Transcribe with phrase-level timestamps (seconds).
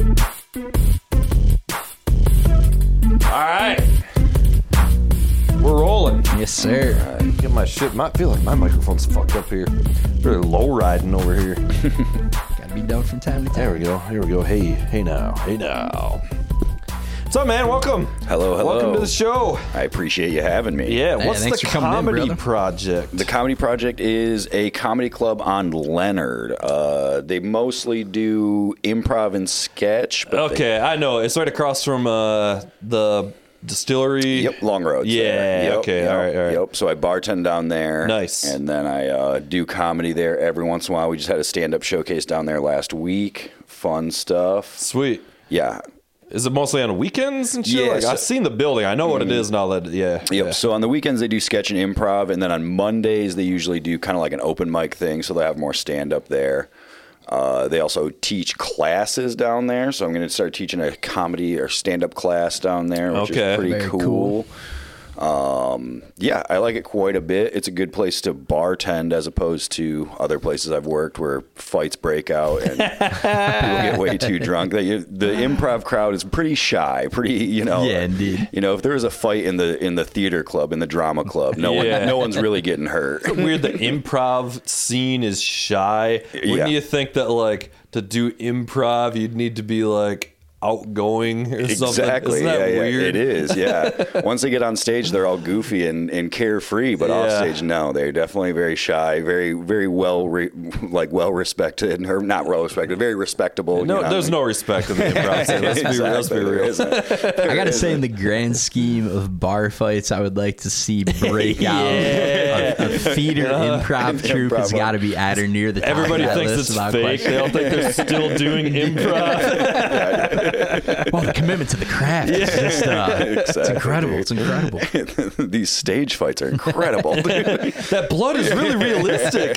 [0.00, 0.06] All
[3.36, 3.78] right.
[5.60, 6.24] We're rolling.
[6.38, 6.98] Yes, sir.
[7.06, 7.94] All right, get my shit.
[7.98, 9.66] I feel like my microphone's fucked up here.
[10.22, 11.54] Really low riding over here.
[12.58, 13.56] Gotta be done from time to time.
[13.56, 13.98] There we go.
[13.98, 14.42] Here we go.
[14.42, 15.34] Hey, hey now.
[15.36, 16.22] Hey now.
[17.30, 17.68] What's up, man?
[17.68, 18.06] Welcome.
[18.26, 18.66] Hello, hello.
[18.66, 19.56] Welcome to the show.
[19.72, 20.98] I appreciate you having me.
[20.98, 22.34] Yeah, Hey, what's thanks the for coming in, comedy brother.
[22.42, 23.16] project?
[23.16, 26.50] The Comedy Project is a comedy club on Leonard.
[26.60, 30.24] Uh, they mostly do improv and sketch.
[30.28, 31.18] But they- okay, I know.
[31.18, 33.32] It's right across from uh, the
[33.64, 34.40] distillery.
[34.40, 35.06] Yep, Long Road.
[35.06, 36.52] Yeah, Yep, okay, yep, all right, all right.
[36.54, 36.74] Yep.
[36.74, 38.08] So I bartend down there.
[38.08, 38.42] Nice.
[38.42, 41.08] And then I uh, do comedy there every once in a while.
[41.08, 43.52] We just had a stand-up showcase down there last week.
[43.66, 44.76] Fun stuff.
[44.76, 45.22] Sweet.
[45.48, 45.78] Yeah.
[46.30, 47.84] Is it mostly on weekends and shit?
[47.86, 48.84] Yeah, like, so- I've seen the building.
[48.86, 49.86] I know what it is and all that.
[49.86, 50.20] Yeah.
[50.20, 50.30] Yep.
[50.30, 50.50] yeah.
[50.52, 53.80] So on the weekends they do sketch and improv, and then on Mondays they usually
[53.80, 55.22] do kind of like an open mic thing.
[55.22, 56.68] So they have more stand up there.
[57.28, 61.58] Uh, they also teach classes down there, so I'm going to start teaching a comedy
[61.58, 63.52] or stand up class down there, which Okay.
[63.52, 64.00] is pretty Very cool.
[64.00, 64.46] cool.
[65.18, 67.54] Um, yeah, I like it quite a bit.
[67.54, 71.96] It's a good place to bartend as opposed to other places I've worked where fights
[71.96, 74.72] break out and people get way too drunk.
[74.72, 77.82] The, the improv crowd is pretty shy, pretty you know.
[77.84, 78.48] Yeah, indeed.
[78.52, 80.86] You know, if there was a fight in the in the theater club, in the
[80.86, 81.98] drama club, no Yeah.
[81.98, 83.22] one no one's really getting hurt.
[83.36, 83.62] Weird.
[83.62, 86.22] The improv scene is shy.
[86.34, 86.66] Wouldn't Yeah.
[86.66, 91.88] you think that like to do improv, you'd need to be like outgoing or something?
[91.88, 92.34] Exactly.
[92.34, 93.56] Isn't that yeah, yeah, it is.
[93.56, 94.20] Yeah.
[94.24, 97.92] Once they get on stage, they're all goofy and, and carefree, but off stage, no,
[97.92, 100.50] they're definitely very shy, very very well re-
[100.82, 103.84] like well respected, or not well respected, very respectable.
[103.84, 104.10] No, you know?
[104.10, 105.62] there's no respect in the improv scene.
[105.62, 106.70] Let's be, let's be real.
[107.50, 111.04] I gotta say, in the grand scheme of bar fights, I would like to see
[111.20, 115.80] break out a, a theater improv troupe has got to be at or near the
[115.80, 115.88] top.
[115.88, 117.02] Everybody of that thinks list it's without fake.
[117.02, 117.30] question.
[117.32, 120.49] They all think they're still doing improv.
[121.12, 124.14] Well, the commitment to the craft is just uh, it's incredible.
[124.14, 124.80] It's incredible.
[125.48, 127.14] These stage fights are incredible.
[127.14, 129.54] that blood is really realistic.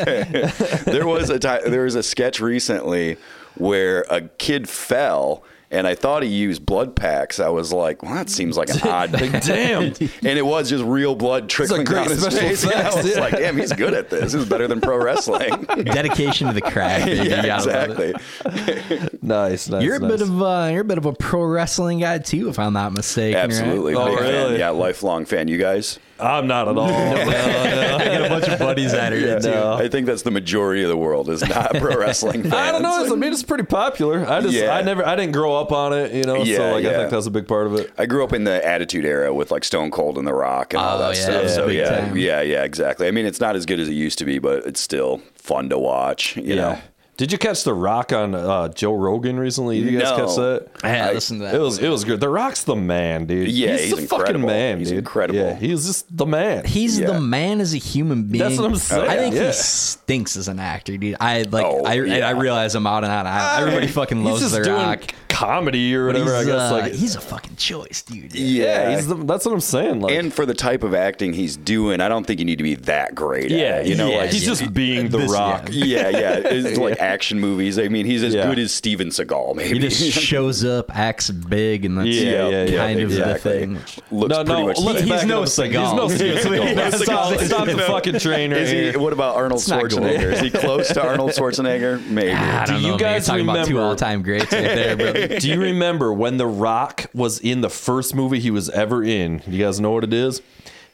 [0.85, 3.17] there was a there was a sketch recently
[3.55, 7.39] where a kid fell and I thought he used blood packs.
[7.39, 9.11] I was like, well, that seems like an odd.
[9.11, 9.83] Like, damn.
[9.93, 12.63] and it was just real blood trickling great down his special face.
[12.73, 13.19] And I was yeah.
[13.19, 14.33] like, damn, he's good at this.
[14.33, 15.63] This is better than pro wrestling.
[15.63, 17.05] Dedication to the craft.
[17.05, 17.23] baby.
[17.23, 18.15] You yeah, gotta love it.
[18.15, 19.19] exactly.
[19.21, 19.83] Nice, nice.
[19.83, 20.11] You're a nice.
[20.11, 22.93] bit of uh, you're a bit of a pro wrestling guy too, if I'm not
[22.93, 23.35] mistaken.
[23.35, 23.43] right?
[23.45, 23.95] Absolutely.
[23.95, 24.59] Oh, really?
[24.59, 25.47] Yeah, lifelong fan.
[25.47, 25.99] You guys?
[26.19, 26.87] I'm not at all.
[26.93, 27.97] No, no.
[27.97, 29.49] I got a bunch of buddies that are Yeah, into.
[29.51, 29.73] No.
[29.73, 32.53] I think that's the majority of the world is not pro wrestling fans.
[32.53, 33.03] I don't know.
[33.03, 34.25] It's, I mean, it's pretty popular.
[34.27, 34.75] I just, Yeah.
[34.75, 36.43] I never, I didn't grow up on it, you know.
[36.43, 37.91] Yeah, so like, I think that's a big part of it.
[37.97, 40.81] I grew up in the Attitude Era with like Stone Cold and The Rock and
[40.81, 41.43] all Oh, that yeah, stuff.
[41.43, 42.17] yeah, so yeah, time.
[42.17, 43.07] yeah, yeah, exactly.
[43.07, 45.69] I mean, it's not as good as it used to be, but it's still fun
[45.69, 46.37] to watch.
[46.37, 46.79] You know,
[47.15, 49.77] Did you catch The Rock on uh, Joe Rogan recently?
[49.77, 50.25] You guys No.
[50.25, 50.67] catch that?
[50.83, 51.53] I had I- listened to that.
[51.55, 52.19] It was, it was good.
[52.19, 53.49] The Rock's the man, dude.
[53.49, 54.47] Yeah, he's, he's the fucking incredible.
[54.47, 54.97] man, He's dude.
[54.97, 55.39] incredible.
[55.39, 56.65] Yeah, he's just the man.
[56.65, 57.07] He's Yeah.
[57.11, 58.43] the man as a human being.
[58.43, 59.47] That's what I'm saying, I think yeah.
[59.47, 61.15] he stinks as an actor, dude.
[61.19, 61.65] I like.
[61.65, 62.27] Oh, I, yeah.
[62.27, 63.59] I realize I'm out and out.
[63.61, 65.13] Everybody fucking loves The doing Rock.
[65.33, 66.33] Comedy or whatever.
[66.35, 68.33] I he's, guess uh, like he's a fucking choice, dude.
[68.33, 70.01] yeah, he's the, that's what I'm saying.
[70.01, 72.63] Like, and for the type of acting he's doing, I don't think you need to
[72.63, 73.49] be that great.
[73.51, 74.49] yeah, at it, you know, yeah, like he's yeah.
[74.53, 75.67] just being The This- Rock.
[75.71, 77.79] yeah, yeah, it's like action movies.
[77.79, 78.47] I mean, he's as Yeah.
[78.47, 79.55] good as Steven Seagal.
[79.55, 83.33] Maybe He just shows up, acts big, and that's Yeah, yeah, yeah, kind of exactly.
[83.33, 84.01] the thing.
[84.11, 85.01] Looks No, pretty no, much.
[85.01, 85.73] He's no up a second.
[85.73, 85.83] Seagal.
[85.83, 87.03] He's no Steven He's no Seagal.
[87.03, 87.45] Stop, Seagal.
[87.47, 89.83] stop the fucking train right Is he, what about Arnold not.
[89.83, 90.33] Schwarzenegger?
[90.33, 92.05] Is he close to Arnold Schwarzenegger?
[92.07, 92.31] Maybe.
[92.67, 95.22] Don't you guys You're about two remember- all-time greats right there, brother.
[95.27, 99.41] Do you remember when The Rock was in the first movie he was ever in?
[99.47, 100.41] You guys know what it is?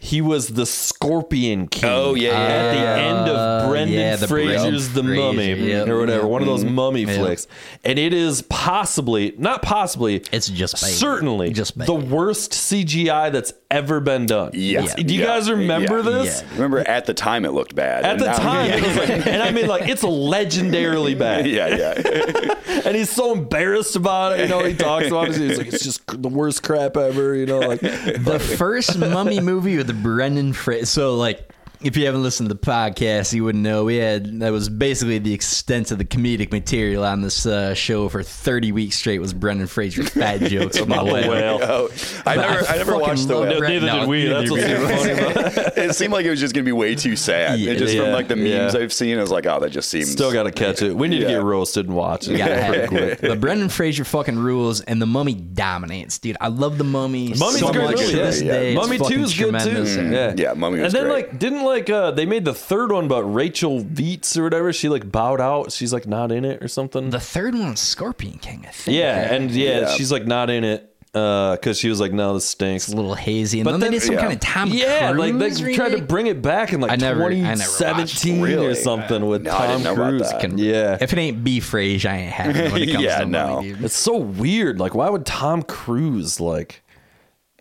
[0.01, 1.89] He was the Scorpion King.
[1.89, 2.95] Oh, yeah, yeah, At the yeah.
[3.19, 5.87] end of Brendan yeah, the Fraser's The Brendan Mummy yep.
[5.89, 6.73] or whatever, one of those Mm-hmm.
[6.75, 7.17] mummy Yep.
[7.19, 7.47] flicks,
[7.83, 10.23] and it is possibly not possibly.
[10.31, 10.89] It's just bad.
[10.89, 11.87] certainly Just bad.
[11.87, 14.51] the worst CGI that's ever been done.
[14.53, 14.85] Yeah.
[14.95, 15.25] Do you Yeah.
[15.27, 16.01] guys remember Yeah.
[16.23, 16.41] this?
[16.43, 16.53] Yeah.
[16.55, 18.05] Remember, at the time it looked bad.
[18.05, 21.45] At and the now- time, it was like, and I mean, like, it's legendarily bad.
[21.47, 22.53] yeah, yeah.
[22.85, 24.43] and he's so embarrassed about it.
[24.43, 25.35] You know, he talks about it.
[25.35, 27.35] He's like, it's just the worst crap ever.
[27.35, 30.85] You know, like the first Mummy movie with the Brendan Fraser.
[30.85, 31.53] So like.
[31.81, 35.17] If you haven't listened to the podcast, you wouldn't know we had that was basically
[35.19, 39.33] the extent of the comedic material on this uh, show for 30 weeks straight was
[39.33, 41.29] Brendan Fraser's fat jokes from the the whale.
[41.29, 41.59] whale.
[41.61, 41.89] Oh,
[42.25, 43.57] I But never, I, never watched the whale.
[43.59, 44.23] Brett- neither no, did we.
[44.25, 45.77] neither That's what's did funny about it.
[45.77, 47.57] it seemed like it was just going to be way too sad.
[47.61, 48.81] Yeah, it just yeah, from like the memes yeah.
[48.81, 50.11] I've seen, I was like, oh, that just seems.
[50.11, 50.93] Still got to catch it.
[50.93, 52.31] We need to get roasted and watch it.
[52.33, 53.17] You gotta have Pretty it.
[53.19, 53.21] quick.
[53.21, 56.35] But Brendan Fraser fucking rules, and the Mummy dominates, dude.
[56.41, 58.11] I love the Mummy Mummy's so good much movie.
[58.11, 58.51] to this yeah.
[58.51, 58.75] day.
[58.75, 59.69] Mummy fucking Two's good too.
[59.69, 61.27] Mm, Yeah, yeah, Mummy was And then great.
[61.29, 64.89] like, didn't like uh they made the third one, but Rachel Weisz or whatever, she
[64.89, 65.71] like bowed out.
[65.71, 67.09] She's like not in it or something.
[67.09, 68.97] The third one's Scorpion King, I think.
[68.97, 69.87] yeah, and yeah, Yeah.
[69.93, 70.85] she's like not in it
[71.15, 72.83] uh because she was like, no, this stinks.
[72.83, 73.59] It's a little hazy.
[73.61, 74.21] And But then, then- they did some yeah.
[74.21, 76.97] kind of Tom Yeah, like they Cruise tried to bring it back in like I
[76.97, 77.77] never- I never watched.
[77.79, 78.75] 2017 or Really?
[78.75, 80.33] something with No, Tom didn't know about Cruise.
[80.39, 81.59] Can- Yeah, If it ain't B.
[81.61, 83.55] Fraser, I ain't having it when it comes Yeah, to no.
[83.55, 83.85] money, dude.
[83.85, 84.79] it's so weird.
[84.79, 86.83] Like, why would Tom Cruise like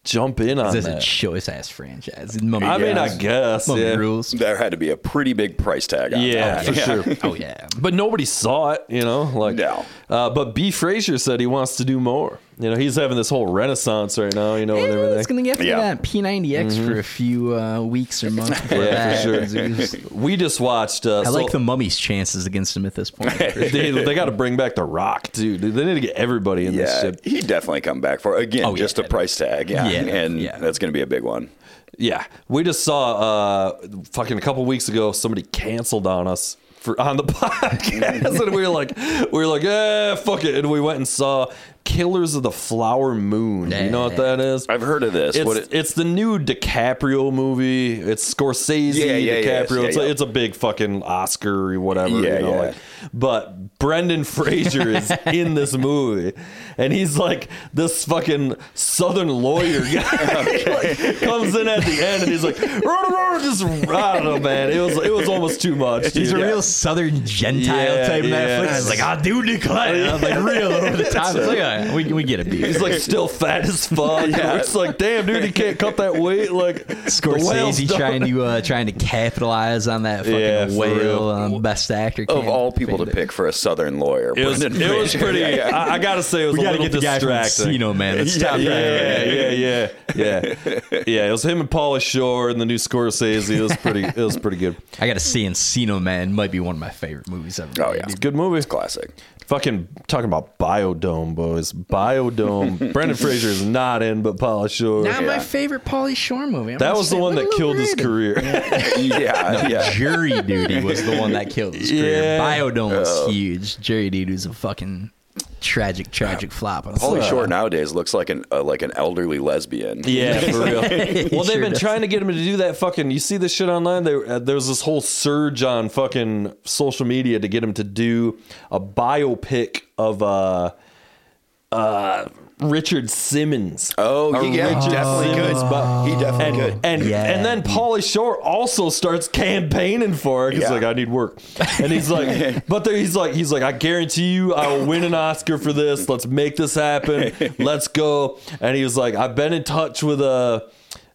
[0.08, 2.40] jump in on This is a choice ass franchise.
[2.42, 3.68] Mummy I mean, I guess.
[3.68, 3.94] Mummy Yeah.
[3.96, 4.30] rules.
[4.30, 6.64] There had to be a pretty big price tag on Yeah, that.
[6.66, 7.04] for sure.
[7.22, 7.66] Oh yeah.
[7.78, 9.22] But nobody saw it, you know.
[9.24, 9.84] Like, No.
[10.08, 10.70] Uh, but B.
[10.70, 12.38] Fraser said he wants to do more.
[12.60, 14.56] You know, he's having this whole renaissance right now.
[14.56, 15.18] You know, and everything.
[15.18, 15.76] it's gonna get to Yeah.
[15.94, 18.60] that P90X for a few uh, weeks or months.
[18.62, 19.16] Before Yeah, that.
[19.16, 19.32] for sure.
[19.40, 19.54] happens.
[19.94, 21.06] It was- We just watched.
[21.06, 23.32] Uh, I so- like the Mummy's chances against him at this point.
[23.38, 25.60] They, they got to bring back the Rock, dude.
[25.60, 27.24] They need to get everybody in this Yeah, shit.
[27.24, 29.04] he'd definitely come back for again Oh, just yeah.
[29.04, 29.70] a price tag.
[29.70, 30.58] Yeah, Yeah, and yeah.
[30.58, 31.50] that's going to be a big one.
[31.96, 33.78] Yeah, we just saw uh
[34.12, 38.62] fucking a couple weeks ago somebody canceled on us for on the podcast, and we
[38.62, 41.46] were like, we were like, eh, fuck it, and we went and saw
[41.88, 43.70] Killers of the Flower Moon.
[43.70, 44.66] You know what that is?
[44.68, 45.34] I've heard of this.
[45.36, 47.98] It's, what it, it's the new DiCaprio movie.
[47.98, 49.82] It's Scorsese, Yeah, yeah, yeah, DiCaprio.
[49.82, 50.10] yeah, it's, A, yeah.
[50.10, 52.20] it's a big fucking Oscar or whatever.
[52.20, 52.60] Yeah, you know, yeah.
[52.60, 52.74] like,
[53.14, 56.38] but Brendan Fraser is in this movie,
[56.76, 60.44] and he's like this fucking Southern lawyer guy.
[60.66, 64.38] like, comes in at the end, and he's like, "Rah, rah," just I don't know,
[64.38, 64.70] man.
[64.70, 66.12] It was it was almost too much.
[66.12, 66.44] He's a dude.
[66.44, 68.30] real Southern Gentile Yeah, type yeah.
[68.30, 68.78] Netflix.
[68.78, 70.12] It's like, I do declare.
[70.12, 71.34] I'm like real over the top.
[71.36, 72.64] It's like, all right, we, we get it, dude.
[72.64, 74.28] He's like still fat as fuck.
[74.28, 76.52] It's like, damn, dude, he can't cut that weight.
[76.52, 81.28] Like Scorsese trying to uh, trying to capitalize on that fucking Yeah, whale real.
[81.28, 82.24] um, best actor.
[82.28, 83.12] of all people to fandom.
[83.14, 85.40] pick for a Southern lawyer, It was, it was pretty.
[85.40, 85.76] Yeah, yeah.
[85.76, 88.16] I, I gotta say, it was We a gotta little get the guy from man.
[88.18, 90.54] Let's Yeah, stop yeah, yeah, yeah, yeah,
[90.94, 91.28] yeah, yeah.
[91.28, 93.50] It was him and Pauly Shore and the new Scorsese.
[93.50, 94.04] It was pretty.
[94.04, 94.76] It was pretty good.
[95.00, 97.70] I gotta see Encino Man might be one of my favorite movies ever.
[97.80, 98.06] Oh, made, yeah.
[98.06, 98.20] dude.
[98.20, 98.62] Good movie.
[98.66, 99.10] classic.
[99.46, 101.67] Fucking talking about Biodome, boys.
[101.72, 102.92] Biodome.
[102.92, 105.04] Brendan Fraser is not in, but Pauly Shore.
[105.04, 106.72] Not my favorite Pauly Shore movie.
[106.72, 108.42] I'm that gonna was the say one a that little killed his overrated.
[108.42, 108.62] career.
[109.20, 109.90] yeah, yeah.
[109.92, 112.22] Jury Duty was the one that killed his career.
[112.22, 112.38] Yeah.
[112.40, 113.78] Biodome was huge.
[113.80, 115.10] Jury Duty was a fucking
[115.60, 116.86] tragic, tragic flop.
[116.86, 120.02] on Pauly its- Shore nowadays looks like an uh, like an elderly lesbian.
[120.04, 120.80] Yeah, for real.
[120.80, 121.80] Well, they've sure been does.
[121.80, 123.10] trying to get him to do that fucking.
[123.10, 124.04] You see this shit online?
[124.04, 127.84] There, uh, there was this whole surge on fucking social media to get him to
[127.84, 128.38] do
[128.70, 130.72] a biopic of uh,
[131.72, 132.26] uh,
[132.60, 133.92] Richard Simmons.
[133.98, 135.56] Oh, he yeah, Richard definitely could.
[135.56, 136.80] Simmons bi- He definitely and could.
[136.84, 137.24] and Yeah.
[137.24, 140.54] and then Pauly Shore also starts campaigning for it.
[140.54, 140.70] He's Yeah.
[140.72, 141.38] like, I need work,
[141.80, 145.04] and he's like, but there, he's like, he's like, I guarantee you, I will win
[145.04, 146.08] an Oscar for this.
[146.08, 147.32] Let's make this happen.
[147.58, 148.38] Let's go.
[148.60, 150.60] And he was like, I've been in touch with uh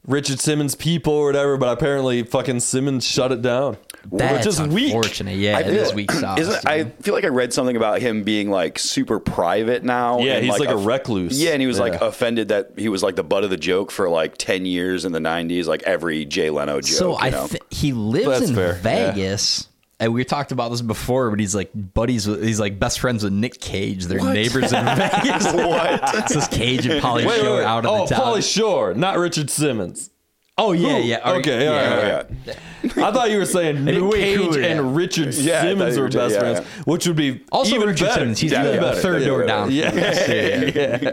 [0.05, 3.77] Richard Simmons people or whatever, but apparently fucking Simmons shut it down,
[4.11, 4.93] That's which is weak.
[4.93, 5.37] unfortunate.
[5.37, 6.39] Yeah, it feel- is weak sauce.
[6.39, 6.67] Isn't.
[6.67, 10.19] I feel like I read something about him being like super private now.
[10.19, 11.41] Yeah, and, he's like a off- recluse.
[11.41, 13.91] Yeah, and he was like offended that he was like the butt of the joke
[13.91, 16.97] for like ten years in the '90s, like every Jay Leno joke.
[16.97, 17.47] So I know?
[17.47, 19.61] th- he lives That's in fair, yeah.
[19.99, 23.23] And we talked about this before, but he's like buddies with he's like best friends
[23.23, 24.05] with Nick Cage.
[24.05, 25.53] They're neighbors in Vegas.
[25.53, 26.15] What?
[26.15, 27.63] It's this Cage and Pauly Shore wait, wait.
[27.63, 28.21] out of oh, the town.
[28.21, 30.09] Pauly Shore, not Richard Simmons.
[30.55, 31.17] Oh yeah, yeah.
[31.17, 32.23] All right, Okay, all right, yeah.
[32.47, 32.53] all
[32.95, 33.07] yeah.
[33.07, 34.67] I thought you were saying Nick way Cage cooler, yeah.
[34.67, 37.41] and Richard Yeah, I thought Simmons you were were best yeah, friends, which would be
[37.51, 38.19] Also, even Richard better.
[38.19, 38.39] Simmons.
[38.39, 39.71] He's Yeah, the yeah, third yeah, door yeah, down.
[39.71, 41.11] Yeah.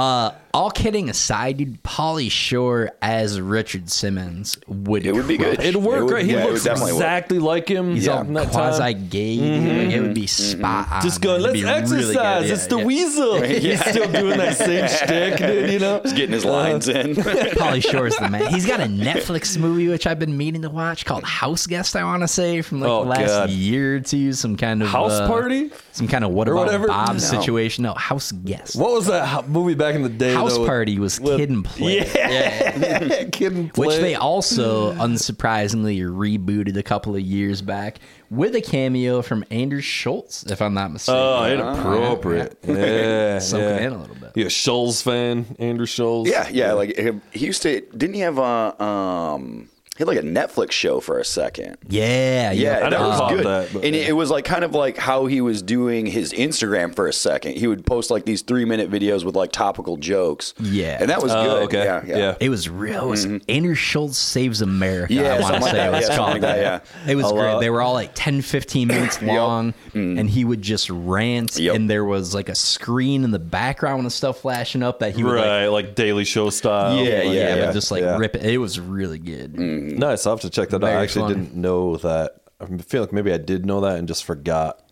[0.00, 5.60] Uh, all kidding aside, dude, Pauly Shore as Richard Simmons would It would be good.
[5.60, 6.24] It'd work, It would- right?
[6.24, 7.02] He yeah, it would looks definitely work.
[7.02, 7.94] exactly like him.
[7.94, 8.94] He's all in that quasi time.
[8.94, 9.08] Mm-hmm.
[9.08, 9.94] gay.
[9.94, 11.02] It would be spot on.
[11.02, 12.42] Just going, It'd let's be really exercise.
[12.42, 12.50] good.
[12.52, 12.84] It's Yeah, the yeah.
[12.84, 13.42] weasel.
[13.42, 16.00] He's still doing that same shtick, dude, you know?
[16.02, 17.14] He's getting his lines in.
[17.16, 18.52] Pauly Shore's the man.
[18.52, 21.96] He's got a Netflix movie which I've been meaning to watch called House Guest.
[21.96, 23.50] I want to say from like Oh, the last God.
[23.50, 25.70] year or two, some kind of House uh, Party?
[25.92, 26.86] some kind of what Or about whatever?
[26.88, 27.18] Bob No.
[27.18, 27.82] situation.
[27.84, 28.76] No, House Guest.
[28.76, 30.34] What was that movie back in the day?
[30.34, 31.98] House though, Party was with- Kid and Play.
[31.98, 33.24] Yeah.
[33.32, 33.86] Kid and Play.
[33.86, 37.98] Which they also unsurprisingly rebooted a couple of years back
[38.30, 41.20] with a cameo from Andrew Schulz, if I'm not mistaken.
[41.20, 42.58] Oh, inappropriate.
[42.62, 43.38] Yeah.
[43.40, 43.68] Sunk yeah.
[43.76, 44.32] it in a little bit.
[44.36, 45.56] You a Schulz fan?
[45.58, 46.28] Andrew Schulz.
[46.30, 46.72] Yeah, yeah.
[46.72, 47.80] Like he he used to.
[47.80, 49.68] Didn't he have a um?
[50.00, 51.76] He had like a Netflix show for a second.
[51.86, 53.44] Yeah, Yeah, I that was good.
[53.44, 56.32] that, but- and it, it was like kind of like how he was doing his
[56.32, 57.56] Instagram for a second.
[57.58, 60.54] He would post like these three minute videos with like topical jokes.
[60.58, 60.96] Yeah.
[60.98, 61.62] and that was Oh, good.
[61.64, 61.84] okay.
[61.84, 62.16] Yeah, yeah.
[62.16, 62.34] Yeah.
[62.40, 63.04] It was real.
[63.04, 63.50] It was mm-hmm.
[63.50, 65.12] Andrew Schulz Saves America.
[65.12, 67.26] Yeah, I want to like say it was Yeah, called something like that, It was
[67.26, 67.52] A great.
[67.52, 67.60] lot.
[67.60, 70.18] They were all like 10, 15 minutes long, mm-hmm.
[70.18, 71.74] and he would just rant, Yep.
[71.74, 75.22] and there was like a screen in the background and stuff flashing up that he
[75.22, 76.96] would like, Right, like Daily Show style.
[76.96, 77.66] Yeah, Like, yeah, yeah, yeah.
[77.66, 78.16] but just like yeah.
[78.16, 78.46] rip it.
[78.46, 79.52] It was really good.
[79.52, 79.89] Mm-hmm.
[79.98, 80.26] Nice.
[80.26, 80.82] I'll have to check that out.
[80.82, 81.46] Very I actually funny.
[81.46, 82.36] didn't know that.
[82.60, 84.82] I feel like maybe I did know that and just forgot.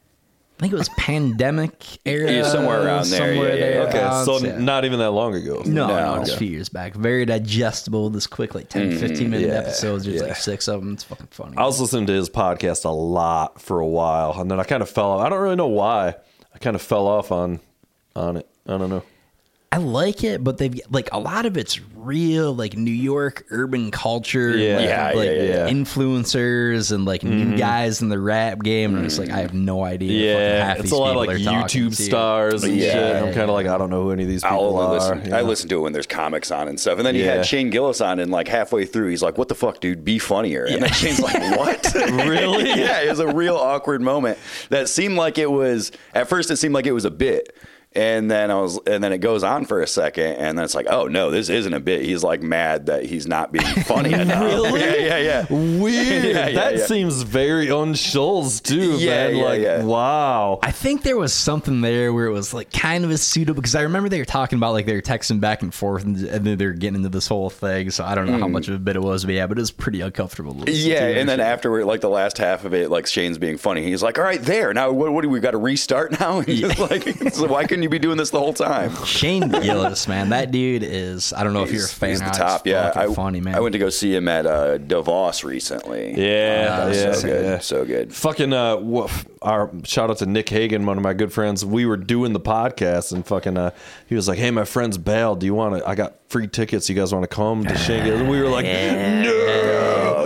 [0.58, 2.32] I think it was pandemic era.
[2.32, 3.88] Yeah, somewhere around there, Somewhere yeah, yeah, there.
[3.88, 4.58] Okay, Uh, so yeah.
[4.58, 5.62] not even that long ago.
[5.64, 6.94] No, No, no, it's a few years back.
[6.94, 8.10] Very digestible.
[8.10, 10.04] This quick, like 10, 15 minute yeah, episodes.
[10.04, 10.28] There's yeah.
[10.28, 10.94] like six of them.
[10.94, 11.56] It's fucking funny.
[11.56, 14.82] I was listening to his podcast a lot for a while, and then I kind
[14.82, 15.24] of fell off.
[15.24, 16.16] I don't really know why.
[16.52, 17.60] I kind of fell off on
[18.16, 18.48] on it.
[18.66, 19.04] I don't know.
[19.70, 23.90] I like it, but they've like a lot of it's real, like New York urban
[23.90, 24.76] culture, Yeah.
[24.76, 25.68] like, Yeah, like yeah, yeah.
[25.68, 27.56] influencers and like new mm-hmm.
[27.56, 28.96] guys in the rap game.
[28.96, 30.34] And it's like I have no idea.
[30.34, 32.92] Yeah, half it's these a lot of like YouTube stars and Yeah.
[32.92, 33.16] shit.
[33.16, 34.92] I'm kind of like, I don't know who any of these I'll people only are.
[35.16, 35.30] listen.
[35.30, 36.96] you I listen to it when there's comics on and stuff.
[36.96, 37.34] And then he Yeah.
[37.36, 40.02] had Shane Gillis on, and like halfway through, he's like, "What the fuck, dude?
[40.02, 41.94] Be funnier." And then Shane's like, "What?
[42.28, 42.68] Really?
[42.68, 44.38] yeah, it was a real awkward moment
[44.70, 45.92] that seemed like it was.
[46.14, 47.54] At first, it seemed like it was a bit.
[47.92, 50.74] And then I was, and then it goes on for a second, and then it's
[50.74, 52.02] like, oh no, this isn't a bit.
[52.02, 54.42] He's like mad that he's not being funny enough.
[54.42, 54.80] Really?
[54.80, 55.78] Yeah, yeah, yeah.
[55.80, 56.08] Weird.
[56.28, 56.86] Yeah, yeah, that yeah.
[56.86, 59.36] seems very on Schulz too, Yeah, man.
[59.36, 59.82] yeah, like, yeah.
[59.82, 60.58] wow.
[60.62, 63.74] I think there was something there where it was like kind of a suitable because
[63.74, 66.46] I remember they were talking about like they were texting back and forth and, and
[66.46, 67.90] then they were getting into this whole thing.
[67.90, 68.52] So I don't know how mm.
[68.52, 70.54] much of a bit it was, but yeah, but it was pretty uncomfortable.
[70.54, 70.70] to.
[70.70, 71.46] Yeah, to and then shit.
[71.46, 73.82] afterward, like the last half of it, like Shane's being funny.
[73.82, 74.72] He's like, "All right, there.
[74.74, 77.02] Now, what, what do we got to restart now?" And just like,
[77.32, 78.92] so why couldn't you be doing this the whole time?
[79.04, 81.32] Shane Gillis, man, that dude is.
[81.32, 82.10] I don't know if you're a fan.
[82.10, 82.66] he's the top.
[82.66, 83.54] Yeah, I, funny man.
[83.54, 86.10] I went to go see him at uh, DeVos recently.
[86.20, 87.58] Yeah, Oh, yeah, so good, yeah.
[87.60, 88.12] so good.
[88.12, 89.08] Fucking uh, wha-
[89.42, 91.64] our shout out to Nick Hagan, one of my good friends.
[91.64, 93.70] We were doing the podcast, and fucking, uh,
[94.08, 95.38] he was like, "Hey, my friend's bailed.
[95.38, 95.88] Do you want to?
[95.88, 96.88] I got free tickets.
[96.88, 99.77] You guys want to come to Shingle?" And we were like, "No."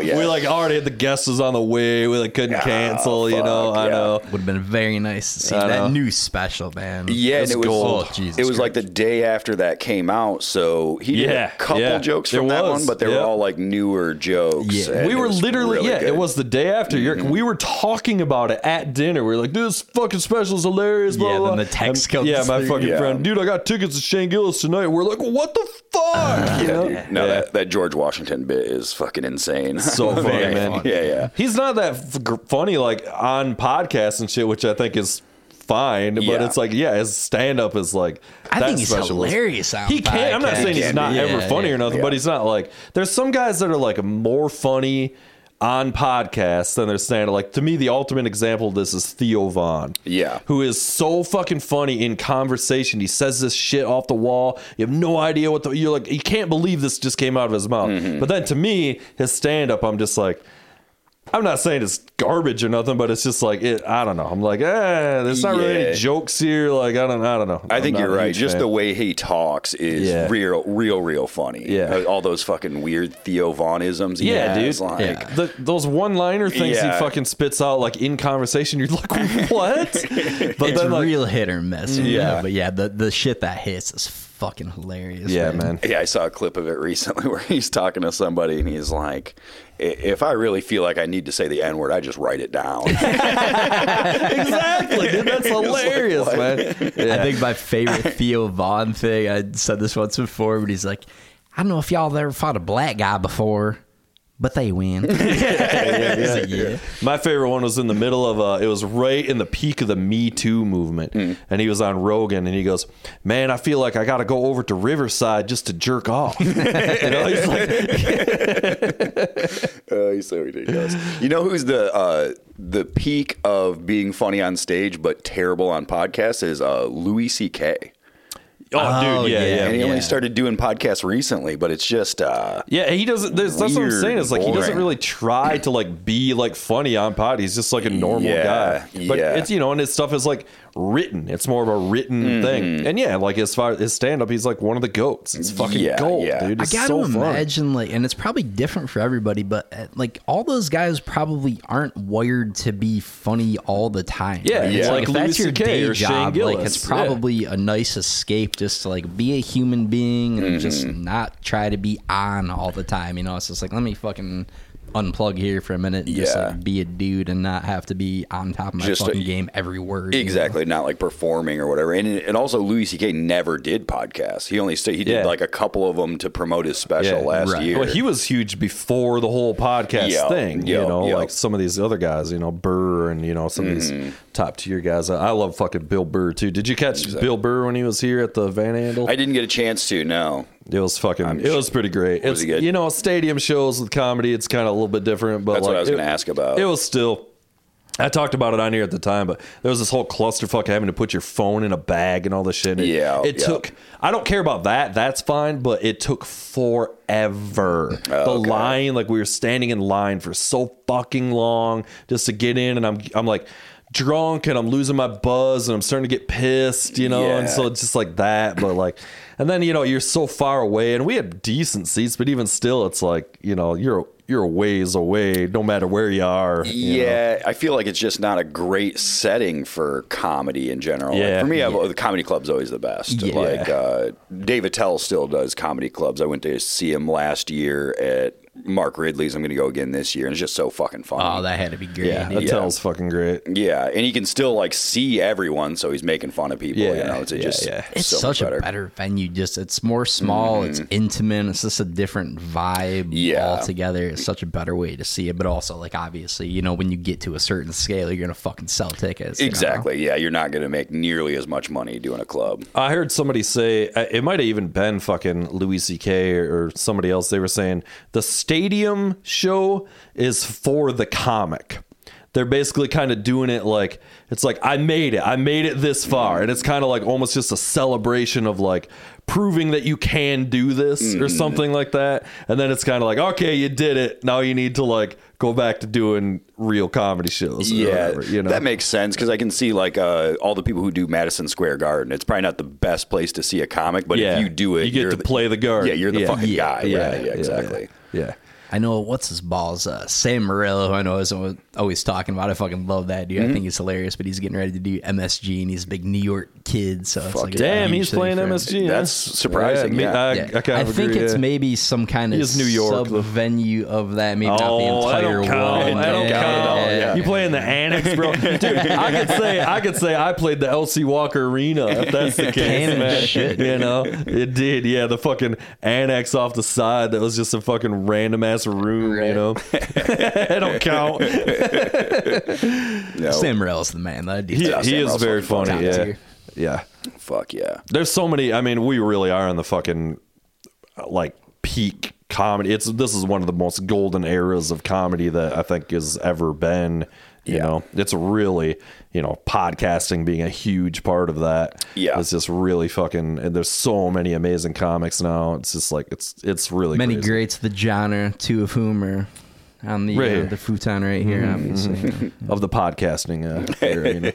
[0.02, 0.18] Oh, yeah.
[0.18, 2.06] We like already had the guests was on the way.
[2.09, 3.30] We like couldn't Ah, cancel.
[3.30, 3.90] you know, fuck, I yeah.
[3.90, 4.12] know.
[4.32, 5.68] Would have been very nice to see I know.
[5.87, 7.06] that new special, man.
[7.09, 8.06] Yeah, It's and it was gold.
[8.11, 11.52] Oh, Jesus it was like the day after that came out, so he did Yeah,
[11.52, 11.99] a couple yeah.
[11.99, 13.21] jokes from that one, but they were yeah.
[13.25, 14.75] all like newer jokes.
[14.88, 15.06] Yeah.
[15.06, 16.09] we were literally really yeah good.
[16.09, 19.40] it was the day after You're- we were talking about it at dinner we were
[19.40, 22.64] like this fucking special is hilarious blah, Yeah, blah, then the text comes yeah my
[22.66, 22.99] fucking Yeah.
[22.99, 26.66] friend dude I got tickets to Shane Gillis tonight we're like what the fuck you
[26.68, 26.88] know?
[27.11, 27.35] No, Yeah.
[27.35, 29.78] that, that George Washington bit is fucking insane.
[29.94, 30.90] so funny Very man funny.
[30.90, 31.28] Yeah, yeah.
[31.37, 36.16] he's not that f- funny like on podcasts and shit which I think is fine
[36.16, 36.44] but Yeah.
[36.44, 38.20] it's like yeah his stand up is like
[38.50, 40.34] I that think he's special was- hilarious on he can't.
[40.34, 40.62] I'm not podcasts.
[40.64, 41.20] saying he's not be.
[41.20, 42.02] ever funny yeah, or nothing yeah.
[42.02, 45.14] but he's not like there's some guys that are like more funny
[45.62, 47.33] on podcasts than they're up.
[47.33, 49.95] Like to me, the ultimate example of this is Theo Von.
[50.04, 50.40] Yeah.
[50.47, 52.99] Who is so fucking funny in conversation.
[52.99, 54.59] He says this shit off the wall.
[54.76, 57.47] You have no idea what the you're like, you can't believe this just came out
[57.47, 57.90] of his mouth.
[57.90, 58.19] Mm-hmm.
[58.19, 60.42] But then to me, his stand up, I'm just like
[61.32, 63.82] I'm not saying it's garbage or nothing, but it's just like it.
[63.86, 64.26] I don't know.
[64.26, 66.70] I'm like, eh, there's not really any jokes here.
[66.70, 67.64] Like, I don't, I don't know.
[67.70, 68.34] I I'm think you're right.
[68.34, 68.60] Just fan.
[68.60, 70.26] the way he talks is Yeah.
[70.28, 71.64] real, real, real funny.
[71.70, 72.02] Yeah.
[72.08, 74.18] All those fucking weird Theo Vonisms.
[74.18, 74.88] He Yeah, has, dude.
[74.90, 75.24] Like, Yeah.
[75.34, 76.92] the, those one-liner things Yeah.
[76.94, 78.80] he fucking spits out like in conversation.
[78.80, 79.10] You're like,
[79.50, 79.92] what?
[79.92, 81.96] But it's then like, real hit or miss.
[81.98, 82.36] you Yeah.
[82.36, 85.30] know, but yeah, the the shit that hits is fucking hilarious.
[85.30, 85.78] yeah, man.
[85.84, 88.90] Yeah, I saw a clip of it recently where he's talking to somebody and he's
[88.90, 89.36] like,
[89.71, 92.18] "I- "If I really feel like I need to say the N word, I just
[92.18, 95.26] write it down." exactly, dude.
[95.26, 96.38] That's hilarious, what?
[96.38, 96.92] man.
[96.96, 97.14] Yeah.
[97.14, 101.04] I think my favorite Theo Von thing, I said this once before, but he's like,
[101.56, 103.78] I don't know if y'all ever fought a black guy before,
[104.42, 105.04] but they win.
[105.08, 105.20] He's like,
[106.49, 106.78] yeah.
[107.00, 109.80] My favorite one was in the middle of uh it was right in the peak
[109.80, 111.14] of the Me Too movement.
[111.14, 112.87] And he was on Rogan and he goes,
[113.25, 116.38] Man, I feel like I gotta go over to Riverside just to jerk off.
[116.40, 117.70] you know, he's like
[119.90, 120.96] Oh, he's so ridiculous.
[121.22, 125.87] You know who's the uh, the peak of being funny on stage but terrible on
[125.87, 127.92] podcasts is uh, Louis C.K.
[128.74, 129.54] Oh, Oh, dude, yeah, yeah.
[129.56, 129.64] yeah.
[129.66, 133.36] and he only started doing podcasts recently, but it's just uh, Yeah, he doesn't.
[133.36, 134.18] That's, that's what I'm saying.
[134.18, 137.38] Is like he doesn't really try to like be like funny on pod.
[137.40, 138.42] He's just like a normal Yeah,
[138.92, 139.06] guy.
[139.06, 139.34] But yeah.
[139.36, 141.28] it's you know, and his stuff is like written.
[141.28, 142.42] It's more of a written Mm-hmm.
[142.42, 142.86] thing.
[142.86, 145.34] And yeah, like as far as his stand up, he's like one of the goats.
[145.34, 146.46] It's fucking Yeah, gold, yeah.
[146.46, 146.60] dude.
[146.60, 147.14] I gotta so fun.
[147.14, 151.58] imagine, like, and it's probably different for everybody, but uh, like, all those guys probably
[151.66, 154.42] aren't wired to be funny all the time.
[154.44, 154.72] Yeah, right?
[154.72, 154.78] yeah.
[154.80, 156.76] It's like if that's your CK day or Shane job, like, Gillis.
[156.76, 156.88] it's Yeah.
[156.88, 161.02] probably a nice escape just to like be a human being and just Mm-hmm.
[161.02, 163.16] not try to be on all the time.
[163.18, 164.46] You know, it's just like let me fucking
[164.94, 167.94] unplug here for a minute, and just like be a dude and not have to
[167.94, 170.14] be on top of my Just a- fucking game every word.
[170.14, 170.22] you know?
[170.22, 171.92] exactly not like performing or whatever.
[171.92, 173.12] And and also Louis C.K.
[173.12, 174.49] never did podcasts.
[174.49, 175.25] He only stayed, he did Yeah.
[175.26, 177.62] like a couple of them to promote his special Yeah, last right.
[177.62, 177.78] year.
[177.78, 180.66] Well, he was huge before the whole podcast Yeah, thing.
[180.66, 181.16] yeah, you know, yeah.
[181.16, 184.02] like some of these other guys, you know, Burr and you know some of Mm-hmm.
[184.04, 185.08] these top tier guys.
[185.11, 186.50] I I love fucking Bill Burr too.
[186.50, 189.08] Did you catch Bill Burr when he was here at the Van Andel?
[189.08, 190.04] I didn't get a chance to.
[190.04, 191.40] No, It was fucking.
[191.40, 192.23] it was pretty great.
[192.23, 192.62] Was It's it good?
[192.62, 194.33] you know stadium shows with comedy.
[194.33, 196.59] It's kind of a little bit different, but That's what I was gonna ask about.
[196.59, 197.28] It was still.
[197.99, 200.66] I talked about it on here at the time, but there was this whole clusterfuck
[200.66, 202.81] having to put your phone in a bag and all this shit.
[202.81, 203.47] It- Yeah, it yeah.
[203.47, 203.73] took.
[204.00, 204.95] I don't care about that.
[204.95, 207.99] That's fine, but it took forever.
[208.07, 208.49] the okay.
[208.50, 212.76] line, like we were standing in line for so fucking long just to get in,
[212.76, 213.47] and I'm I'm like
[213.92, 217.47] drunk and I'm losing my buzz and I'm starting to get pissed, you know, and
[217.49, 218.59] so it's just like that.
[218.59, 218.99] But like,
[219.42, 222.46] and then you know you're so far away, and we had decent seats, but even
[222.46, 226.64] still, it's like you know you're you're a ways away, no matter where you are.
[226.64, 227.04] you know.
[227.04, 231.12] Yeah, I feel like it's just not a great setting for comedy in general.
[231.14, 231.40] Like, Yeah.
[231.40, 233.20] for me, I've, the comedy club's always the best.
[233.20, 233.34] Yeah.
[233.34, 234.12] Like uh,
[234.44, 236.20] Dave Attell still does comedy clubs.
[236.22, 239.35] I went to see him last year at Mark Ridley's.
[239.35, 241.21] I'm going to go again this year, and it's just so fucking fun.
[241.23, 242.09] Oh, that had to be great.
[242.09, 242.42] Yeah, dude.
[242.44, 243.40] Attell's fucking great.
[243.49, 246.82] yeah, and he can still like see everyone, so he's making fun of people.
[246.82, 247.87] you Yeah, know, it's yeah, just yeah.
[247.92, 248.59] It's so such better.
[248.59, 249.28] a better venue.
[249.28, 250.64] Just it's more small.
[250.64, 251.47] It's intimate.
[251.47, 253.49] It's just a different vibe Yeah.
[253.49, 254.09] altogether.
[254.09, 255.37] It's such a better way to see it.
[255.38, 258.35] But also, like obviously, you know, when you get to a certain scale, you're gonna
[258.35, 259.40] fucking sell tickets.
[259.40, 259.49] you know?
[259.49, 260.04] Exactly.
[260.04, 262.64] Yeah, you're not going to make nearly as much money doing a club.
[262.75, 266.35] I heard somebody say uh, it might have even been fucking Louis C.K.
[266.37, 267.30] or, or somebody else.
[267.30, 267.82] They were saying
[268.12, 271.78] the stadium show is for the comic.
[272.34, 275.20] They're basically kind of doing it like it's like I made it.
[275.20, 278.58] I made it this far, and it's kind of like almost just a celebration of
[278.58, 278.88] like
[279.26, 282.25] proving that you can do this or something like that.
[282.49, 284.25] And then it's kind of like okay, you did it.
[284.25, 287.70] Now you need to like go back to doing real comedy shows.
[287.70, 290.62] Yeah, whatever, you know that makes sense because I can see like uh, all the
[290.62, 292.12] people who do Madison Square Garden.
[292.14, 294.37] It's probably not the best place to see a comic, but Yeah.
[294.37, 295.87] if you do it, You get to the- play the guard.
[295.87, 296.26] Yeah, you're the Yeah.
[296.28, 296.82] fucking Yeah, guy.
[296.84, 297.25] yeah, right?
[297.26, 297.88] yeah, exactly.
[298.12, 298.35] Yeah.
[298.71, 299.87] I know what's his balls.
[299.87, 301.31] Uh, Sam Morril, who I know is
[301.76, 302.49] always talking about.
[302.49, 303.42] I fucking love that dude.
[303.42, 303.50] Mm-hmm.
[303.50, 304.16] I think he's hilarious.
[304.16, 307.07] But he's getting ready to do MSG, and he's a big New York kid.
[307.07, 308.50] So it's like a Damn, huge he's thing playing for him.
[308.50, 308.83] MSG.
[308.87, 308.92] huh?
[308.92, 310.23] That's surprising, me- yeah.
[310.25, 310.42] I, Yeah.
[310.54, 311.38] I, kind I of think agree, it's yeah.
[311.38, 313.21] maybe some kind of is New York, sub though.
[313.21, 314.38] venue of that.
[314.38, 315.95] Maybe not the Oh, I entire don't count.
[315.95, 316.04] one.
[316.04, 316.42] I don't Yeah.
[316.42, 316.76] count at all.
[316.92, 317.14] Yeah.
[317.16, 318.33] You play in the annex, bro.
[318.35, 322.37] Dude, I could say I could say I played the LC Walker Arena if that's
[322.37, 323.26] the case, Canon man.
[323.26, 323.59] shit.
[323.59, 324.85] You know, it did.
[324.85, 329.12] Yeah, the fucking annex off the side that was just a fucking random ass room.
[329.12, 329.35] You Right.
[329.35, 329.55] know,
[330.55, 331.20] I don't count.
[333.18, 334.27] No, Sam Morril's the man.
[334.27, 335.87] That dude's He, Yeah, he is Russell's very fucking funny.
[335.88, 336.18] top Yeah, tier.
[336.54, 336.82] Yeah.
[337.18, 337.80] fuck yeah.
[337.88, 338.52] There's so many.
[338.52, 340.18] I mean, we really are in the fucking
[341.06, 342.72] like peak comedy.
[342.72, 346.18] It's this is one of the most golden eras of comedy that I think has
[346.18, 347.06] ever been.
[347.44, 347.62] You Yeah.
[347.62, 348.76] know, it's really
[349.12, 351.84] you know podcasting being a huge part of that.
[351.96, 352.18] Yeah.
[352.20, 353.38] it's just really fucking.
[353.40, 355.54] And there's so many amazing comics now.
[355.54, 357.28] It's just like it's it's really Many crazy.
[357.28, 359.26] greats of the genre, two of whom are
[359.85, 362.33] on the Right uh, the futon right here, obviously.
[362.49, 363.45] of the podcasting.
[363.45, 364.33] Uh, era, you know?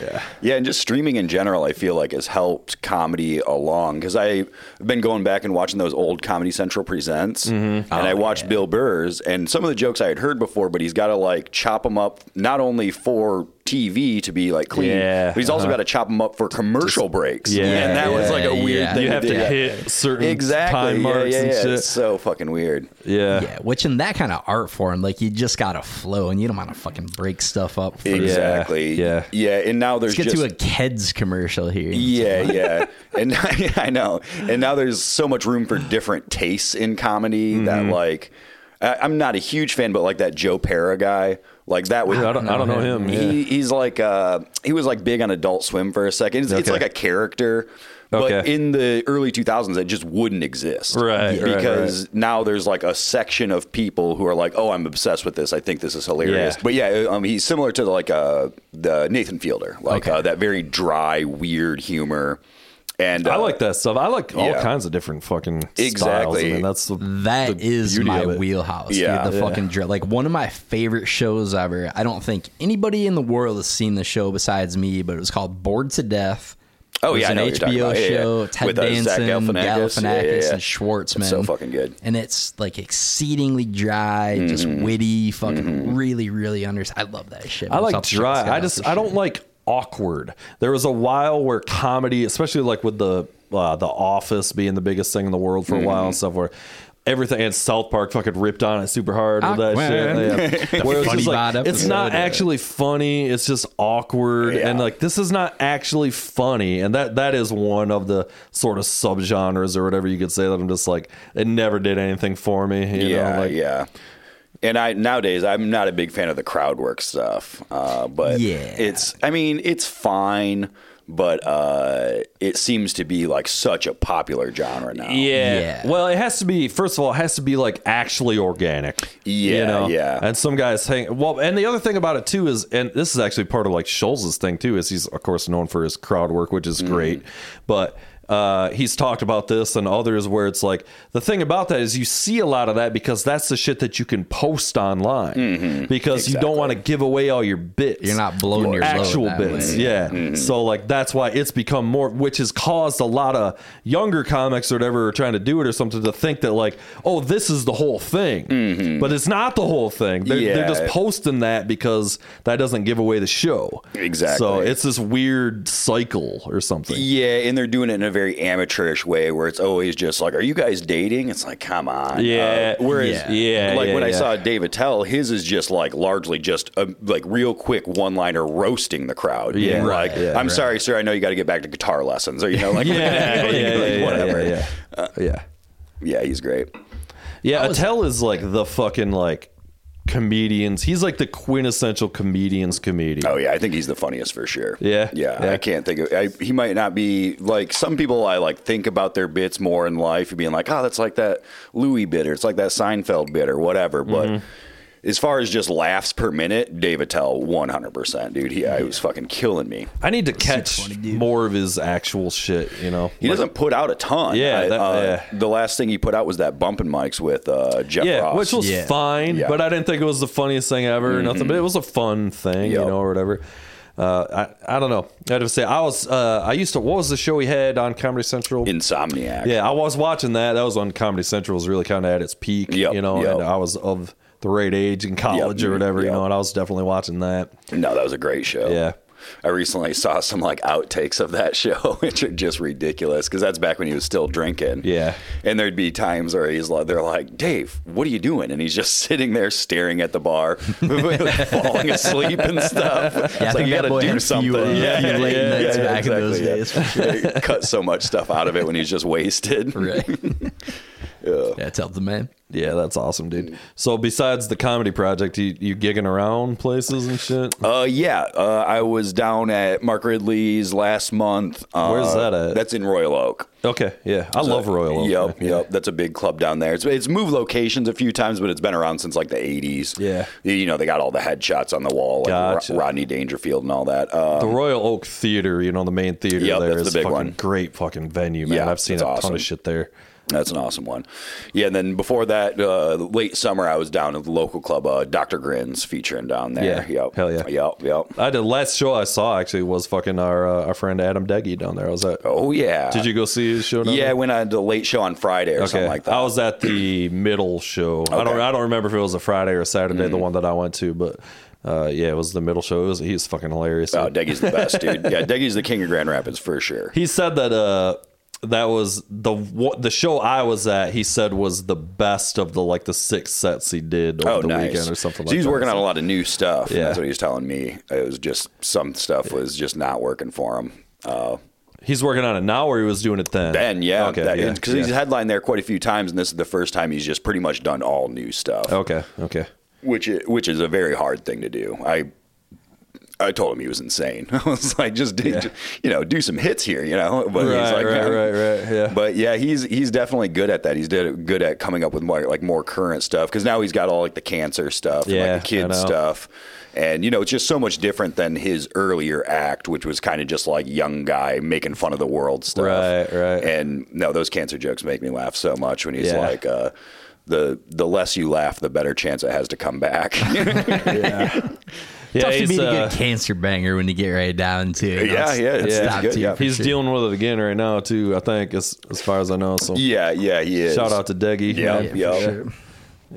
[0.00, 0.22] yeah.
[0.40, 4.48] Yeah, and just streaming in general, I feel like has helped comedy along because I've
[4.84, 7.92] been going back and watching those old Comedy Central presents, Mm-hmm.
[7.92, 10.68] and Oh, I watched Bill Burr's, and some of the jokes I had heard before,
[10.68, 14.68] but he's got to like chop them up not only for TV to be like
[14.68, 15.72] clean, Yeah, but he's also uh-huh.
[15.72, 17.50] got to chop them up for commercial breaks.
[17.50, 18.94] Yeah, and that was like a weird yeah.
[18.94, 19.04] thing.
[19.04, 19.34] You have to do.
[19.34, 19.48] Yeah.
[19.48, 21.62] hit certain exactly time yeah, marks yeah, and yeah.
[21.62, 21.70] shit.
[21.70, 22.88] It's so fucking weird.
[23.06, 23.40] Yeah.
[23.40, 26.46] Yeah, which in that kind of art form, like you just gotta flow, and you
[26.46, 28.00] don't want to fucking break stuff up.
[28.00, 28.94] For, Exactly.
[28.94, 29.24] yeah.
[29.32, 29.60] yeah.
[29.60, 31.90] And now there's Let's get just to a Keds commercial here.
[31.90, 32.86] Yeah, yeah.
[33.18, 33.34] And
[33.76, 34.20] I know.
[34.40, 37.64] And now there's so much room for different tastes in comedy Mm-hmm.
[37.64, 38.30] that like
[38.80, 42.18] I, I'm not a huge fan, but like that Joe Pera guy, like that was
[42.18, 43.08] I don't, I don't know him.
[43.08, 43.20] Yeah.
[43.20, 46.44] he, he's like uh, he was like big on Adult Swim for a second.
[46.44, 46.72] It's, it's Okay.
[46.72, 47.68] like a character,
[48.10, 48.54] but Okay.
[48.54, 52.94] in the early 2000s, it just wouldn't exist, Right, right, Because now there's like a
[52.94, 55.52] section of people who are like, "Oh, I'm obsessed with this.
[55.52, 56.60] I think this is hilarious." Yeah.
[56.62, 60.18] But yeah, um, he's similar to like uh, the Nathan Fielder, like Okay.
[60.18, 62.40] uh, that very dry, weird humor.
[62.98, 63.96] And I uh, like that stuff.
[63.96, 64.62] I like all yeah.
[64.62, 65.78] kinds of different fucking styles.
[65.92, 66.50] Exactly.
[66.50, 68.92] I mean, that's the, That the is my of wheelhouse.
[68.96, 69.24] Yeah.
[69.24, 69.48] dude, the Yeah.
[69.48, 69.88] fucking drill.
[69.88, 71.90] Like one of my favorite shows ever.
[71.94, 75.18] I don't think anybody in the world has seen the show besides me, but it
[75.18, 76.56] was called Bored to Death.
[77.02, 77.96] Oh, It was yeah, I an know you're talking HBO about.
[77.96, 78.08] Yeah, yeah.
[78.22, 78.46] show.
[78.46, 80.02] Ted With, uh, Danson, Zach Galifianakis, Galifianakis.
[80.02, 80.52] Yeah, yeah, yeah.
[80.52, 81.16] and Schwartzman.
[81.20, 81.94] It's so fucking good.
[82.04, 84.84] And it's like exceedingly dry, just Mm-hmm.
[84.84, 86.84] witty, fucking really, really under.
[86.96, 87.72] I love that shit.
[87.72, 88.48] I like dry.
[88.56, 89.16] I just I don't sure.
[89.16, 90.34] like awkward.
[90.60, 94.80] There was a while where comedy, especially like with the uh, the Office being the
[94.80, 96.06] biggest thing in the world for a while Mm-hmm.
[96.06, 96.50] and stuff, where
[97.06, 100.72] everything and South Park fucking ripped on it super hard with that shit.
[100.72, 100.82] Yeah.
[100.84, 103.26] Where it's funny like it's not actually funny.
[103.28, 104.70] It's just awkward Yeah.
[104.70, 106.80] and like this is not actually funny.
[106.80, 110.44] And that that is one of the sort of subgenres or whatever you could say
[110.44, 113.02] that I'm just like it never did anything for me.
[113.02, 113.84] You yeah, know, like, yeah.
[114.64, 118.40] And I nowadays I'm not a big fan of the crowd work stuff, uh, but
[118.40, 118.56] Yeah.
[118.56, 120.70] it's I mean it's fine,
[121.06, 125.10] but uh, it seems to be like such a popular genre now.
[125.10, 125.60] Yeah.
[125.60, 125.86] Yeah.
[125.86, 126.68] Well, it has to be.
[126.68, 129.18] First of all, it has to be like actually organic.
[129.26, 129.88] Yeah, You know?
[129.88, 130.18] yeah.
[130.22, 131.14] And some guys hang.
[131.14, 133.72] Well, and the other thing about it too is, and this is actually part of
[133.74, 136.80] like Schulz's thing too, is he's of course known for his crowd work, which is
[136.82, 137.22] great,
[137.66, 137.96] but.
[138.28, 141.98] Uh, he's talked about this and others where it's like the thing about that is
[141.98, 145.86] you see a lot of that because that's the shit that you can post online
[145.88, 148.02] because you don't want to give away all your bits.
[148.02, 149.72] You're not blowing your load actual that bits.
[149.72, 149.78] way.
[149.78, 150.08] Yeah.
[150.08, 150.34] Mm-hmm.
[150.36, 154.70] So like that's why it's become more, which has caused a lot of younger comics
[154.70, 157.50] or whatever are trying to do it or something to think that like, oh, this
[157.50, 160.24] is the whole thing, but it's not the whole thing.
[160.24, 160.92] They're, they're just Mm-hmm.
[160.92, 163.82] Posting that because that doesn't give away the show.
[163.94, 164.38] Exactly.
[164.38, 166.94] So it's this weird cycle or something.
[166.98, 170.32] Yeah, and they're doing it in a very amateurish way where it's always just like,
[170.32, 172.76] "Are you guys dating?" It's like, "Come on." Yeah.
[172.78, 173.30] Uh, whereas, Yeah.
[173.30, 176.94] Yeah, like yeah, when I saw Dave Attell, his is just like largely just a
[177.02, 179.56] like real quick one-liner roasting the crowd.
[179.56, 179.78] Yeah.
[179.84, 180.50] Right, like, yeah, "I'm right.
[180.50, 180.96] sorry, sir.
[180.96, 182.94] I know you got to get back to guitar lessons," or you know, like, Yeah,
[182.94, 184.42] yeah, like, yeah, yeah, whatever.
[184.42, 185.08] yeah, yeah.
[185.18, 185.42] yeah.
[186.00, 186.74] Yeah, he's great.
[187.42, 189.53] Yeah, Attell is like the fucking like
[190.06, 190.82] comedians.
[190.82, 193.26] He's like the quintessential comedians comedian.
[193.26, 194.76] Oh yeah, I think he's the funniest for sure.
[194.80, 195.10] Yeah?
[195.12, 195.42] yeah.
[195.42, 195.52] Yeah.
[195.52, 196.12] I can't think of.
[196.12, 198.26] I, he might not be like some people.
[198.26, 201.42] I like think about their bits more in life, being like, oh, that's like that
[201.72, 204.04] Louis bit, or it's like that Seinfeld bit, or whatever.
[204.04, 204.44] But Mm-hmm.
[205.04, 208.50] As far as just laughs per minute, Dave Attell, one hundred percent, dude.
[208.52, 209.86] He, he was fucking killing me.
[210.02, 213.10] I need to catch more of his actual shit, you know.
[213.20, 214.36] He doesn't put out a ton.
[214.36, 215.00] Yeah, I- that- uh,
[215.32, 215.38] yeah.
[215.38, 218.36] The last thing he put out was that bumping mics with uh, Jeff yeah, Ross.
[218.38, 218.86] which was Yeah.
[218.86, 219.48] fine, Yeah.
[219.48, 221.46] but I didn't think it was the funniest thing ever or nothing.
[221.46, 223.40] But it was a fun thing, you know, or whatever.
[223.96, 225.06] Uh, I I don't know.
[225.30, 226.80] I have to say, I was uh, I used to.
[226.80, 228.64] What was the show he had on Comedy Central?
[228.66, 229.46] Insomniac.
[229.46, 230.54] yeah, I was watching that.
[230.54, 233.22] That was when Comedy Central was really kind of at its peak, Yep, you know.
[233.22, 233.34] yep.
[233.34, 234.14] And I was of
[234.44, 236.24] the right age in college or Yep, whatever, you know.
[236.24, 237.50] And I was definitely watching that.
[237.72, 238.68] No, that was a great show.
[238.68, 238.92] Yeah.
[239.42, 243.58] I recently saw some like outtakes of that show, which are just ridiculous because that's
[243.58, 244.82] back when he was still drinking.
[244.84, 245.14] Yeah.
[245.42, 248.50] And there'd be times where he's like, they're like, Dave, what are you doing?
[248.50, 253.14] And he's just sitting there staring at the bar, falling asleep and stuff.
[253.14, 254.52] Yeah, it's like, you got to do something.
[254.52, 257.24] few, uh, yeah, yeah, late yeah, nights yeah, back in those exactly, days.
[257.24, 257.40] Yeah.
[257.40, 259.74] Cut so much stuff out of it when he's just wasted.
[259.74, 260.06] Right.
[261.24, 262.28] Yeah, tell the man.
[262.50, 263.58] Yeah, that's awesome, dude.
[263.74, 267.54] So besides the comedy project, you you gigging around places and shit.
[267.64, 271.64] Uh, yeah, uh, I was down at Mark Ridley's last month.
[271.74, 272.54] Uh, Where's that at?
[272.54, 273.50] That's in Royal Oak.
[273.64, 275.08] Okay, yeah, I love Royal Oak.
[275.10, 275.48] Yep, man.
[275.48, 275.70] yep.
[275.70, 276.74] That's a big club down there.
[276.74, 279.98] It's, it's moved locations a few times, but it's been around since like the 80s.
[279.98, 280.26] Yeah.
[280.42, 282.74] You know, they got all the headshots on the wall, like Gotcha.
[282.74, 284.10] Ro- Rodney Dangerfield and all that.
[284.12, 286.98] Uh, The Royal Oak Theater, you know, the main theater Yep, there that's is the
[286.98, 287.30] big fucking one.
[287.38, 288.58] great fucking venue, man.
[288.58, 289.90] Yeah, I've seen it's a ton of shit there.
[290.28, 291.04] That's an awesome one.
[291.52, 294.86] Yeah, and then before that, uh, late summer, I was down at the local club,
[294.86, 295.38] uh, Dr.
[295.38, 296.64] Grins, featuring down there.
[296.64, 297.14] Yeah, Yep.
[297.14, 297.46] hell yeah.
[297.46, 298.18] Yep, yep.
[298.18, 301.58] I did last show I saw actually was fucking our uh, our friend Adam Deggy
[301.58, 301.86] down there.
[301.88, 302.20] I was at.
[302.24, 302.90] Oh, yeah.
[302.90, 303.82] Did you go see his show?
[303.84, 306.14] Yeah, I went on the late show on Friday or something like that.
[306.14, 308.04] I was at the middle show.
[308.10, 310.32] I don't I don't remember if it was a Friday or a Saturday, the one
[310.32, 311.20] that I went to, but
[311.64, 312.84] uh, yeah, it was the middle show.
[312.84, 313.94] It was, he's fucking hilarious.
[313.94, 315.04] Oh, Deggy's the best, dude.
[315.10, 316.90] Yeah, Deggy's the king of Grand Rapids for sure.
[316.94, 317.96] he said that uh
[318.50, 320.92] that was the what the show I was at.
[320.92, 324.42] He said was the best of the like the six sets he did over Oh,
[324.42, 324.70] the nice.
[324.72, 325.50] weekend or something so like he's that.
[325.50, 326.70] working on a lot of new stuff.
[326.70, 326.84] Yeah.
[326.84, 327.78] That's what he was telling me.
[327.90, 330.72] It was just some stuff was just not working for him.
[331.04, 331.36] Uh,
[331.82, 333.52] He's working on it now, or he was doing it then.
[333.52, 334.22] Ben, yeah, Okay.
[334.54, 336.90] because yeah, he's headlined there quite a few times, and this is the first time
[336.90, 339.02] he's just pretty much done all new stuff, Okay.
[339.20, 339.44] Okay.
[339.82, 341.76] which i- which is a very hard thing to do.
[341.84, 342.04] I
[343.24, 344.26] I told him he was insane.
[344.32, 345.40] I was like, just do,
[345.82, 347.28] you know, do some hits here, you know.
[347.32, 348.92] But he's like, right, right, right, yeah.
[348.94, 350.76] But yeah, he's he's definitely good at that.
[350.76, 353.88] He's good at coming up with more like more current stuff because now he's got
[353.88, 356.28] all like the cancer stuff, and, Yeah, like the kid stuff.
[356.76, 360.20] And you know, it's just so much different than his earlier act, which was kind
[360.20, 362.64] of just like young guy making fun of the world stuff.
[362.66, 363.44] Right, right.
[363.44, 366.18] And no, those cancer jokes make me laugh so much when he's Yeah.
[366.18, 366.70] like, uh,
[367.26, 370.14] the the less you laugh, the better chance it has to come back.
[370.84, 371.48] Yeah,
[372.20, 374.86] Tough to he's, be a uh, good cancer banger when you get right down to
[374.88, 375.06] it.
[375.08, 376.36] Yeah, That's- yeah, that's it's top good, yeah.
[376.36, 376.64] he's sure.
[376.64, 378.14] dealing with it again right now too.
[378.14, 379.56] I think as as far as I know.
[379.56, 380.74] So yeah, yeah, he is.
[380.74, 381.54] shout out to Deggy.
[381.54, 381.96] Yeah, man.
[381.96, 382.52] yeah, sure.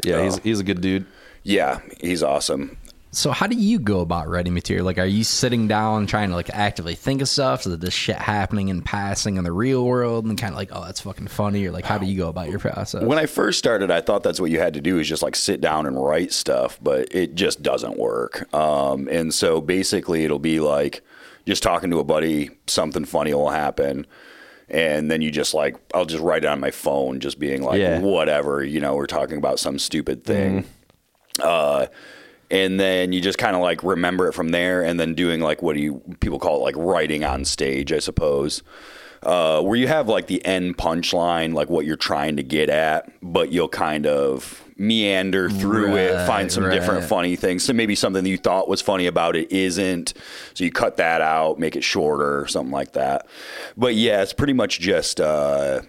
[0.03, 0.23] yeah.
[0.23, 1.05] He's he's a good dude.
[1.43, 2.77] yeah, he's awesome.
[3.17, 4.85] So how do you go about writing material?
[4.85, 7.63] Like, are you sitting down trying to like actively think of stuff?
[7.63, 10.69] So that this shit happening and passing in the real world, and kind of like,
[10.71, 13.03] oh, that's fucking funny, or like, how do you go about your process?
[13.03, 15.35] When I first started, I thought that's what you had to do is just like
[15.35, 18.53] sit down and write stuff, but it just doesn't work.
[18.53, 21.01] Um, and so basically, it'll be like
[21.47, 24.05] just talking to a buddy, something funny will happen.
[24.69, 27.79] And then you just like, I'll just write it on my phone, just being like,
[27.79, 27.99] Yeah.
[27.99, 30.65] whatever, you know, we're talking about some stupid thing.
[31.41, 31.87] Uh,
[32.49, 35.61] and then you just kind of like remember it from there, and then doing like
[35.61, 38.63] what do you people call it like writing on stage, I suppose.
[39.23, 43.11] Uh, where you have like the end punchline, like what you're trying to get at,
[43.23, 47.63] but you'll kind of meander through it, find some different funny things.
[47.63, 50.13] So maybe something that you thought was funny about it isn't.
[50.53, 53.25] So you cut that out, make it shorter, something like that.
[53.75, 55.81] But yeah, it's pretty much just uh,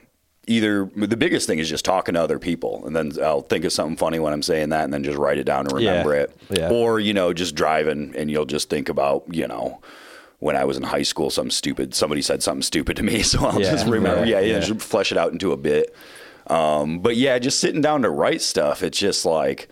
[0.49, 3.73] either the biggest thing is just talking to other people, and then I'll think of
[3.73, 6.23] something funny when I'm saying that, and then just write it down and remember Yeah,
[6.23, 6.37] it.
[6.51, 6.71] yeah.
[6.71, 9.81] Or you know, just driving, and you'll just think about you know.
[10.41, 11.95] When I was in high school, something stupid.
[11.97, 14.21] Somebody said something stupid to me, so I'll Yeah, just remember.
[14.21, 14.61] right, yeah, yeah.
[14.61, 15.93] just flesh it out into a bit.
[16.47, 19.69] Um, but yeah, just sitting down to write stuff, it's just like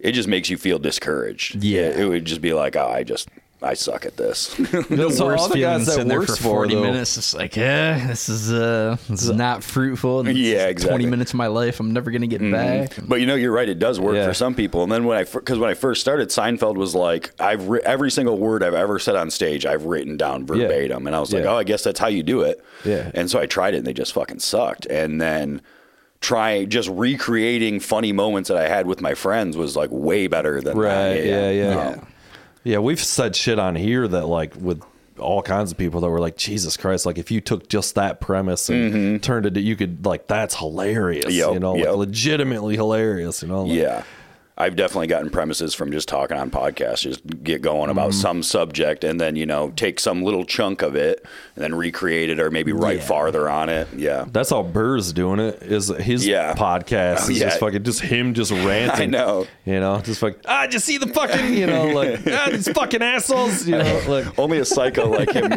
[0.00, 1.62] it just makes you feel discouraged.
[1.62, 1.82] Yeah.
[1.82, 3.28] it, it would just be like, oh, I just
[3.64, 4.54] I suck at this.
[4.56, 7.16] the So all worst the guys that sitting there works for for, 40 though- minutes.
[7.16, 10.22] It's like, yeah, this is uh, this is not fruitful.
[10.24, 10.98] This Yeah, exactly.
[10.98, 12.94] 20 minutes of my life I'm never gonna get back.
[13.06, 13.68] but you know, you're right.
[13.68, 14.26] It does work Yeah.
[14.26, 14.82] for some people.
[14.82, 18.10] And then when I because when I first started, Seinfeld was like, I've ri- every
[18.10, 21.44] single word I've ever said on stage, I've written down verbatim, and I was like,
[21.44, 21.50] Yeah.
[21.50, 22.62] oh, I guess that's how you do it.
[22.84, 23.10] Yeah.
[23.14, 24.86] And so I tried it, and they just fucking sucked.
[24.86, 25.62] And then.
[26.20, 30.60] Trying just recreating funny moments that I had with my friends was like way better
[30.60, 31.14] than Right.
[31.14, 31.26] that.
[31.26, 31.50] Yeah.
[31.50, 31.88] Yeah.
[31.96, 32.06] Um,
[32.64, 32.78] Yeah.
[32.78, 34.82] We've said shit on here that like with
[35.18, 38.20] all kinds of people that were like, Jesus Christ, like if you took just that
[38.20, 41.26] premise and turned it, to, you could like that's hilarious.
[41.26, 41.34] Mm-hmm.
[41.38, 41.88] Yep, you know, yep.
[41.88, 43.42] like legitimately hilarious.
[43.42, 43.64] You know.
[43.64, 44.04] Like, Yeah.
[44.62, 48.20] I've definitely gotten premises from just talking on podcasts, just get going about Mm-hmm.
[48.20, 51.24] some subject and then, you know, take some little chunk of it
[51.56, 53.04] and then recreate it or maybe write Yeah.
[53.06, 53.88] farther on it.
[53.96, 54.24] Yeah.
[54.30, 55.62] That's how Burr's doing it.
[55.62, 56.54] Is his Yeah.
[56.54, 57.46] podcast Oh, is yeah.
[57.48, 59.02] just fucking just him just ranting.
[59.02, 59.46] I know.
[59.64, 63.02] You know, just fucking ah, just see the fucking you know like ah, these fucking
[63.02, 63.66] assholes.
[63.66, 65.52] You know, like Only a psycho like him,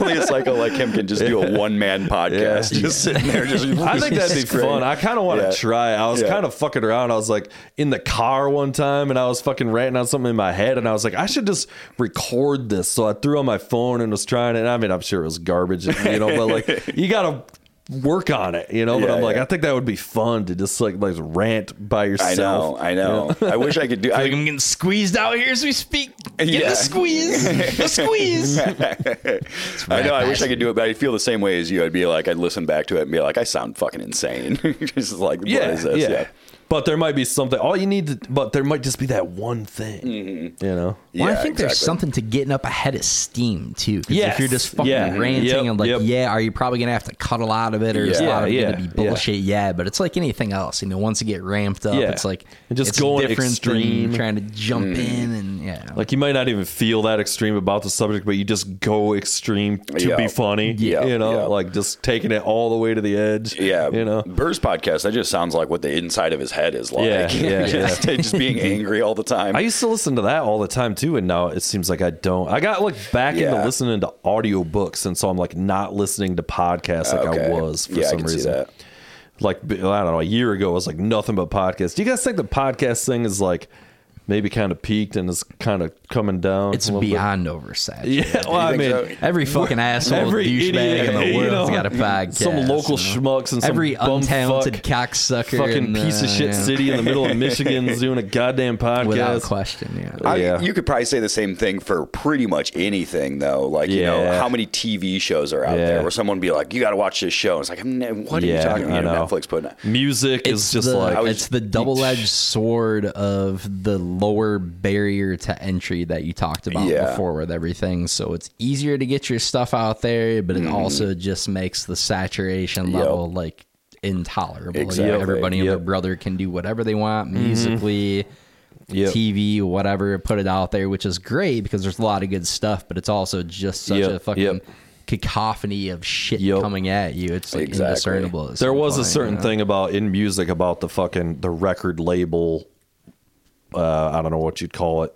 [0.00, 2.72] only a psycho like him can just do a one man podcast.
[2.72, 3.64] Just sitting there, just.
[3.66, 4.82] I think that'd be fun.
[4.82, 5.92] I kind of want to try.
[5.94, 7.10] I was kind of fucking around.
[7.10, 10.30] I was like in the car one time and I was fucking ranting on something
[10.30, 12.90] in my head and I was like, I should just record this.
[12.90, 14.66] So I threw on my phone and was trying it.
[14.66, 17.42] I mean, I'm sure it was garbage, you know, but like you got to
[18.02, 19.00] work on it, you know.
[19.00, 19.42] But I'm like, yeah.
[19.42, 22.78] I think that would be fun to just like like rant by yourself.
[22.82, 23.48] I know, I know.
[23.52, 24.12] I wish I could do.
[24.12, 26.10] I, I'm getting squeezed out here as we speak.
[26.36, 26.68] Get Yeah.
[26.68, 27.44] the squeeze.
[27.78, 28.58] the squeeze.
[29.88, 30.14] I know.
[30.14, 31.82] I wish I could do it, but I feel the same way as you.
[31.82, 34.56] I'd be like, I'd listen back to it and be like, I sound fucking insane.
[34.94, 35.98] just like, what Yeah, is this?
[35.98, 36.26] yeah.
[36.68, 37.58] But there might be something.
[37.58, 40.64] All you need to, but there might just be that one thing, Mm-hmm.
[40.64, 40.96] you know.
[41.14, 44.02] Well, I Yeah, think there's something to getting up ahead of steam too.
[44.08, 44.34] Yes.
[44.34, 45.16] if you're just fucking Yeah.
[45.16, 46.00] ranting Yep, and like, yep.
[46.02, 48.24] yeah, are you probably gonna have to cut a lot of it, or is a
[48.24, 49.36] lot of it yeah, gonna be bullshit?
[49.36, 49.72] Yeah.
[49.72, 50.82] but it's like anything else.
[50.82, 52.10] You know, once you get ramped up, Yeah.
[52.10, 54.10] it's like And just it's going different extreme.
[54.10, 55.22] than trying to jump Mm-hmm.
[55.22, 55.84] in and yeah.
[55.96, 59.14] Like you might not even feel that extreme about the subject, but you just go
[59.14, 60.16] extreme to Yeah.
[60.16, 60.72] be funny.
[60.72, 61.42] Yeah, you know, yeah.
[61.46, 63.58] like just taking it all the way to the edge.
[63.58, 64.22] Yeah, you know.
[64.26, 65.02] Burr's podcast.
[65.02, 67.06] That just sounds like what the inside of his head is like.
[67.06, 69.56] Yeah, yeah, just, just being angry all the time.
[69.56, 72.02] I used to listen to that all the time too, and now it seems like
[72.02, 72.48] I don't.
[72.48, 76.42] I got like back into listening to audiobooks, and so I'm like not listening to
[76.42, 77.46] podcasts like Okay.
[77.46, 78.66] I was for Yeah, some reason.
[79.40, 81.94] Like I don't know, a year ago it was like nothing but podcasts.
[81.94, 83.68] Do you guys think the podcast thing is like
[84.28, 86.74] maybe kind of peaked and is kind of coming down?
[86.74, 87.10] it's a little bit?
[87.10, 88.34] beyond oversaturated.
[88.34, 89.08] Yeah, well, I mean, so?
[89.20, 92.34] Every fucking asshole every douchebag idiot in the you world's know, got a podcast.
[92.34, 93.20] Some local you know?
[93.40, 96.62] schmucks and some every untalented fuck, cocksucker, fucking in the- piece of shit yeah.
[96.62, 99.06] city in the middle of Michigan is doing a goddamn podcast.
[99.06, 99.98] without question.
[100.00, 100.28] Yeah.
[100.28, 100.60] I, Yeah.
[100.60, 103.66] You could probably say the same thing for pretty much anything, though.
[103.66, 105.86] Like, you know, how many TV shows are out Yeah.
[105.86, 107.54] there where someone would be like, you got to watch this show.
[107.54, 107.78] And It's like,
[108.30, 109.04] what are you talking about?
[109.04, 109.26] Know, know.
[109.26, 109.76] Netflix putting it.
[109.84, 116.04] Music is just the, like it's the double-edged sword of the lower barrier to entry
[116.04, 117.10] that you talked about Yeah.
[117.10, 118.06] before with everything.
[118.06, 120.74] So it's easier to get your stuff out there, but it Mm-hmm.
[120.74, 122.94] also just makes the saturation Yep.
[123.00, 123.66] level like
[124.02, 124.80] intolerable.
[124.80, 125.12] Exactly.
[125.12, 128.26] Like, everybody and their brother can do whatever they want musically.
[128.90, 129.12] Yep.
[129.12, 132.46] TV, whatever, put it out there, which is great because there's a lot of good
[132.46, 134.64] stuff, but it's also just such Yep, a fucking yep.
[135.06, 136.62] cacophony of shit Yep.
[136.62, 137.34] coming at you.
[137.34, 137.88] It's like Exactly.
[137.90, 138.46] indiscernible.
[138.48, 139.42] there some was a certain you know?
[139.42, 142.66] thing about in music about the fucking the record label
[143.74, 145.14] uh i don't know what you'd call it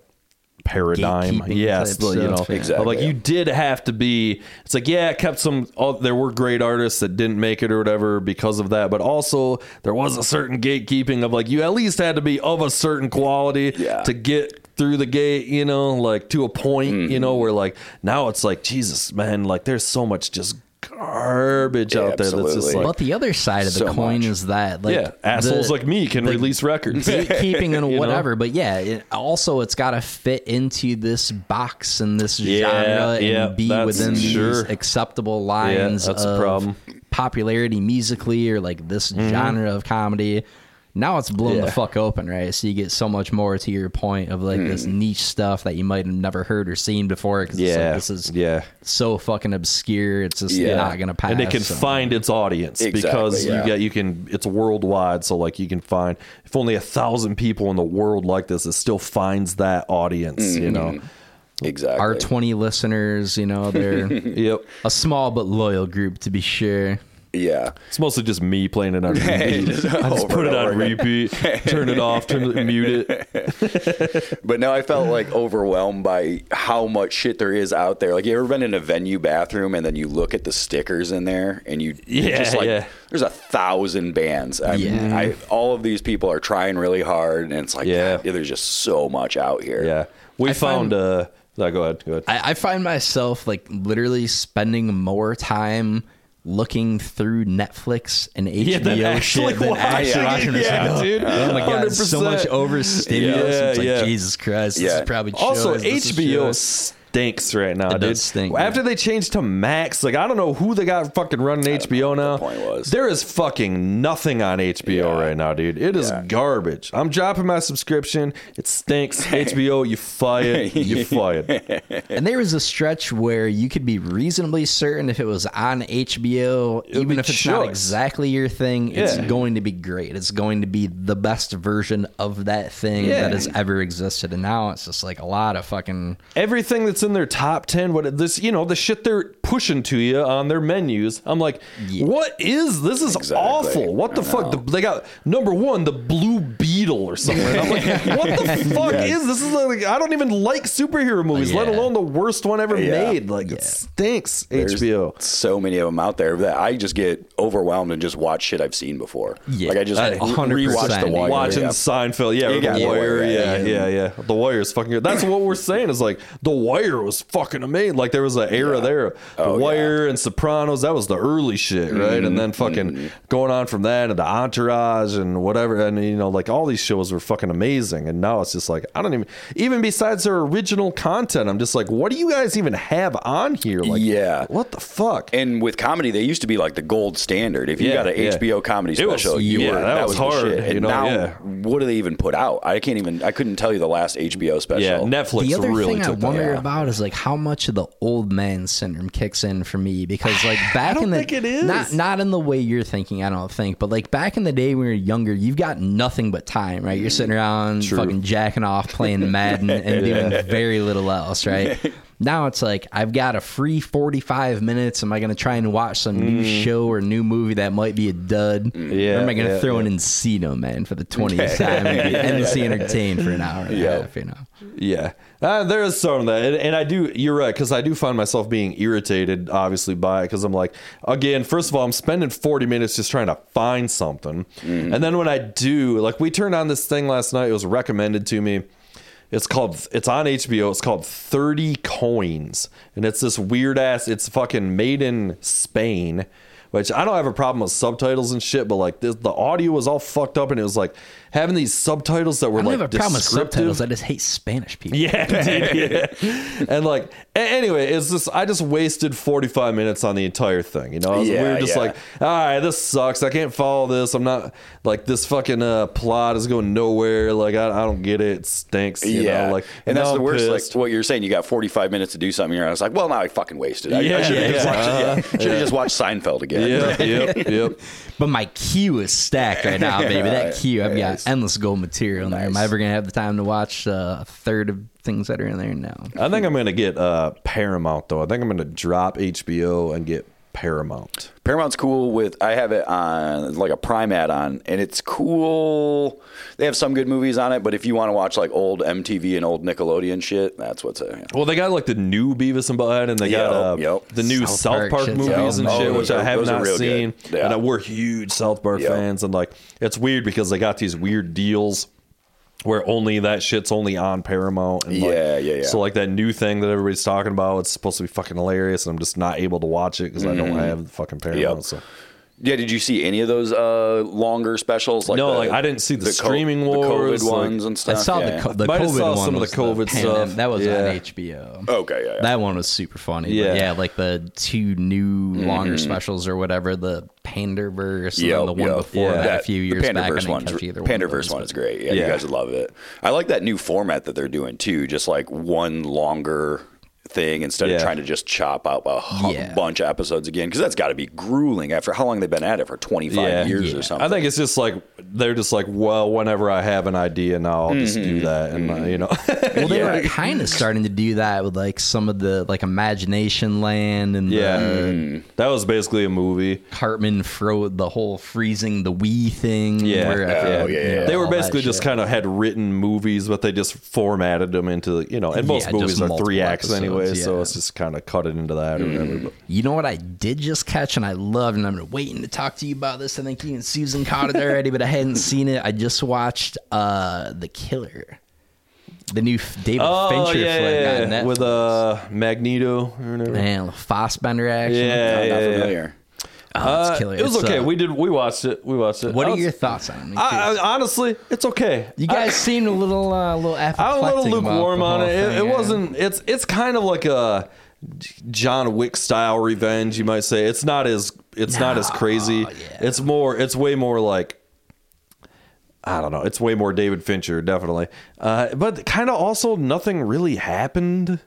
[0.65, 2.47] paradigm yes the, you know.
[2.49, 2.87] Exactly.
[2.87, 6.31] like you did have to be it's like yeah it kept some oh, there were
[6.31, 10.17] great artists that didn't make it or whatever because of that but also there was
[10.17, 13.73] a certain gatekeeping of like you at least had to be of a certain quality
[13.77, 14.03] Yeah.
[14.03, 17.21] to get through the gate you know like to a point you Mm-hmm.
[17.21, 20.57] know where like now it's like jesus man like there's so much just
[21.07, 22.75] garbage Yeah, out there that's just absolutely.
[22.75, 24.29] like But the other side of the So coin much.
[24.29, 27.07] is that, like, yeah, assholes the like me can release records.
[27.09, 27.89] gatekeeping and You know?
[27.99, 28.37] whatever.
[28.37, 33.17] But yeah, it, also it's got to fit into this box and this Yeah, genre
[33.17, 34.55] and yeah, be within sure.
[34.63, 36.77] these acceptable lines that's a of problem.
[37.11, 39.29] popularity musically or like this Mm-hmm.
[39.31, 40.45] genre of comedy.
[40.95, 41.65] Now it's blown Yeah.
[41.65, 42.55] the fuck open, right?
[42.55, 44.99] So you get so much more to your point of like this Hmm.
[44.99, 47.43] niche stuff that you might have never heard or seen before.
[47.45, 48.63] Because Yeah, this is yeah.
[48.83, 50.23] so fucking obscure.
[50.23, 50.77] It's just Yeah.
[50.77, 51.31] not gonna pass.
[51.33, 51.75] and it can so.
[51.75, 53.61] find its audience Exactly, because yeah.
[53.61, 57.37] you get you can it's worldwide so like you can find if only a thousand
[57.37, 60.99] people in the world like this it still finds that audience you know
[61.63, 61.99] Exactly.
[62.01, 63.39] our twenty listeners.
[63.39, 66.99] You know, they're yep a small but loyal group to be sure.
[67.33, 67.73] Yeah.
[67.89, 71.31] it's mostly just me playing it on repeat Just i just put it on repeat
[71.67, 76.87] turn it off turn it mute it But now I felt like overwhelmed by how
[76.87, 78.13] much shit there is out there.
[78.15, 81.13] Like you ever been in a venue bathroom and then you look at the stickers
[81.13, 82.87] in there and you Yeah, just like yeah.
[83.11, 84.61] there's a thousand bands.
[84.61, 85.17] I mean, Yeah.
[85.17, 88.17] I, all of these people are trying really hard and it's like Yeah.
[88.19, 89.85] God, there's just so much out here.
[89.85, 90.05] yeah
[90.39, 93.67] we I found find- uh no, go ahead go ahead I, I find myself like
[93.71, 96.03] literally spending more time
[96.45, 100.63] looking through Netflix and HBO Yeah, actually shit than actually watching it.
[100.63, 101.25] Yeah, dude.
[101.25, 102.25] Oh my god, so 100%.
[102.25, 103.37] much overstimulus.
[103.55, 104.05] Yeah, it's like yeah.
[104.05, 104.77] Jesus Christ.
[104.79, 105.01] This Yeah.
[105.01, 106.95] is probably Also, shows, this HBO.
[107.13, 108.17] Stinks right now, It dude.
[108.17, 108.85] stink, After yeah.
[108.87, 112.37] they changed to Max, like I don't know who they got fucking running HBO now.
[112.37, 112.91] the point was.
[112.91, 114.87] There is fucking nothing on HBO
[115.19, 115.21] Yeah.
[115.21, 115.77] right now, dude.
[115.77, 116.23] It is Yeah.
[116.27, 116.91] garbage.
[116.95, 118.33] I'm dropping my subscription.
[118.57, 119.27] It stinks.
[119.31, 120.75] HBO, you fired.
[120.75, 121.83] You fired.
[122.09, 125.83] And there was a stretch where you could be reasonably certain if it was on
[125.83, 130.17] HBO, would even if it's not exactly your thing, it's going to be great.
[130.17, 133.23] It's going to be the best version of that thing Yeah.
[133.23, 134.33] that has ever existed.
[134.33, 137.93] And now it's just like a lot of fucking Everything that's in their top ten,
[137.93, 141.21] what this, you know, the shit they're pushing to you on their menus.
[141.25, 142.07] I'm like, Yeah.
[142.07, 143.03] what is this?
[143.03, 143.37] Is Exactly.
[143.47, 143.95] awful.
[143.95, 144.51] What the fuck?
[144.51, 147.45] The, they got number one, the Blue Beetle or something.
[147.47, 147.85] I'm like,
[148.19, 149.43] what the fuck is this?
[149.43, 153.11] Is like I don't even like superhero movies, let alone the worst one ever Yeah.
[153.13, 153.29] made.
[153.31, 153.57] Like Yeah.
[153.57, 154.45] it stinks.
[154.45, 155.21] There's HBO.
[155.21, 158.61] so many of them out there that I just get overwhelmed and just watch shit
[158.61, 159.37] I've seen before.
[159.49, 159.69] Yeah.
[159.71, 160.19] Like I just 100%.
[160.53, 161.31] rewatch The Wire.
[161.31, 161.69] Watching yeah.
[161.69, 163.67] Seinfeld, yeah, The yeah, Wire, yeah, yeah, yeah.
[163.67, 164.11] yeah, yeah.
[164.27, 165.05] The Wire is fucking good.
[165.05, 166.51] That's what we're saying is like The
[166.93, 167.97] Wire was fucking amazing.
[167.97, 169.11] Like there was an era there.
[169.37, 169.63] The Oh, yeah.
[169.65, 172.13] Wire and Sopranos, that was the early shit, right?
[172.23, 172.37] And Mm-hmm.
[172.37, 176.49] then fucking going on from that and the Entourage and whatever, and you know, like
[176.49, 178.09] all these shows were fucking amazing.
[178.09, 179.27] And now it's just like I don't even,
[179.57, 183.55] even besides their original content, I'm just like, what do you guys even have on
[183.55, 183.81] here?
[183.81, 184.47] Like, Yeah.
[184.49, 185.31] what the fuck?
[185.33, 187.69] And with comedy, they used to be like the gold standard.
[187.69, 188.31] If you Yeah, got an yeah.
[188.37, 190.65] HBO comedy It was- special, you yeah, were that that, was was, hard, the shit.
[190.65, 191.33] And you know, now, yeah.
[191.41, 192.61] what do they even put out?
[192.63, 193.23] I can't even.
[193.23, 194.83] I couldn't tell you the last HBO special.
[194.83, 196.27] yeah, Netflix the other really thing I took that.
[196.27, 196.59] wonder Yeah.
[196.83, 200.45] About is like how much of the old man syndrome kicks in for me because
[200.45, 201.65] like back don't in the think it is.
[201.65, 204.53] not not in the way you're thinking I don't think but like back in the
[204.53, 207.99] day when you're younger you've got nothing but time right you're sitting around True.
[207.99, 211.79] fucking jacking off playing Madden and doing very little else right
[212.23, 215.73] now it's like I've got a free 45 minutes am I going to try and
[215.73, 218.93] watch some new show or new movie that might be a dud Mm.
[218.99, 219.87] Yeah, or am I going to yeah, throw yeah.
[219.87, 223.75] in Encino man for the 20th time and be endlessly entertained for an hour and
[223.75, 223.99] a Yeah.
[224.01, 224.39] half you know
[224.77, 227.11] Yeah, uh, there is some of that, and, and I do.
[227.15, 230.73] You're right because I do find myself being irritated, obviously, by it because I'm like,
[231.09, 235.19] again, first of all, I'm spending 40 minutes just trying to find something, and then
[235.19, 237.49] when I do, like, we turned on this thing last night.
[237.49, 238.63] It was recommended to me.
[239.33, 239.89] It's called.
[239.93, 240.71] It's on HBO.
[240.71, 244.07] It's called Thirty Coins, and it's this weird ass.
[244.07, 246.27] It's fucking made in Spain.
[246.71, 249.73] Which I don't have a problem with subtitles and shit, but like this, the audio
[249.73, 250.95] was all fucked up, and it was like
[251.31, 253.53] having these subtitles that were I don't like have a problem with descriptive.
[253.53, 253.81] subtitles.
[253.83, 254.97] I just hate Spanish people.
[254.97, 255.75] Yeah, dude,
[256.23, 256.65] yeah.
[256.71, 260.93] and like anyway, it's just I just wasted 45 minutes on the entire thing.
[260.93, 261.83] You know, I was, we Yeah, were just yeah.
[261.83, 263.23] like, all right, this sucks.
[263.23, 264.15] I can't follow this.
[264.15, 267.33] I'm not like this fucking uh, plot is going nowhere.
[267.33, 268.39] Like I, I don't get it.
[268.41, 269.05] It stinks.
[269.05, 270.49] You yeah, know, like and that's the I'm worst.
[270.49, 270.75] pissed.
[270.75, 272.57] Like what you're saying, you got 45 minutes to do something.
[272.57, 273.93] You're, I was like, well, now I fucking wasted.
[273.93, 275.15] I, Yeah, I should have yeah, just, yeah.
[275.15, 275.59] watched, yeah, Uh-huh.
[275.61, 276.69] just watched Seinfeld again.
[276.69, 276.99] Yep,
[277.37, 277.81] yep, yep.
[278.19, 280.29] But my queue is stacked right now, baby.
[280.33, 281.27] That queue, I've got Nice.
[281.27, 282.41] endless gold material in there.
[282.47, 285.41] Am I ever gonna have the time to watch uh, a third of things that
[285.41, 285.75] are in there?
[285.75, 285.97] now.
[286.19, 288.23] I think I'm gonna get uh, Paramount though.
[288.23, 291.33] I think I'm gonna drop HBO and get Paramount.
[291.45, 296.21] Paramount's cool with I have it on like a Prime add-on, and it's cool.
[296.59, 298.81] They have some good movies on it, but if you want to watch like old
[298.81, 302.69] MTV and old Nickelodeon shit, that's what's a Well, they got like the new Beavis
[302.71, 304.09] and Butthead, and they got uh, Yep, yep.
[304.15, 305.59] the new South South Park Park, shit's movies out.
[305.59, 307.15] and Oh, shit, those which I have not seen.
[307.31, 307.45] Yeah.
[307.47, 308.91] And uh, we're huge South Park Yep.
[308.93, 311.87] fans, and like it's weird because they got these weird deals
[312.65, 314.85] where only that shit's only on Paramount.
[314.85, 315.63] And like, Yeah, yeah, yeah.
[315.67, 318.87] So like that new thing that everybody's talking about, it's supposed to be fucking hilarious,
[318.87, 321.45] and I'm just not able to watch it because I don't have the fucking Paramount.
[321.61, 321.77] Mm-hmm.
[321.77, 321.83] Yep.
[321.83, 321.83] So.
[322.45, 325.09] Yeah, did you see any of those uh, longer specials?
[325.09, 327.65] Like No, the- like, I didn't see the co- streaming the wars, COVID like- ones
[327.65, 327.99] and I stuff.
[327.99, 328.31] saw yeah.
[328.37, 329.25] the co- the Might have saw one.
[329.25, 330.37] some of the was COVID pandem- stuff.
[330.37, 330.77] That was Yeah.
[330.89, 331.69] on HBO.
[331.69, 332.23] Okay, yeah, yeah.
[332.23, 333.31] That one was super funny.
[333.31, 333.45] Yeah.
[333.45, 335.47] Yeah, yeah, like the two new Mm-hmm.
[335.47, 336.75] longer specials or whatever.
[336.75, 338.77] The Panderverse, Yeah, and the one yeah.
[338.77, 339.23] before Yeah.
[339.23, 340.05] that a few years the back.
[340.05, 341.81] I Panderverse one's catch one Panderverse those, one is great.
[341.83, 342.73] Yeah, you guys would love it.
[343.03, 344.87] I like that new format that they're doing too.
[344.89, 346.63] Just like one longer
[347.13, 347.77] thing instead Yeah.
[347.77, 349.53] of trying to just chop out a hu- Yeah.
[349.55, 352.43] bunch of episodes again because that's got to be grueling after how long they've been
[352.45, 353.45] at it for 25 Yeah.
[353.47, 353.79] years Yeah.
[353.79, 354.75] or something I think it's just like
[355.15, 358.09] they're just like, well, whenever I have an idea, now I'll just Mm-hmm.
[358.09, 359.09] do that, and uh, you know,
[359.57, 359.95] Well, they Yeah.
[359.97, 364.31] were kind of starting to do that with like some of the like Imaginationland and
[364.31, 366.63] yeah, the that was basically a movie.
[366.71, 369.81] Cartman fro the whole freezing the Wii thing.
[369.85, 370.23] Yeah, where,
[370.63, 371.05] Oh, you yeah, yeah.
[371.05, 371.85] They were all basically just shit.
[371.85, 375.67] kind of had written movies, but they just formatted them into you know, and most
[375.67, 378.37] Yeah, movies are three multiple acts anyway, episodes, so it's just kind of cut it
[378.37, 379.19] into that or whatever.
[379.19, 382.29] But You know what I did just catch and I loved, and I'm waiting to
[382.29, 383.19] talk to you about this.
[383.19, 385.65] I think you and Susan caught it already, but I hadn't seen it.
[385.65, 388.19] I just watched uh The Killer,
[389.13, 393.33] the new David oh Fincher yeah, flick yeah, with uh Magneto or whatever.
[393.33, 394.87] Man, Fassbender action.
[394.87, 395.91] Yeah, I'm yeah, not yeah.
[396.55, 397.15] Oh, Uh, it's killer.
[397.17, 397.59] it was It's, okay.
[397.59, 397.91] uh, we did.
[397.91, 398.65] We watched it.
[398.65, 399.15] We watched it.
[399.15, 400.19] what I are your thoughts on it?
[400.19, 401.91] I, honestly, it's okay.
[401.97, 405.09] you guys seemed a little, uh, a little I'm a little lukewarm on it.
[405.09, 405.53] It, thing, it yeah.
[405.57, 405.97] wasn't.
[405.97, 407.49] It's it's kind of like a
[408.31, 409.99] John Wick style revenge.
[409.99, 412.35] You might say it's not as it's not as No, crazy.
[412.41, 412.47] yeah.
[412.81, 413.37] It's more.
[413.37, 414.39] It's way more like.
[415.85, 416.23] I don't know.
[416.23, 417.89] It's way more David Fincher, definitely.
[418.21, 421.19] Uh, but kind of also nothing really happened.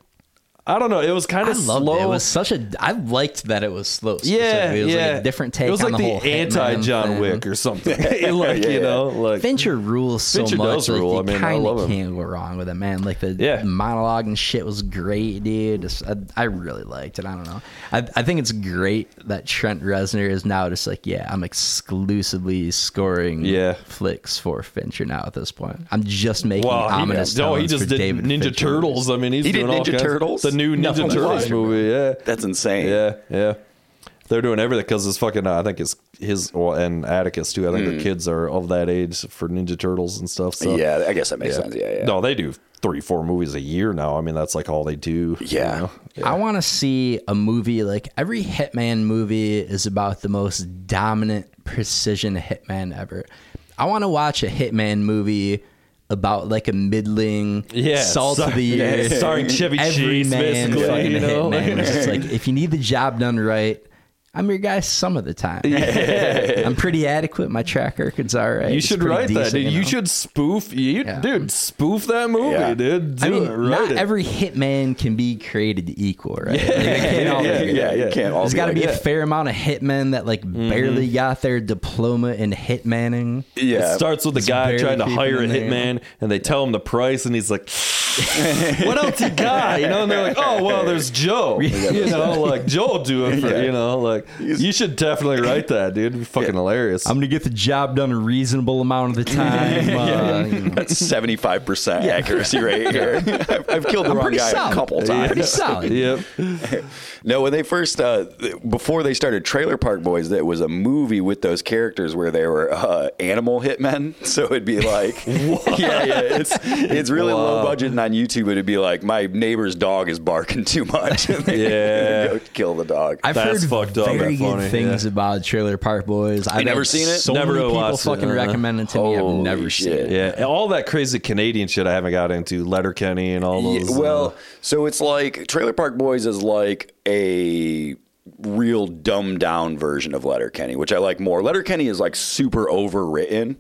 [0.67, 0.99] I don't know.
[0.99, 1.99] It was kind I of loved slow.
[1.99, 2.03] it.
[2.03, 2.65] It was such a.
[2.79, 4.17] I liked that it was slow.
[4.23, 5.07] yeah, it was yeah.
[5.11, 7.95] like a different take It was on like the whole anti John Wick or something.
[8.01, 8.79] like Yeah, you yeah.
[8.79, 10.75] know, like Fincher rules so Fincher much.
[10.77, 11.13] does like, rule.
[11.13, 12.05] You I mean, I kind love of him.
[12.07, 13.03] can't go wrong with it, man.
[13.03, 13.61] Like the Yeah.
[13.63, 15.83] monologue and shit was great, dude.
[15.85, 17.25] It's- I, I really liked it.
[17.25, 17.61] I don't know.
[17.91, 22.71] I, I think it's great that Trent Reznor is now just like, yeah, I'm exclusively
[22.71, 23.73] scoring Yeah.
[23.73, 25.79] flicks for Fincher now at this point.
[25.91, 29.11] I'm just making Well, he, ominous no, he just for did David Ninja Fincher Turtles.
[29.11, 30.41] I mean, he's He did doing all Ninja kinds- Turtles?
[30.41, 31.89] The new Ninja Turtles movie.
[31.91, 32.87] Yeah, That's insane.
[32.87, 33.53] yeah, yeah.
[34.27, 35.45] They're doing everything because it's fucking.
[35.45, 37.69] Uh, I think it's his well, and Atticus too.
[37.69, 40.55] I think the kids are of that age for Ninja Turtles and stuff.
[40.55, 41.75] So Yeah, I guess that makes sense.
[41.75, 42.05] Yeah, yeah.
[42.05, 42.51] No, they do
[42.81, 44.17] three, four movies a year now.
[44.17, 45.37] I mean, that's like all they do.
[45.39, 45.79] you Yeah.
[46.17, 46.23] know?
[46.23, 51.45] I want to see a movie like every Hitman movie is about the most dominant
[51.63, 53.25] precision Hitman ever.
[53.77, 55.63] I want to watch a Hitman movie
[56.09, 60.29] about like a middling Yeah, salt star- of the year, yeah, starring Chevy every Chase,
[60.29, 61.49] man basically, you know?
[61.49, 61.77] Hitman.
[61.79, 63.83] It's just like if you need the job done right.
[64.35, 65.61] I'm your guy some of the time.
[66.65, 67.49] I'm pretty adequate.
[67.49, 68.73] My track record's all right.
[68.73, 69.71] You should pretty write that, dude.
[69.71, 69.87] You, know?
[69.87, 71.21] should spoof, you, Yeah.
[71.21, 71.49] dude.
[71.51, 72.73] Spoof that movie, Yeah.
[72.73, 73.15] dude.
[73.15, 73.97] Do I mean, it, write not it.
[73.97, 76.59] every hitman can be created equal, right?
[76.59, 78.09] Like, can't all be yeah, created yeah, you yeah.
[78.11, 80.41] can't all There's be got to like be a fair amount of hitmen that like
[80.41, 80.69] mm-hmm.
[80.69, 83.45] barely got their diploma in hitmanning.
[83.55, 83.93] Yeah.
[83.93, 85.69] It starts with the guy trying to hire a in there.
[85.69, 87.69] hitman, and they tell him the price, and he's like,
[88.85, 92.41] "What else you got?" You know, and they're like, "Oh, well, there's Joe." You know,
[92.41, 96.05] like Joe will do it for you know, like you should definitely write that, dude.
[96.07, 97.05] It'd be fucking hilarious.
[97.07, 99.89] I'm gonna get the job done a reasonable amount of the time.
[99.97, 100.69] uh, you know.
[100.75, 103.15] That's seventy five percent accuracy rate here.
[103.49, 104.71] I've, I've killed the I'm wrong pretty guy solid.
[104.71, 105.05] a couple Yeah.
[105.05, 105.27] times.
[105.27, 105.91] Pretty solid.
[105.91, 106.19] yep.
[107.27, 108.25] No, when they first uh,
[108.69, 112.45] before they started Trailer Park Boys, that was a movie with those characters where they
[112.45, 114.13] were uh, animal hitmen.
[114.23, 118.67] So it'd be like, yeah, yeah, it's it's really low budget, and on YouTube it'd
[118.67, 122.27] be like, my neighbor's dog is barking too much, and they Yeah.
[122.27, 123.19] go kill the dog.
[123.23, 124.05] I've That's heard fucked up.
[124.17, 125.09] Very good funny, things yeah.
[125.09, 126.47] about Trailer Park Boys.
[126.47, 127.19] I've never seen it?
[127.19, 129.13] So Never many people watched it, fucking uh, recommend it to me.
[129.15, 129.99] I've holy never seen shit.
[130.07, 130.11] it.
[130.11, 132.63] Yeah, and all that crazy Canadian shit I haven't got into.
[132.65, 133.97] Letterkenny and all Yeah, those.
[133.97, 137.95] well, uh, so it's like Trailer Park Boys is like a
[138.39, 141.43] real dumbed down version of Letterkenny, which I like more.
[141.43, 143.57] Letterkenny is like super overwritten.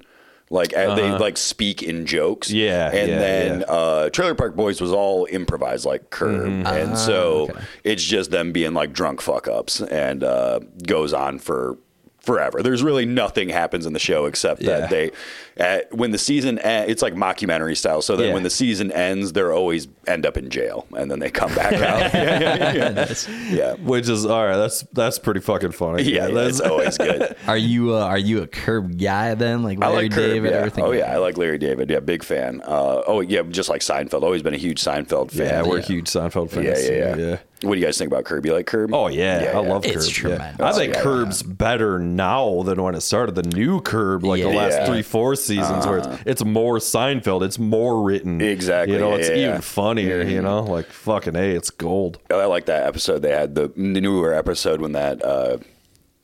[0.55, 3.65] Like uh, they like speak in jokes, Yeah, and yeah, then yeah.
[3.67, 6.65] Uh, Trailer Park Boys was all improvised, like Curb, Mm-hmm.
[6.67, 7.49] and so
[7.83, 11.77] it's just them being like drunk fuck ups, and uh, goes on for
[12.25, 12.61] forever.
[12.63, 14.79] There's really nothing happens in the show except Yeah.
[14.81, 15.11] that they,
[15.57, 18.01] at, when the season, en- it's like mockumentary style.
[18.01, 18.33] So that Yeah.
[18.33, 21.73] when the season ends, they're always end up in jail, and then they come back
[21.73, 21.81] out.
[22.13, 22.39] yeah,
[22.73, 23.13] yeah, yeah.
[23.51, 23.73] yeah.
[23.75, 24.57] which is all right.
[24.57, 26.03] That's that's pretty fucking funny.
[26.03, 27.35] Yeah, that's always good.
[27.47, 29.63] Are you uh, are you a curb guy then?
[29.63, 30.57] Like I Larry like Curb, David, yeah.
[30.57, 30.83] everything?
[30.83, 31.89] Oh yeah, I like Larry David.
[31.89, 32.61] Yeah, big fan.
[32.65, 34.23] Uh, oh yeah, just like Seinfeld.
[34.23, 35.47] Always been a huge Seinfeld fan.
[35.47, 35.61] yeah.
[35.63, 35.83] We're Yeah.
[35.85, 36.65] huge Seinfeld fans.
[36.65, 38.45] yeah, yeah, yeah, What do you guys think about Curb?
[38.45, 38.93] You like Curb?
[38.93, 40.31] Oh yeah, I love It's Curb.
[40.31, 40.37] Yeah.
[40.37, 40.61] tremendous.
[40.61, 41.03] I think Yeah, yeah.
[41.03, 43.35] Curb's better now than when it started.
[43.35, 44.85] The new Curb, like the last Yeah.
[44.87, 48.41] three, four seasons, where it's, it's more Seinfeld, it's more written.
[48.41, 49.59] Exactly, You know, yeah, it's yeah, even yeah.
[49.61, 50.21] funnier.
[50.21, 52.19] You know, like fucking a, it's gold.
[52.29, 53.21] I like that episode.
[53.21, 55.57] They had the, the newer episode when that uh,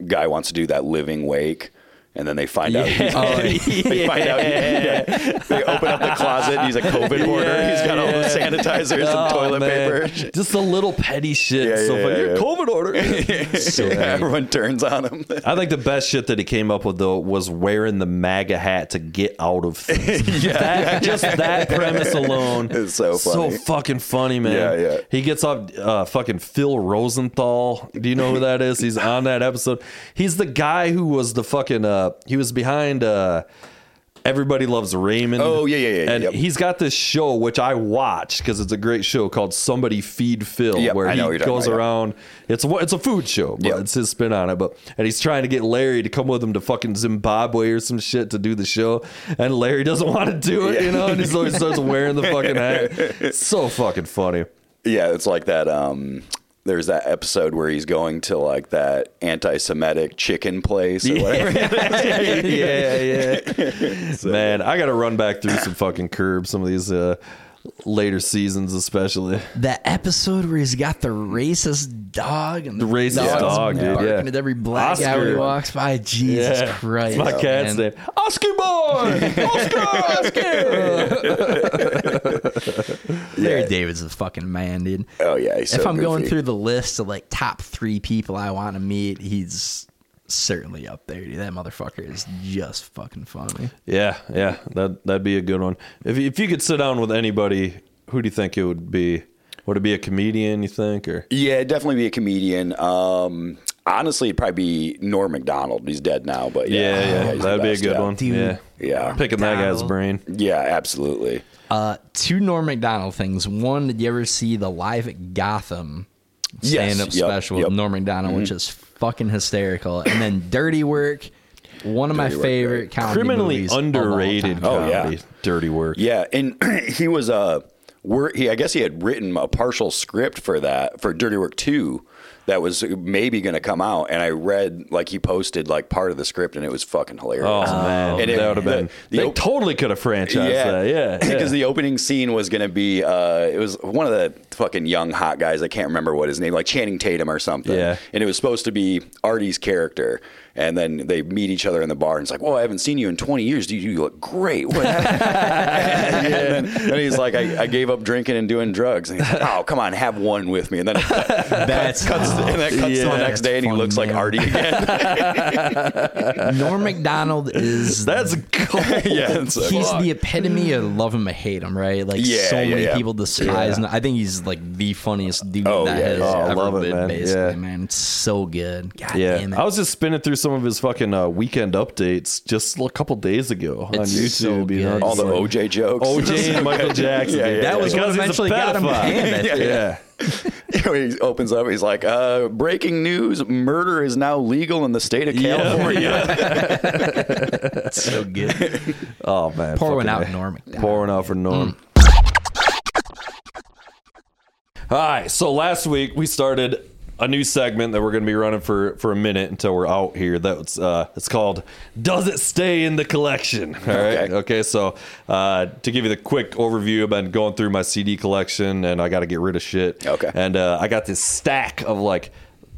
[0.05, 1.71] guy wants to do that living wake.
[2.13, 2.87] And then they find out.
[2.89, 4.41] He's, Oh, they find out.
[4.43, 5.37] He, yeah.
[5.47, 6.57] They open up the closet.
[6.57, 7.69] and He's a COVID hoarder.
[7.69, 10.09] He's got all the sanitizers and Oh, toilet man.
[10.09, 10.31] paper.
[10.33, 11.69] Just the little petty shit.
[11.69, 12.15] Yeah, so yeah, funny.
[12.19, 12.37] yeah, Your.
[12.37, 13.57] COVID order.
[13.61, 15.25] So Yeah, everyone turns on him.
[15.45, 18.57] I think the best shit that he came up with though was wearing the MAGA
[18.57, 20.43] hat to get out of things.
[20.43, 20.53] Yeah.
[20.57, 23.51] That, just that premise alone It's so funny.
[23.51, 24.53] So fucking funny, man.
[24.53, 24.97] Yeah, yeah.
[25.09, 27.89] He gets up, uh, fucking Phil Rosenthal.
[27.93, 28.79] Do you know who that is?
[28.79, 29.81] He's on that episode.
[30.13, 31.85] He's the guy who was the fucking.
[31.85, 33.03] Uh, he was behind.
[33.03, 33.43] Uh,
[34.23, 35.41] Everybody loves Raymond.
[35.41, 36.33] Oh, yeah, yeah, yeah, And yep.
[36.33, 40.45] he's got this show which I watch because it's a great show called Somebody Feed
[40.45, 41.75] Phil, Yep, where I he goes about, yeah.
[41.75, 42.13] around.
[42.47, 43.79] It's a, it's a food show, but Yep.
[43.79, 44.57] it's his spin on it.
[44.57, 47.79] But and he's trying to get Larry to come with him to fucking Zimbabwe or
[47.79, 49.03] some shit to do the show,
[49.39, 51.07] and Larry doesn't want to do it, you know.
[51.07, 52.91] And he's always starts wearing the fucking hat.
[53.21, 54.45] It's so fucking funny.
[54.83, 55.67] Yeah, it's like that.
[55.67, 56.21] Um,
[56.63, 61.51] there's that episode where he's going to like that anti-Semitic chicken place or whatever.
[62.47, 64.15] yeah, yeah.
[64.31, 66.49] Man, I got to run back through some fucking curbs.
[66.51, 67.15] Some of these uh,
[67.85, 69.39] later seasons, especially.
[69.55, 74.27] That episode where he's got the racist dog and The racist dog, dude, barking yeah.
[74.27, 75.39] At every black guy when he Oscar.
[75.39, 75.97] walks by.
[75.97, 76.73] Jesus Yeah.
[76.73, 77.17] Christ!
[77.17, 77.91] It's my cat's man.
[77.91, 77.93] name.
[78.17, 79.33] Oscar boy!
[79.45, 79.79] Oscar!
[81.39, 82.90] Oscar!
[83.37, 85.05] Larry David's a fucking man, dude.
[85.19, 88.35] Oh yeah, he's if so I'm going through the list of like top three people
[88.35, 89.87] I want to meet, he's
[90.27, 91.23] certainly up there.
[91.23, 91.37] Dude.
[91.39, 93.69] That motherfucker is just fucking funny.
[93.85, 94.57] yeah, yeah.
[94.75, 95.77] That, that'd be a good one.
[96.05, 98.89] If, you- if you could sit down with anybody, who do you think it would
[98.91, 99.23] be?
[99.67, 101.07] Would it be a comedian, you think?
[101.07, 102.73] or Yeah, definitely be a comedian.
[102.79, 105.87] Um, honestly, it'd probably be Norm Macdonald.
[105.87, 107.31] He's dead now, but yeah, Yeah, yeah.
[107.33, 107.99] he's that'd be a good yeah.
[108.01, 108.15] one.
[108.15, 108.35] Dude.
[108.35, 108.57] Yeah.
[108.79, 110.19] Yeah, Picking that guy's brain.
[110.27, 111.43] yeah, absolutely.
[111.69, 113.47] Uh, two Norm Macdonald things.
[113.47, 116.07] One, did you ever see the Live at Gotham
[116.61, 117.67] Yes, stand up yep, special yep.
[117.67, 120.01] with Norm Macdonald, which is fucking hysterical.
[120.01, 121.29] And then Dirty Work,
[121.83, 122.91] one of my Work, favorite right.
[122.91, 124.65] comedy Criminally movies of all underrated time.
[124.65, 125.15] Oh, yeah.
[125.43, 125.97] Dirty work.
[125.99, 127.61] Yeah, and he was uh,
[128.03, 131.55] wor- he I guess he had written a partial script for that for Dirty Work
[131.55, 132.05] Two.
[132.47, 136.09] That was maybe going to come out, and I read like he posted like part
[136.11, 137.45] of the script, and it was fucking hilarious.
[137.47, 138.85] Oh, man, And it- that would have been.
[138.87, 140.87] the- the they op- totally could have franchised that.
[140.87, 141.47] Yeah, because yeah.
[141.49, 145.11] the opening scene was going to be uh, it was one of the fucking young
[145.11, 145.61] hot guys.
[145.61, 147.77] I can't remember what his name, like Channing Tatum or something.
[147.77, 147.97] Yeah.
[148.11, 150.19] and it was supposed to be Artie's character.
[150.53, 152.79] And then they meet each other in the bar, and it's like, "Well, I haven't
[152.79, 153.67] seen you in 20 years.
[153.67, 156.25] Do you, you look great?" What happened?
[156.35, 159.31] and, then, and he's like, I, "I gave up drinking and doing drugs." And he's
[159.31, 162.71] like, "Oh, come on, have one with me." And then it That's cuts, and that
[162.73, 164.11] cuts to the next day, and he Funny, looks like.
[164.11, 164.73] Artie again.
[166.57, 168.85] Norm Macdonald is That's cold.
[169.05, 170.01] yeah, it's he's fuck.
[170.01, 172.05] the epitome of love him or hate him, right?
[172.05, 172.95] Like Yeah, so yeah, many yeah.
[172.97, 173.85] people despise him.
[173.85, 176.21] I think he's like the funniest dude Oh, that yeah, has.
[176.21, 177.07] Oh, ever love it, man.
[177.07, 177.55] basically, Yeah.
[177.55, 177.83] man.
[177.83, 178.95] It's so good.
[178.97, 179.59] God Yeah, damn it.
[179.59, 183.15] I was just spinning through some of his fucking uh, weekend updates just a couple
[183.15, 184.29] days ago on It's YouTube.
[184.29, 185.03] so you know, good.
[185.03, 186.07] all the just like- OJ jokes.
[186.07, 187.39] OJ and Michael Jackson.
[187.39, 189.01] Yeah, yeah, that was what Because he's a eventually got him pedophile.
[189.01, 189.35] canned.
[189.35, 189.59] I think.
[189.59, 189.97] Yeah.
[191.11, 195.27] he opens up, he's like, uh, "Breaking news: Murder is now legal in the state
[195.27, 195.57] of Yeah.
[195.57, 196.25] California."
[197.85, 198.95] It's so good.
[199.23, 200.31] Oh man, Pour one fucking out, A.
[200.31, 200.57] Norm.
[200.69, 200.79] Mm.
[200.81, 201.75] Pour one out for Norm.
[204.89, 206.90] All right, so last week we started
[207.21, 209.87] a new segment that we're going to be running for for a minute until we're
[209.87, 210.39] out here.
[210.39, 211.63] That's uh, it's called
[212.01, 214.33] "Does It Stay in the Collection?" All right, Okay.
[214.33, 214.63] okay.
[214.63, 214.95] So
[215.29, 219.01] uh, to give you the quick overview, I've been going through my CD collection and
[219.01, 220.05] I got to get rid of shit.
[220.05, 220.31] Okay.
[220.33, 222.31] and uh, I got this stack of like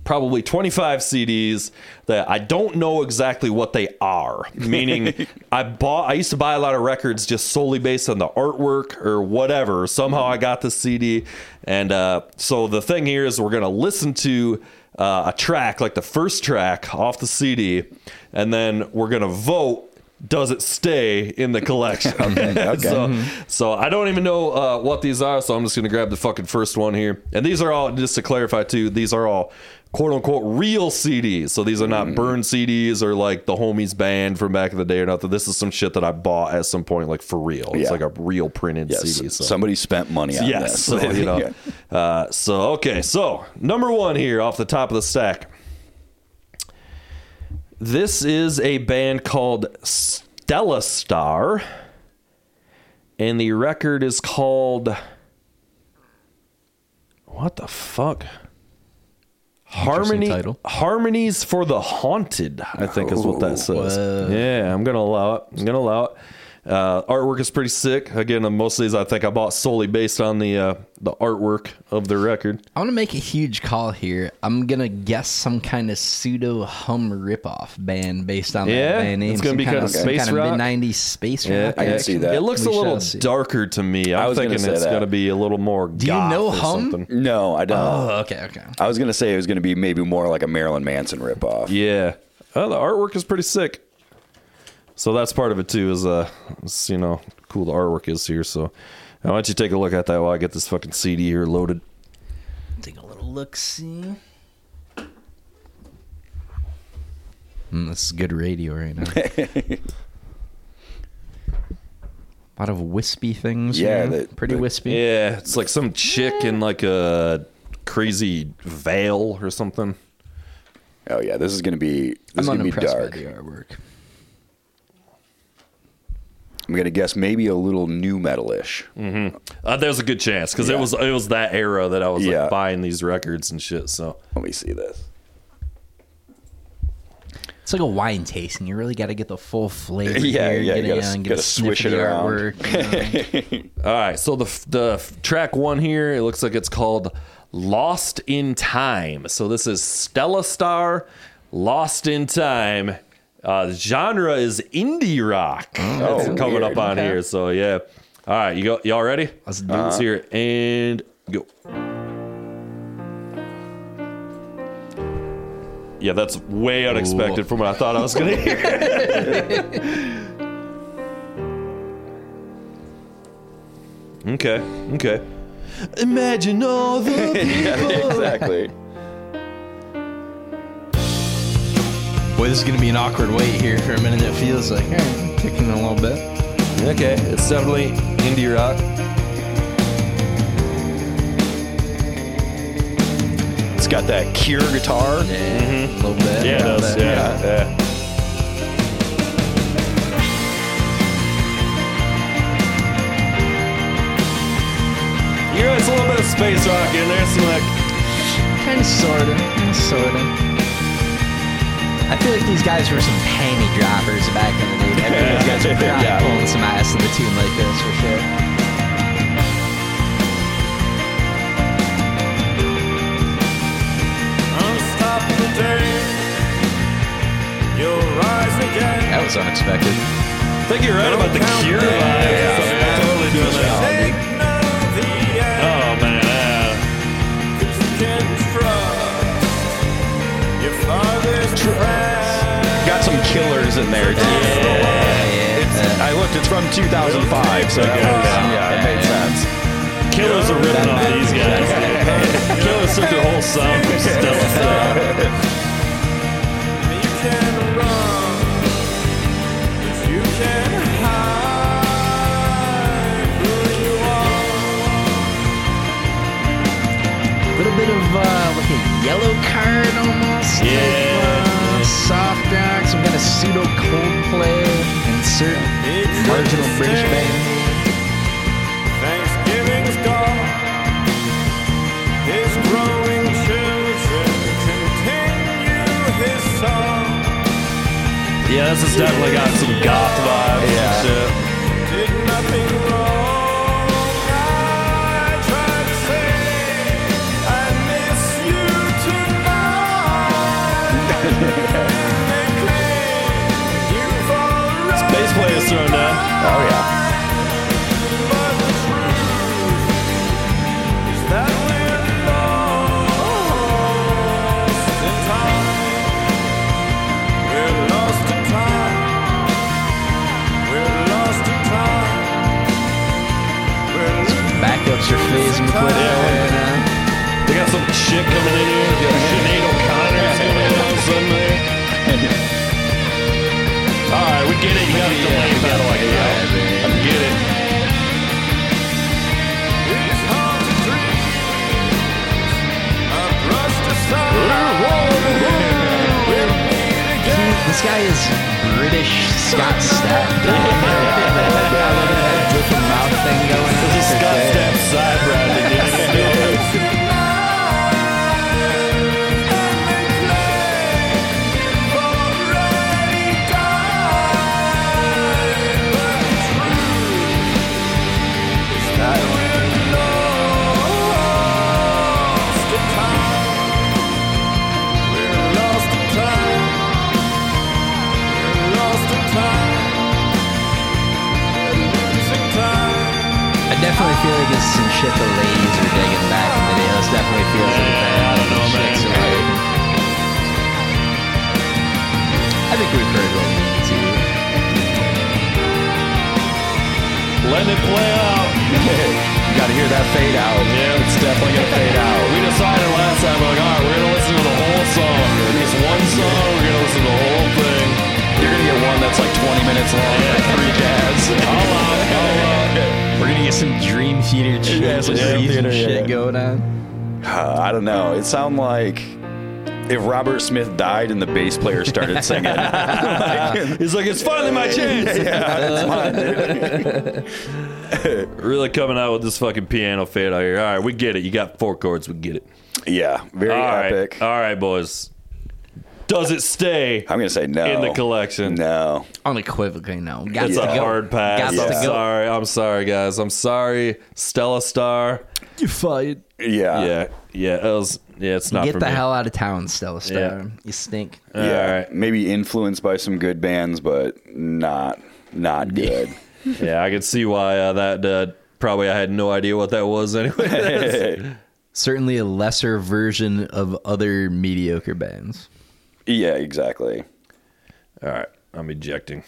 [0.04, 1.72] probably 25 CDs
[2.06, 4.44] that I don't know exactly what they are.
[4.54, 8.18] Meaning, I bought, I used to buy a lot of records just solely based on
[8.18, 9.88] the artwork or whatever.
[9.88, 11.26] Somehow I got the CD.
[11.64, 14.62] And uh, so the thing here is we're going to listen to
[14.98, 17.84] uh, a track, like the first track off the CD,
[18.32, 19.90] and then we're going to vote.
[20.26, 22.14] Does it stay in the collection?
[22.80, 25.42] So, so I don't even know uh, what these are.
[25.42, 27.22] So I'm just gonna grab the fucking first one here.
[27.34, 28.90] And these are all just to clarify too.
[28.90, 29.52] These are all
[29.94, 31.52] quote unquote real CDs.
[31.52, 34.86] So these are not burned CDs or like the homies band from back in the
[34.86, 35.30] day or nothing.
[35.30, 37.72] This is some shit that I bought at some point, like for real.
[37.76, 39.30] It's like a real printed yes, CD.
[39.30, 39.44] So.
[39.46, 40.86] somebody spent money on Yes, this.
[40.86, 41.38] so you know.
[41.38, 41.52] Yeah.
[41.98, 45.50] Uh, so okay, so number one here off the top of the stack.
[47.80, 51.62] This is a band called Stellastar,
[53.20, 54.96] and the record is called
[57.26, 58.26] what the fuck?
[59.74, 60.60] Harmony title.
[60.66, 63.98] Harmonies for the Haunted, I think is what that oh, says.
[63.98, 64.28] Whoa.
[64.30, 65.44] Yeah, I'm gonna allow it.
[65.58, 66.12] I'm gonna allow it.
[66.66, 68.16] Uh, artwork is pretty sick.
[68.16, 71.12] Again, uh, most of these I think I bought solely based on the uh, the
[71.16, 72.66] artwork of the record.
[72.74, 74.32] I want to make a huge call here.
[74.42, 78.94] I'm gonna guess some kind of pseudo Hum ripoff band based on Yeah?
[78.94, 79.34] that band name.
[79.34, 80.52] It's gonna Some be kind kinda of space kind of rock?
[80.52, 81.76] mid '90s space Yeah, rock.
[81.80, 82.34] I can see that.
[82.34, 84.14] It looks We a little darker to me.
[84.16, 84.90] I'm was gonna thinking it's that.
[84.90, 85.90] going to be a little more.
[85.90, 86.92] Do you goth know or Hum?
[86.92, 87.08] something.
[87.24, 87.78] No, I don't.
[87.78, 88.64] Oh, okay, okay.
[88.80, 91.68] I was gonna say it was gonna be maybe more like a Marilyn Manson ripoff.
[91.70, 92.14] Yeah,
[92.56, 93.82] oh, the artwork is pretty sick.
[94.96, 95.92] So that's part of it too.
[95.92, 96.30] Is uh,
[96.88, 97.20] you know,
[97.50, 98.44] cool the artwork is here.
[98.44, 98.72] So
[99.22, 101.46] why don't you take a look at that while I get this fucking CD here
[101.46, 101.82] loaded?
[102.82, 103.56] Take a little look.
[103.56, 104.16] See.
[107.72, 109.04] Mm, this is good radio right now.
[109.16, 109.80] a
[112.60, 113.80] lot of wispy things.
[113.80, 114.22] Yeah, here.
[114.22, 114.92] the- pretty the- wispy.
[114.92, 117.46] Yeah, it's like some chick in like a
[117.86, 119.96] crazy veil or something.
[121.10, 123.12] Oh yeah, this is gonna be this I'm is gonna be unimpressed dark.
[123.12, 123.72] by the artwork.
[126.68, 128.86] I'm gonna guess maybe a little new metal-ish.
[129.64, 132.26] Uh, there's a good chance because it was it was that era that I was
[132.26, 132.44] Yeah.
[132.44, 133.90] like buying these records and shit.
[133.90, 135.04] So Let me see this.
[137.64, 138.68] It's like a wine tasting.
[138.68, 140.20] You really got to get the full flavor.
[140.26, 141.98] Yeah, here, yeah, Get you it gotta- on, get gotta a sniff swish of the
[141.98, 142.26] it around.
[142.30, 143.70] artwork, you know.
[143.90, 147.12] all right, so the the track one here it looks like it's called
[147.54, 151.06] "Lost in Time." So this is Stellastar,
[151.54, 152.96] "Lost in Time."
[153.44, 155.74] Uh, the genre is indie rock.
[155.74, 156.64] That's Oh, coming weird.
[156.64, 157.04] up on Okay.
[157.04, 157.22] here.
[157.22, 157.80] So yeah,
[158.26, 158.80] all right, you go.
[158.84, 159.30] Y'all ready?
[159.46, 161.46] Let's do Let's hear it and go.
[166.00, 168.58] Yeah, that's way unexpected from what I thought I was gonna hear.
[174.28, 174.60] okay,
[174.94, 175.22] okay.
[175.98, 178.70] Imagine all the yeah, exactly.
[182.38, 184.22] Boy, this is gonna be an awkward wait here for a minute.
[184.22, 186.18] It feels like all right, ticking a little bit.
[186.84, 187.92] Okay, it's definitely
[188.26, 188.76] indie rock.
[193.78, 195.24] It's got that Cure guitar.
[195.24, 196.26] Yeah, a little bit.
[196.26, 196.46] Mm-hmm.
[196.46, 196.96] Yeah, it does.
[196.96, 197.02] bit.
[197.06, 197.80] Yeah, yeah.
[205.56, 207.26] You know, it's a little bit of space rock in there.
[207.28, 207.64] Some like,
[208.66, 210.53] Kind of, sorta, sorta.
[212.12, 214.94] I feel like these guys were some panty droppers back in the day.
[214.96, 216.20] I feel like these guys were probably Yeah.
[216.20, 218.22] pulling some ass in the tune like this for sure.
[224.66, 225.90] Unstop the day.
[227.80, 229.02] You'll rise again.
[229.12, 229.94] That was unexpected.
[229.94, 229.96] I
[230.70, 233.02] think you're right about the Cure vibe.
[233.02, 233.82] Totally doing that.
[233.84, 234.64] Signal
[234.96, 235.10] the
[235.42, 235.62] end.
[235.68, 236.24] Oh man,
[240.84, 241.23] yeah.
[241.64, 242.84] Cause you can trust your father's friend.
[242.88, 244.20] Got some killers in there too.
[245.64, 246.36] It's, I looked.
[246.36, 249.48] It's from 2005, so that was, yeah, it made sense.
[250.14, 251.64] Killers are ripping off these guys.
[252.64, 255.00] Killers took their whole sound from Stella Star.
[256.92, 258.44] You can run.
[259.80, 260.68] But you can
[261.00, 262.04] hide
[263.40, 264.44] who you are.
[267.58, 270.60] little bit of uh, like a yellow card almost.
[270.60, 270.76] Yeah.
[270.76, 271.53] Like, uh,
[271.84, 274.64] soft rock, some kind of pseudo Coldplay,
[275.12, 275.58] insert
[276.28, 277.38] marginal British band.
[279.04, 280.40] Thanksgiving's gone.
[282.26, 284.30] His growing children
[284.68, 285.84] continue
[286.24, 287.06] his song.
[288.50, 290.94] Yeah, this has definitely got some goth vibes Yeah.
[290.94, 291.53] and shit.
[306.46, 306.62] Oh,
[318.52, 318.98] time.
[320.70, 320.94] We're
[324.62, 325.96] Backups are phasing quick.
[325.96, 327.48] Yeah.
[327.48, 328.93] They got some chick coming in here.
[347.84, 348.16] Guy is
[348.80, 349.12] British
[349.52, 350.24] Scott Stapp.
[352.56, 353.92] Different mouth thing going on.
[353.92, 355.04] This is Scott Stapp side branding.
[355.04, 355.23] You know
[385.04, 386.88] shit the ladies were digging back in the day.
[386.96, 387.92] This definitely feels like.
[387.92, 388.96] I don't know, man.
[389.04, 389.52] Like-
[392.72, 394.00] I think we've heard what we need to.
[397.52, 398.48] Letting it play out.
[399.44, 400.64] you got to hear that fade out.
[400.72, 401.04] Yeah.
[401.04, 402.24] it's definitely gonna fade out.
[402.32, 405.28] We decided last time, we're like, all right, we're gonna listen to the whole song.
[405.60, 407.88] Just one song, we're gonna listen to the whole thing.
[408.40, 411.20] You're gonna get one that's like 20 minutes long, like three jazz.
[411.44, 413.03] I'll allow it, I'll allow it.
[413.24, 416.08] We're gonna get some Dream Theater Yeah, some Dream Theater, shit yeah.
[416.08, 417.22] going on.
[417.26, 418.12] Uh, I don't know.
[418.16, 419.00] It sounded like
[419.90, 422.52] if Robert Smith died and the bass player started singing.
[423.80, 425.18] He's like, it's finally my chance.
[425.18, 427.24] yeah, it's
[427.94, 428.30] mine, dude.
[428.44, 430.60] Really coming out with this fucking piano fade out here.
[430.60, 431.24] All right, we get it.
[431.24, 432.10] You got four chords.
[432.10, 432.46] We get it.
[432.86, 434.22] Yeah, very All right, epic.
[434.22, 435.13] all right, boys.
[436.08, 438.56] Does it stay I'm gonna say no in the collection?
[438.56, 439.06] No.
[439.26, 440.26] Unequivocally, no.
[440.26, 440.82] Got It's to a go.
[440.84, 441.40] hard pass.
[441.56, 441.82] Got I'm go.
[441.84, 442.28] sorry.
[442.28, 443.18] I'm sorry, guys.
[443.20, 443.96] I'm sorry.
[444.16, 445.24] Stellastar.
[445.58, 446.20] You fight.
[446.40, 446.84] Yeah.
[446.86, 447.56] Yeah, yeah.
[447.68, 448.00] It was.
[448.20, 448.92] Yeah, it's not Get for the me.
[448.92, 450.12] hell out of town, Stellastar.
[450.44, 450.46] Yeah.
[450.64, 451.20] You stink.
[451.34, 451.72] All Yeah.
[451.78, 451.92] right.
[451.94, 455.00] Maybe influenced by some good bands, but not
[455.32, 456.10] not good.
[456.62, 458.06] Yeah, I could see why uh, that.
[458.06, 461.38] Uh, probably, I had no idea what that was anyway.
[461.72, 465.48] Certainly a lesser version of other mediocre bands.
[466.06, 467.04] Yeah, exactly.
[468.02, 469.24] All right, I'm ejecting.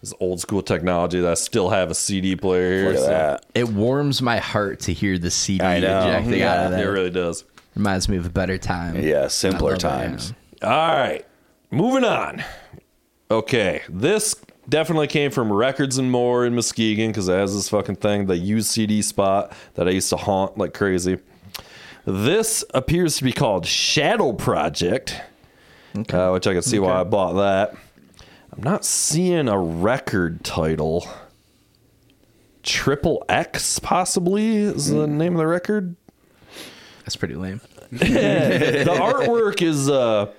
[0.00, 2.86] This old school technology that I still have a CD player here.
[2.88, 3.46] Look at so- that.
[3.54, 6.00] It warms my heart to hear the CD I know.
[6.08, 6.80] ejecting Yeah, out of that.
[6.80, 7.44] It really does.
[7.74, 9.02] Reminds me of a better time.
[9.02, 10.32] Yeah, simpler I it, times.
[10.62, 11.24] All right,
[11.70, 12.42] moving on.
[13.30, 14.36] Okay, this
[14.68, 18.36] definitely came from Records and More in Muskegon because it has this fucking thing, the
[18.36, 21.18] used CD spot that I used to haunt like crazy.
[22.06, 25.20] This appears to be called Shadow Project,
[26.08, 27.76] uh, which I can see why I bought that.
[28.52, 31.04] I'm not seeing a record title.
[32.62, 35.96] Triple X, possibly, is the name of the record.
[37.00, 37.60] That's pretty lame.
[37.90, 40.32] the artwork is uh,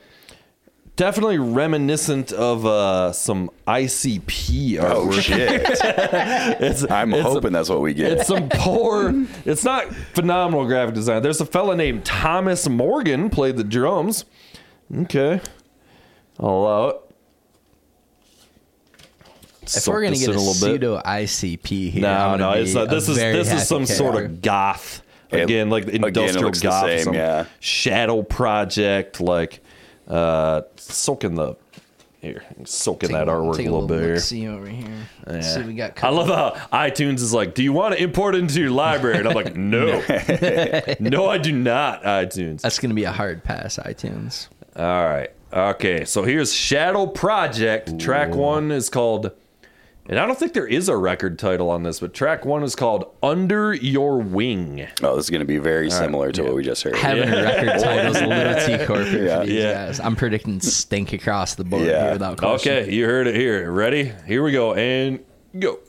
[0.98, 4.82] definitely reminiscent of uh, some ICP artwork.
[4.82, 5.62] Oh shit!
[6.60, 8.12] It's, I'm it's- hoping that's what we get.
[8.14, 9.14] It's some poor.
[9.46, 11.22] It's not phenomenal graphic design.
[11.22, 14.26] There's a fella named Thomas Morgan played the drums.
[14.94, 15.40] Okay,
[16.40, 16.96] I'll allow it.
[19.64, 20.60] If Soak we're gonna get in a, little bit.
[20.60, 23.66] pseudo ICP here, No, I'm no, it's be a, This a is this is happy
[23.66, 25.02] some sort of goth.
[25.30, 27.46] Again, like the again, it industrial looks the goth, same, some yeah.
[27.60, 29.62] shadow project, like
[30.08, 31.56] uh, soaking the
[32.20, 34.20] here, soaking that artwork a little bit here.
[34.20, 35.08] See over here.
[35.26, 36.04] Let's See, we got.
[36.04, 39.20] I love how iTunes is like, "Do you want to import it into your library?"
[39.20, 39.86] And I'm like, "No,
[41.00, 42.62] no, I do not." iTunes.
[42.62, 44.48] That's gonna be a hard pass, iTunes.
[44.76, 45.32] All right.
[45.54, 46.06] Okay.
[46.06, 48.00] So here's Shadow Project.
[48.00, 49.32] Track one is called,
[50.10, 52.76] and I don't think there is a record title on this, but track one is
[52.76, 54.88] called Under Your Wing.
[55.04, 56.48] oh, this is going to be very similar to yeah.
[56.48, 56.96] what we just heard.
[56.96, 59.40] Having a record title is a little too corporate Yeah.
[59.42, 59.86] for these Yeah.
[59.88, 60.00] guys.
[60.00, 62.04] I'm predicting stink across the board Yeah.
[62.04, 62.72] here without question.
[62.84, 62.92] Okay.
[62.94, 63.70] You heard it here.
[63.70, 64.14] Ready?
[64.26, 64.74] Here we go.
[64.76, 65.20] And
[65.60, 65.80] go.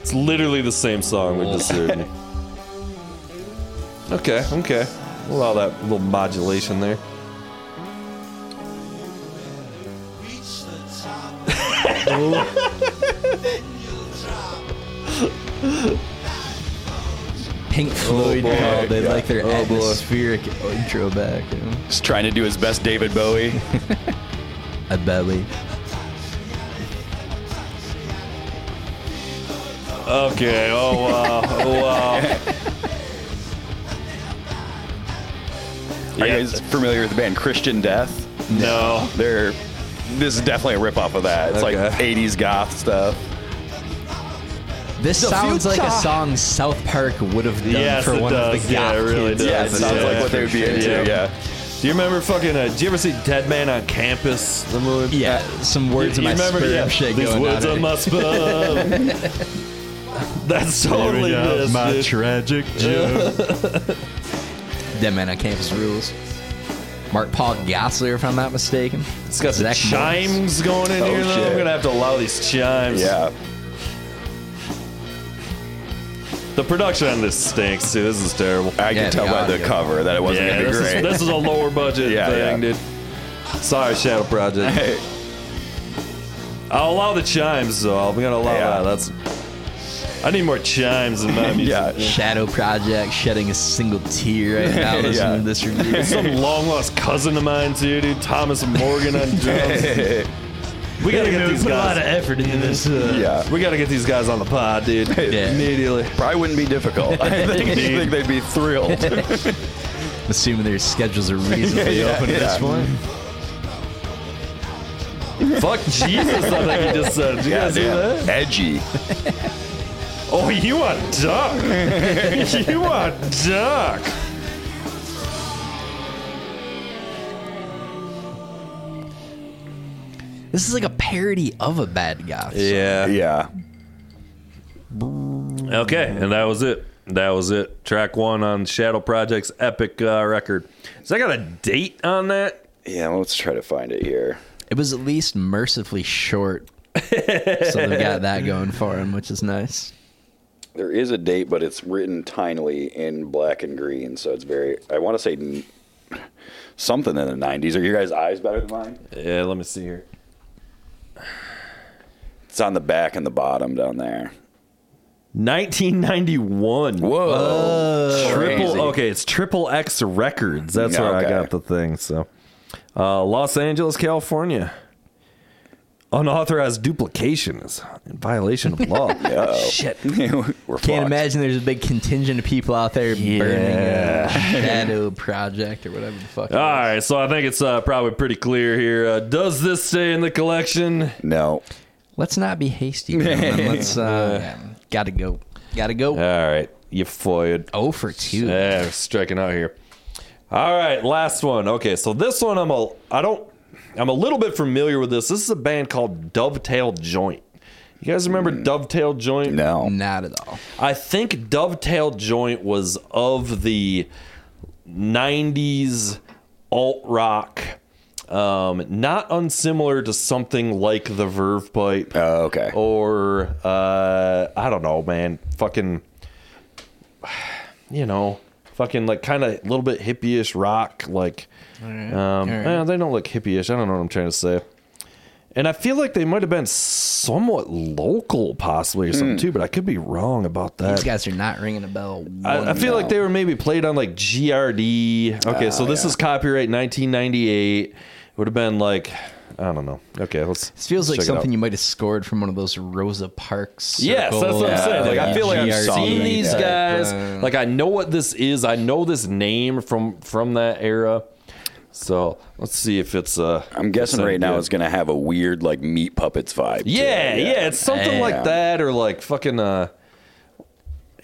[0.00, 1.90] It's literally the same song we just heard.
[4.12, 4.86] okay, okay.
[5.30, 6.98] We'll allow that little modulation there.
[17.70, 18.56] Pink oh, Floyd boy.
[18.58, 19.76] called they like their Oh, boy.
[19.76, 21.44] atmospheric intro back.
[21.52, 21.72] You know?
[21.86, 23.52] Just trying to do his best David Bowie.
[24.90, 25.46] A belly.
[30.08, 30.70] Okay.
[30.72, 31.42] Oh wow.
[31.44, 32.54] Oh wow.
[36.20, 38.26] Are you guys familiar with the band Christian Death?
[38.50, 39.06] No.
[39.16, 39.52] They're
[40.18, 41.52] this is definitely a ripoff of that.
[41.52, 43.16] It's like 80s goth stuff.
[45.00, 48.56] This sounds like a song South Park would have done Yes, for one does.
[48.56, 49.42] of the Yeah, goth it really kids.
[49.44, 49.50] does.
[49.50, 50.82] Yeah, it sounds Yeah, like what they would be into.
[50.82, 51.04] sure.
[51.04, 51.30] Yeah.
[51.80, 52.54] Do you remember fucking?
[52.56, 54.64] Uh, do you ever see Dead Man on Campus?
[54.64, 55.16] The movie.
[55.16, 56.58] Yeah, some words you of my remember?
[56.58, 56.88] sperm yeah.
[56.88, 57.72] shit These going words on.
[57.76, 59.06] of my sperm.
[60.48, 61.72] That's totally this.
[61.72, 62.04] dude.
[62.04, 63.34] tragic joke.
[65.00, 66.12] Dead Man on Campus rules.
[67.12, 69.02] Mark Paul Gosselaar, if I'm not mistaken.
[69.26, 71.24] It's got some Zack chimes going in Oh, here.
[71.24, 71.34] Though.
[71.34, 71.46] shit.
[71.52, 73.00] I'm gonna have to allow these chimes.
[73.00, 73.30] Yeah.
[76.56, 78.02] The production on this stinks too.
[78.02, 78.72] This is terrible.
[78.78, 80.76] I Yeah, can tell the by the cover that it wasn't yeah, going to be
[80.76, 81.02] this is, great.
[81.02, 82.72] this is a lower budget Yeah, thing, yeah.
[82.72, 83.62] dude.
[83.62, 84.72] Sorry, Shadow Project.
[84.76, 84.98] Hey,
[86.70, 87.98] I'll allow the chimes, though.
[87.98, 88.82] I'm gonna allow Yeah.
[88.82, 88.82] that.
[88.84, 89.10] That's
[90.22, 91.68] I need more chimes in my music.
[91.68, 91.92] Yeah.
[91.98, 95.36] Shadow Project shedding a single tear right now listening Yeah.
[95.36, 96.02] to this review.
[96.04, 98.20] Some long lost cousin of mine too, dude.
[98.20, 99.82] Thomas Morgan on drums.
[101.02, 102.16] We gotta get these put a lot of guys.
[102.22, 102.86] effort into this.
[102.86, 103.50] Uh, yeah.
[103.50, 105.08] We gotta get these guys on the pod, dude.
[105.16, 105.50] Yeah.
[105.52, 106.04] Immediately.
[106.16, 107.18] Probably wouldn't be difficult.
[107.22, 109.02] I think, I think they'd be thrilled.
[110.28, 112.58] Assuming their schedules are reasonably Yeah, open at this yeah.
[112.58, 112.88] point.
[115.60, 117.36] Fuck Jesus, I think you just said.
[117.36, 118.28] Did you guys hear that?
[118.28, 118.80] Edgy.
[120.32, 121.54] Oh, you want duck?
[122.68, 123.14] you want
[123.44, 124.00] duck?
[130.52, 132.50] This is like a parody of a bad guy.
[132.50, 132.52] song.
[132.54, 133.06] Yeah.
[133.06, 133.48] Yeah.
[135.72, 136.84] Okay, and that was it.
[137.06, 137.84] That was it.
[137.84, 140.68] Track one on Shadow Project's epic uh, record.
[141.02, 142.66] So I got a date on that.
[142.86, 144.38] Yeah, let's try to find it here.
[144.70, 146.68] It was at least mercifully short.
[146.96, 149.92] so they got that going for him, which is nice.
[150.74, 154.78] There is a date, but it's written tinily in black and green, so it's very.
[154.88, 155.64] I want to say n-
[156.76, 157.76] something in the '90s.
[157.76, 158.98] Are your guys' eyes better than mine?
[159.16, 160.04] Yeah, let me see here.
[162.48, 164.32] It's on the back and the bottom down there.
[165.32, 166.98] 1991.
[166.98, 168.28] Whoa!
[168.32, 168.66] Triple.
[168.72, 168.78] Crazy.
[168.80, 170.74] Okay, it's Triple X Records.
[170.74, 171.96] That's where I got the thing.
[171.96, 172.26] So,
[172.96, 174.72] uh, Los Angeles, California.
[176.12, 179.08] Unauthorized duplication is in violation of law.
[179.24, 179.56] Uh-oh.
[179.70, 179.96] Shit.
[180.04, 180.88] We're Can't fucked.
[180.88, 186.18] imagine there's a big contingent of people out there burning a Shadow Project or whatever
[186.18, 186.50] the fuck.
[186.50, 186.94] it All is.
[186.94, 189.06] right, so I think it's uh, probably pretty clear here.
[189.06, 191.12] Uh, does this stay in the collection?
[191.22, 191.62] No.
[192.16, 193.16] Let's not be hasty.
[193.18, 194.58] Let's uh,
[194.90, 195.38] gotta go.
[195.76, 196.10] Gotta go.
[196.14, 197.70] All right, you foiled.
[197.72, 198.46] Oh for two.
[198.48, 199.76] Yeah, striking out here.
[200.50, 201.68] All right, last one.
[201.68, 203.48] Okay, so this one I'm a I don't
[203.96, 205.28] I'm a little bit familiar with this.
[205.28, 207.42] This is a band called Dovetail Joint.
[208.00, 209.52] You guys remember Dovetail Joint?
[209.52, 209.88] No.
[209.88, 210.58] Not at all.
[210.78, 214.08] I think Dovetail Joint was of the
[214.88, 216.18] 90s
[216.70, 217.60] alt rock.
[218.28, 222.70] Um, not unsimilar to something like the Verve Pipe Oh, okay.
[222.74, 225.40] or uh, I don't know, man.
[225.58, 226.00] Fucking,
[227.90, 228.38] you know,
[228.80, 231.04] fucking like kind of a little bit hippie-ish rock.
[231.06, 231.48] Like,
[231.82, 232.66] um, All right.
[232.66, 233.68] eh, they don't look hippie-ish.
[233.68, 234.62] I don't know what I'm trying to say.
[235.54, 239.60] And I feel like they might have been somewhat local, possibly or something too, but
[239.60, 240.96] I could be wrong about that.
[240.96, 242.24] These guys are not ringing a bell.
[242.44, 245.44] I, I one feel like they were maybe played on like GRD.
[245.44, 246.08] Okay, so this yeah.
[246.08, 247.90] is copyright 1998.
[247.90, 247.94] It
[248.36, 249.10] would have been like
[249.60, 250.00] I don't know.
[250.18, 250.70] Okay, let's.
[250.70, 254.00] This feels like check something you might have scored from one of those Rosa Parks.
[254.00, 255.06] Yes, that's what I'm Yeah, saying.
[255.06, 257.42] Like I feel like I've GRD seen these guys.
[257.42, 258.64] Like I know what this is.
[258.64, 261.24] I know this name from from that era.
[261.92, 263.38] So let's see if it's.
[263.38, 264.60] Uh, I'm guessing right now good.
[264.60, 266.84] it's going to have a weird, like, Meat Puppets vibe.
[266.84, 267.42] to Yeah, it.
[267.42, 268.20] yeah, it's something Yeah.
[268.20, 269.58] like that, or like fucking.
[269.60, 269.88] uh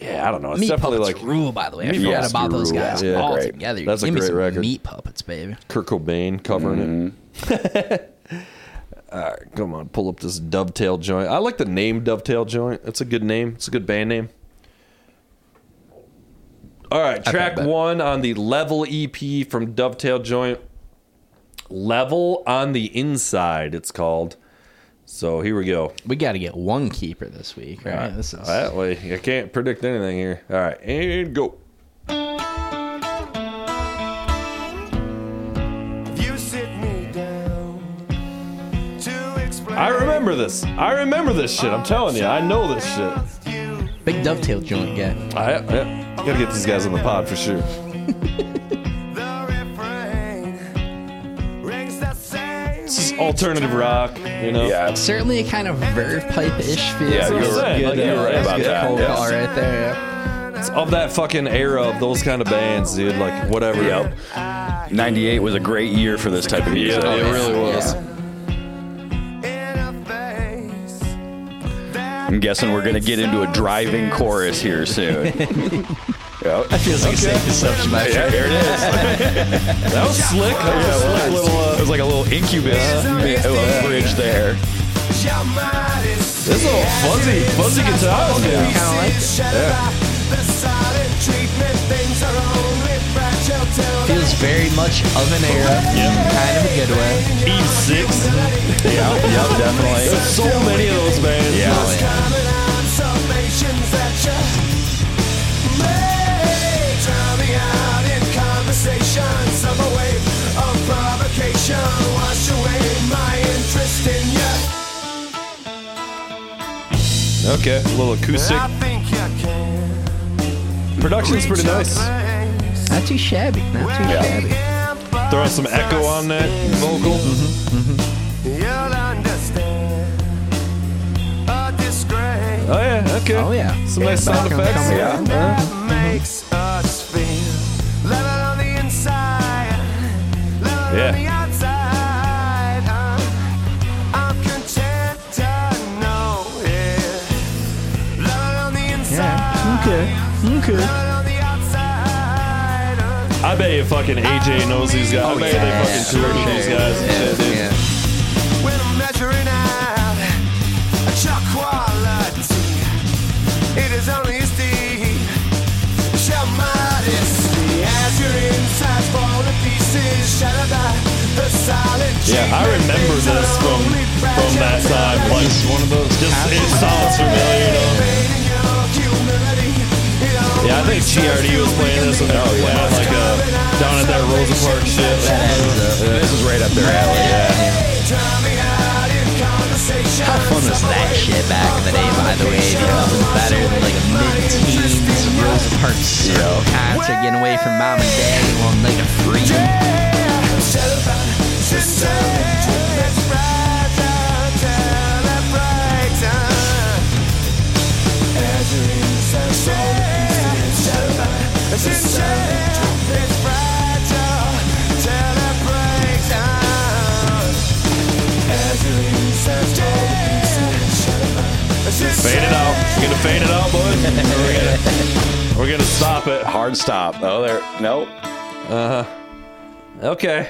[0.01, 0.51] Yeah, I don't know.
[0.53, 1.89] It's Meat definitely Puppets like rule, by the way.
[1.89, 3.13] I Meat forgot Puppets about those rule, guys yeah.
[3.13, 3.53] Yeah, all great.
[3.53, 3.85] together.
[3.85, 4.61] That's a Give me great some record.
[4.61, 5.57] Meat Puppets, baby.
[5.69, 7.15] Kurt Cobain covering
[7.49, 8.13] it.
[9.13, 11.29] All right, come on, pull up this Dovetail Joint.
[11.29, 12.81] I like the name Dovetail Joint.
[12.85, 13.53] It's a good name.
[13.55, 14.29] It's a good band name.
[16.91, 20.61] All right, track one on the Level EP from Dovetail Joint.
[21.69, 24.37] Level on the Inside, it's called.
[25.05, 25.93] So here we go.
[26.07, 28.09] We got to get one keeper this week, right?
[28.09, 30.43] This is That way, I can't predict anything here.
[30.51, 31.59] All right, and go.
[39.77, 40.65] I remember this.
[40.65, 41.71] I remember this shit.
[41.71, 43.13] I'm telling you, I know this shit.
[44.07, 45.13] Big Dovetail Joint guy.
[45.39, 47.59] I, yeah, gotta get these guys on the pod for sure.
[47.59, 50.59] the refrain
[51.63, 52.85] rings the same.
[52.85, 54.67] This is alternative rock, you know.
[54.67, 54.95] Yeah.
[54.95, 57.11] Certainly a kind of verve pipe-ish feel.
[57.11, 57.85] Yeah, That's what I'm you're- saying.
[57.85, 59.07] Like, you're right that's about good that, cold yeah.
[59.15, 59.91] call right there.
[59.93, 60.59] yeah.
[60.59, 63.17] It's of that fucking era of those kind of bands, dude.
[63.17, 63.83] Like whatever.
[63.83, 64.91] Yep.
[64.91, 67.03] 98 was a great year for this type of oh, music.
[67.03, 67.93] Yeah, it really was.
[67.93, 68.16] In
[72.27, 75.25] I'm guessing we're going to get into a driving chorus here soon.
[75.27, 75.37] yep.
[76.69, 77.91] That feels like a safe assumption.
[77.93, 78.33] my Yeah, friend.
[78.35, 78.81] there it is.
[79.93, 80.57] That was slick.
[80.57, 81.61] That was a slick little.
[81.73, 82.77] it Uh, was like a little Incubus
[83.47, 84.57] uh, bridge there.
[85.17, 88.41] your is this little fuzzy, fuzzy guitar.
[88.41, 88.73] Yeah.
[88.73, 89.15] Kind of like
[89.55, 89.73] it.
[90.31, 90.37] The
[94.07, 95.83] Feels very much of an era.
[95.83, 97.15] Kind of a good way.
[97.47, 98.27] Eve six.
[98.85, 100.07] Yeah, yep, definitely.
[100.09, 101.57] There's so many of those bands.
[101.59, 101.75] Yeah.
[101.75, 102.07] Oh, yeah.
[102.07, 104.39] coming on summations that you
[105.83, 107.03] make.
[107.03, 109.35] Drown me out in conversation.
[109.59, 110.23] Some wave
[110.57, 111.83] of provocation.
[112.15, 114.55] Wash away my interest in you.
[117.59, 118.59] Okay, a little acoustic.
[121.01, 121.97] Production's pretty nice.
[122.97, 123.61] Not too shabby.
[123.75, 125.31] Not too shabby.
[125.31, 126.49] Throw some echo on that
[126.81, 127.13] vocal.
[127.19, 127.77] Mm-hmm.
[127.77, 128.49] Mm-hmm.
[128.57, 130.23] You'll understand
[131.47, 132.69] a disgrace.
[132.71, 133.37] Oh yeah, okay.
[133.37, 133.75] Oh yeah.
[133.87, 134.83] Some nice sound Back on- effects.
[134.85, 135.21] coming Yeah.
[135.25, 139.79] that makes us feel level on the inside,
[140.63, 141.09] level Yeah.
[141.09, 141.27] on the
[153.47, 155.23] I bet you fucking AJ knows these guys.
[155.23, 157.55] I oh, bet you they fucking toured with these guys and shit, dude.
[157.55, 157.71] Yeah.
[158.67, 160.19] When I'm measuring out
[161.23, 162.43] your quality,
[163.79, 165.15] it is only esteem.
[166.19, 170.91] Show modesty as your insides fall to pieces, shattered by
[171.39, 171.47] the.
[172.27, 173.79] Yeah, I remember this from
[174.27, 175.23] from that time.
[175.31, 176.11] Like one of those.
[176.19, 178.36] Just it sounds familiar, you know.
[180.67, 183.39] Yeah, I think GRD was playing this and they were playing like uh,
[183.79, 185.07] down at that Rosa Park shit.
[186.03, 187.23] This is right up their alley.
[187.23, 187.55] Yeah.
[190.27, 192.59] How fun was that shit back in the day, by the way?
[192.59, 194.99] Dude, nothing better than like a mid-teens
[195.39, 199.63] Rosa Parks circle concert, getting away from mom and dad, and one night of freedom.
[222.27, 222.97] Fade it out.
[222.97, 224.03] You gonna fade it out, boys?
[224.37, 226.43] we're, gonna, we're gonna stop it.
[226.43, 227.15] Hard stop.
[227.23, 227.61] Oh, there.
[227.81, 228.09] Nope.
[228.69, 229.07] Uh huh.
[230.03, 230.49] Okay.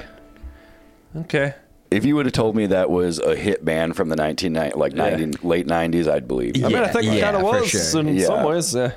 [1.17, 1.55] Okay.
[1.91, 4.95] If you would have told me that was a hit band from the 1990, like
[4.95, 6.57] 90, late 90s, I'd believe.
[6.57, 6.65] you.
[6.65, 8.01] I mean, I Yeah, think it kind of was sure.
[8.01, 8.27] in Yeah.
[8.27, 8.75] some ways.
[8.75, 8.93] Yeah.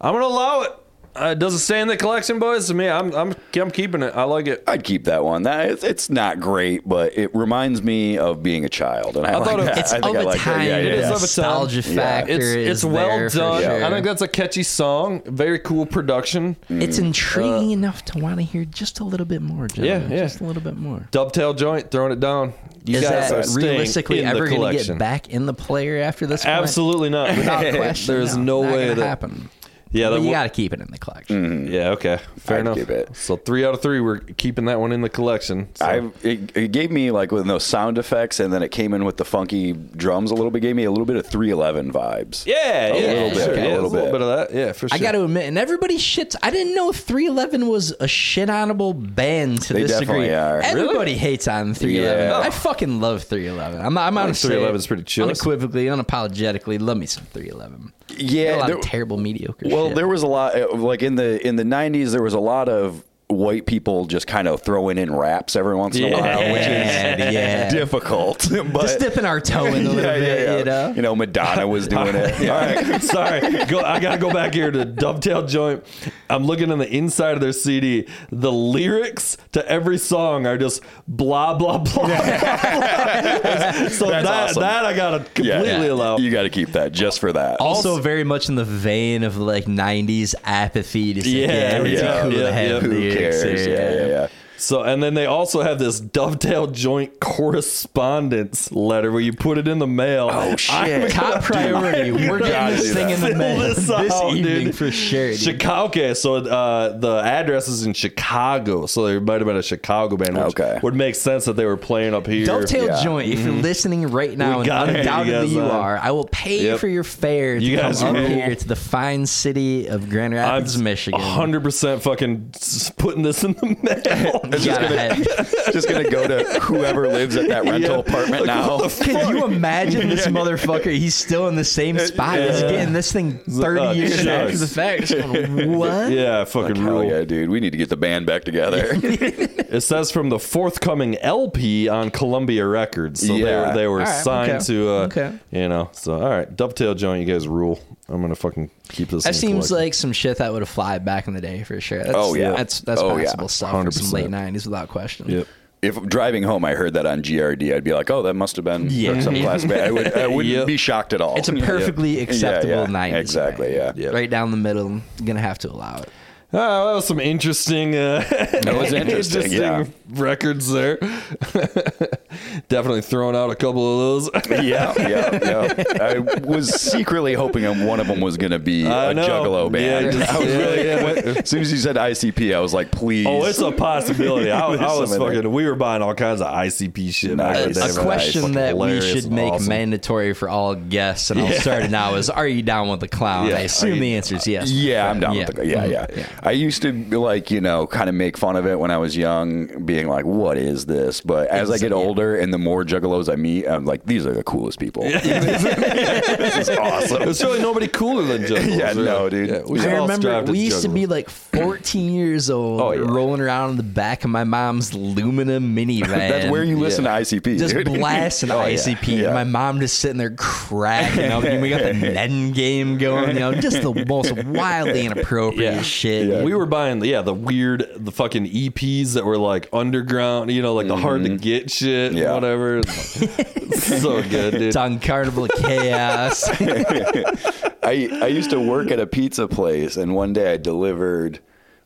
[0.00, 0.72] I'm gonna allow it.
[1.14, 2.68] Uh, it doesn't stay in the collection, boys.
[2.68, 4.14] To me, I'm I'm I'm keeping it.
[4.16, 4.64] I like it.
[4.66, 5.42] I'd keep that one.
[5.42, 9.32] That it's, it's not great, but it reminds me of being a child, and I,
[9.32, 9.78] I like thought it- that.
[9.78, 10.58] It's I think of I a like time.
[10.60, 10.64] that.
[10.64, 11.04] Yeah, yeah, It is yeah.
[11.04, 11.20] of a time.
[11.20, 11.94] Nostalgia Yeah.
[11.96, 13.62] factor It's is it's well there for done.
[13.62, 13.84] sure.
[13.84, 15.22] I think that's a catchy song.
[15.26, 16.56] Very cool production.
[16.70, 20.10] It's intriguing enough to want to hear just a little bit more, gentlemen.
[20.10, 20.22] Yeah, yeah.
[20.24, 21.08] Just a little bit more.
[21.10, 22.54] Dovetail joint, throwing it down.
[22.84, 26.26] You Is guys that are realistically ever going to get back in the player after
[26.26, 26.42] this?
[26.44, 26.56] point?
[26.56, 27.36] Absolutely not.
[27.36, 28.14] Without question.
[28.14, 29.06] There's no, not way gonna that.
[29.06, 29.50] happen.
[29.92, 31.44] Yeah, But that you w- got to keep it in the collection.
[31.66, 31.72] Mm-hmm.
[31.72, 31.90] Yeah.
[31.90, 32.18] Okay.
[32.38, 32.76] Fair I'd enough.
[32.78, 33.14] keep it.
[33.14, 35.68] So three out of three, we're keeping that one in the collection.
[35.74, 35.84] So.
[35.84, 39.04] I it, it gave me like with those sound effects, and then it came in
[39.04, 40.60] with the funky drums a little bit.
[40.60, 42.46] Gave me a little bit of 311 vibes.
[42.46, 44.12] yeah, A yeah, little bit, sure, a yeah, little there's bit.
[44.12, 44.54] bit of that.
[44.56, 44.96] Yeah, for sure.
[44.96, 46.36] I got to admit, and everybody shits.
[46.42, 50.34] I didn't know 311 was a shit onable band to They this definitely degree.
[50.34, 50.60] are.
[50.60, 52.28] Everybody hates on 311.
[52.30, 52.38] Yeah.
[52.38, 53.80] I fucking love 311.
[53.84, 55.26] I'm, I'm I on 311 is pretty chill.
[55.26, 57.92] Unequivocally, unapologetically, love me some 311.
[58.16, 59.66] Yeah, a lot there- of terrible, mediocre.
[59.82, 59.96] Well, shit.
[59.96, 62.12] there was a lot uh, like in the in the 90s.
[62.12, 65.96] There was a lot of white people just kind of throwing in raps every once
[65.96, 67.68] in a while, which is Yeah, yeah.
[67.70, 68.48] difficult.
[68.72, 70.58] But just dipping our toe in a little yeah, bit, yeah, yeah.
[70.58, 70.92] you know.
[70.96, 72.48] You know, Madonna was doing it.
[72.48, 73.64] All right, sorry.
[73.66, 75.84] Go, I gotta go back here to Dovetail Joint.
[76.30, 78.06] I'm looking on the inside of their CD.
[78.30, 82.06] The lyrics to every song are just blah blah blah.
[83.88, 84.60] so that awesome.
[84.62, 86.18] that I gotta completely allow.
[86.18, 87.60] You got to keep that just for that.
[87.60, 92.04] Also, very much in the vein of like '90s apathy to say, Yeah, yeah, everything
[92.04, 92.48] yeah, cool yeah,
[93.22, 93.44] to have yeah.
[93.44, 93.66] Who lyrics, cares?
[93.66, 94.28] Yeah, yeah, yeah.
[94.62, 99.66] So and then they also have this Dovetail Joint correspondence letter where you put it
[99.66, 100.28] in the mail.
[100.32, 101.10] Oh shit.
[101.10, 102.12] Top priority.
[102.12, 103.14] We're getting this thing that.
[103.14, 104.76] in the mail this this, out, evening dude.
[104.76, 105.34] for sure.
[105.34, 105.86] Chicago.
[105.86, 110.16] Okay, so uh, the address is in Chicago, so there might have been a Chicago
[110.16, 110.78] band, which Okay.
[110.82, 112.46] would make sense that they were playing up here.
[112.46, 113.02] Dovetail Yeah.
[113.02, 116.62] Joint, if you're listening right now, and gotta you undoubtedly you are, I will pay
[116.66, 116.78] Yep.
[116.80, 120.34] for your fare to You come guys up here to the fine city of Grand
[120.34, 121.20] Rapids, Michigan.
[121.20, 122.52] hundred percent fucking
[122.96, 124.40] putting this in the mail.
[124.58, 127.98] You gotta just gonna go to whoever lives at that rental Yeah.
[128.00, 128.78] apartment Like, now.
[128.78, 130.92] what Can you imagine this motherfucker?
[130.92, 132.38] He's still in the same spot.
[132.38, 134.26] He's getting this thing 30 Uh, years shucks.
[134.26, 135.04] after the fact.
[135.06, 136.10] Just going, what?
[136.10, 137.04] yeah, fucking Hell rule.
[137.04, 137.50] yeah, dude.
[137.50, 138.90] We need to get the band back together.
[138.92, 143.20] It says from the forthcoming LP on Columbia Records.
[143.26, 143.68] So they Yeah.
[143.70, 144.64] were, they were All right, signed okay.
[144.66, 145.32] to, uh, Okay.
[145.50, 145.88] you know.
[145.92, 147.80] So all right, Dovetail Joint, you guys rule.
[148.08, 149.24] I'm gonna fucking keep this.
[149.24, 149.76] That seems collection.
[149.86, 151.98] like some shit that would have fly back in the day for sure.
[152.04, 152.52] That's, Oh, yeah.
[152.52, 153.24] that's that's Oh, yeah.
[153.24, 154.12] possible stuff from some 100%.
[154.12, 155.28] late '90s without question.
[155.28, 155.46] Yep.
[155.82, 158.64] if driving home I heard that on GRD, I'd be like, oh, that must have
[158.64, 159.18] been Yeah.
[159.20, 159.80] some class band.
[159.80, 160.66] I, would, I wouldn't Yep.
[160.68, 161.36] be shocked at all.
[161.36, 162.86] It's a perfectly Yeah, acceptable yeah.
[162.86, 163.14] '90s.
[163.20, 163.98] Exactly, band.
[163.98, 164.08] yeah.
[164.10, 165.00] Right down the middle.
[165.24, 166.08] Gonna have to allow it.
[166.54, 167.96] Oh, that was some interesting.
[167.96, 168.22] Uh,
[168.62, 169.86] That was interesting, yeah.
[170.12, 170.98] Records there.
[172.68, 174.46] definitely throwing out a couple of those.
[174.64, 175.84] yeah, yeah, yeah.
[176.00, 179.26] I was secretly hoping one of them was going to be I a know.
[179.28, 180.06] Juggalo band.
[180.06, 181.04] Yeah, just- I was yeah, really, yeah.
[181.04, 183.26] when- as soon as you said ICP, I was like, please.
[183.26, 184.50] Oh, it's a possibility.
[184.50, 185.34] I, I was some there.
[185.34, 185.52] fucking.
[185.52, 187.36] We were buying all kinds of ICP shit.
[187.36, 187.74] back Nice.
[187.74, 187.98] day, a Nice.
[187.98, 189.68] question Fucking that we should make awesome.
[189.68, 191.60] mandatory for all guests, and I'll Yeah.
[191.60, 192.14] start it now.
[192.14, 193.48] Is are you down with the clown?
[193.48, 193.56] Yeah.
[193.56, 194.70] I assume the answer is yes.
[194.70, 195.46] Yeah, I'm down Yeah.
[195.46, 196.06] with the yeah, yeah.
[196.16, 196.26] Yeah.
[196.42, 199.16] I used to like, you know, kind of make fun of it when I was
[199.16, 201.96] young, being like, "What is this?" But as I get Yeah.
[201.96, 205.02] older and the more juggalos I meet, I'm like, "These are the coolest people."
[205.72, 207.22] this is awesome.
[207.24, 208.72] There's really nobody cooler than Juggalos.
[208.82, 209.04] Yeah, really.
[209.04, 209.68] no, dude.
[209.68, 213.00] we I all remember strive we used to be like 14 years old, Oh, yeah.
[213.00, 216.08] rolling around in the back of my mom's Lumina minivan.
[216.08, 217.18] That's where you listen Yeah.
[217.18, 217.58] to ICP.
[217.58, 217.84] just dude.
[217.86, 218.74] blasting Oh, yeah.
[218.76, 219.18] ICP.
[219.18, 219.24] Yeah.
[219.26, 221.44] And my mom just sitting there cracking up.
[221.44, 223.34] and we got the Nen game going.
[223.34, 225.82] You know, just the most wildly inappropriate Yeah.
[225.82, 226.28] shit.
[226.28, 226.42] Yeah.
[226.42, 230.74] We were buying, yeah, the weird, the fucking EPs that were like underground, you know,
[230.74, 231.36] like the hard to mm-hmm.
[231.36, 232.32] get shit, Yeah.
[232.32, 232.82] whatever.
[233.74, 234.62] so good, dude.
[234.62, 236.48] It's on Carnival of Chaos.
[237.82, 241.40] I I used to work at a pizza place, and one day I delivered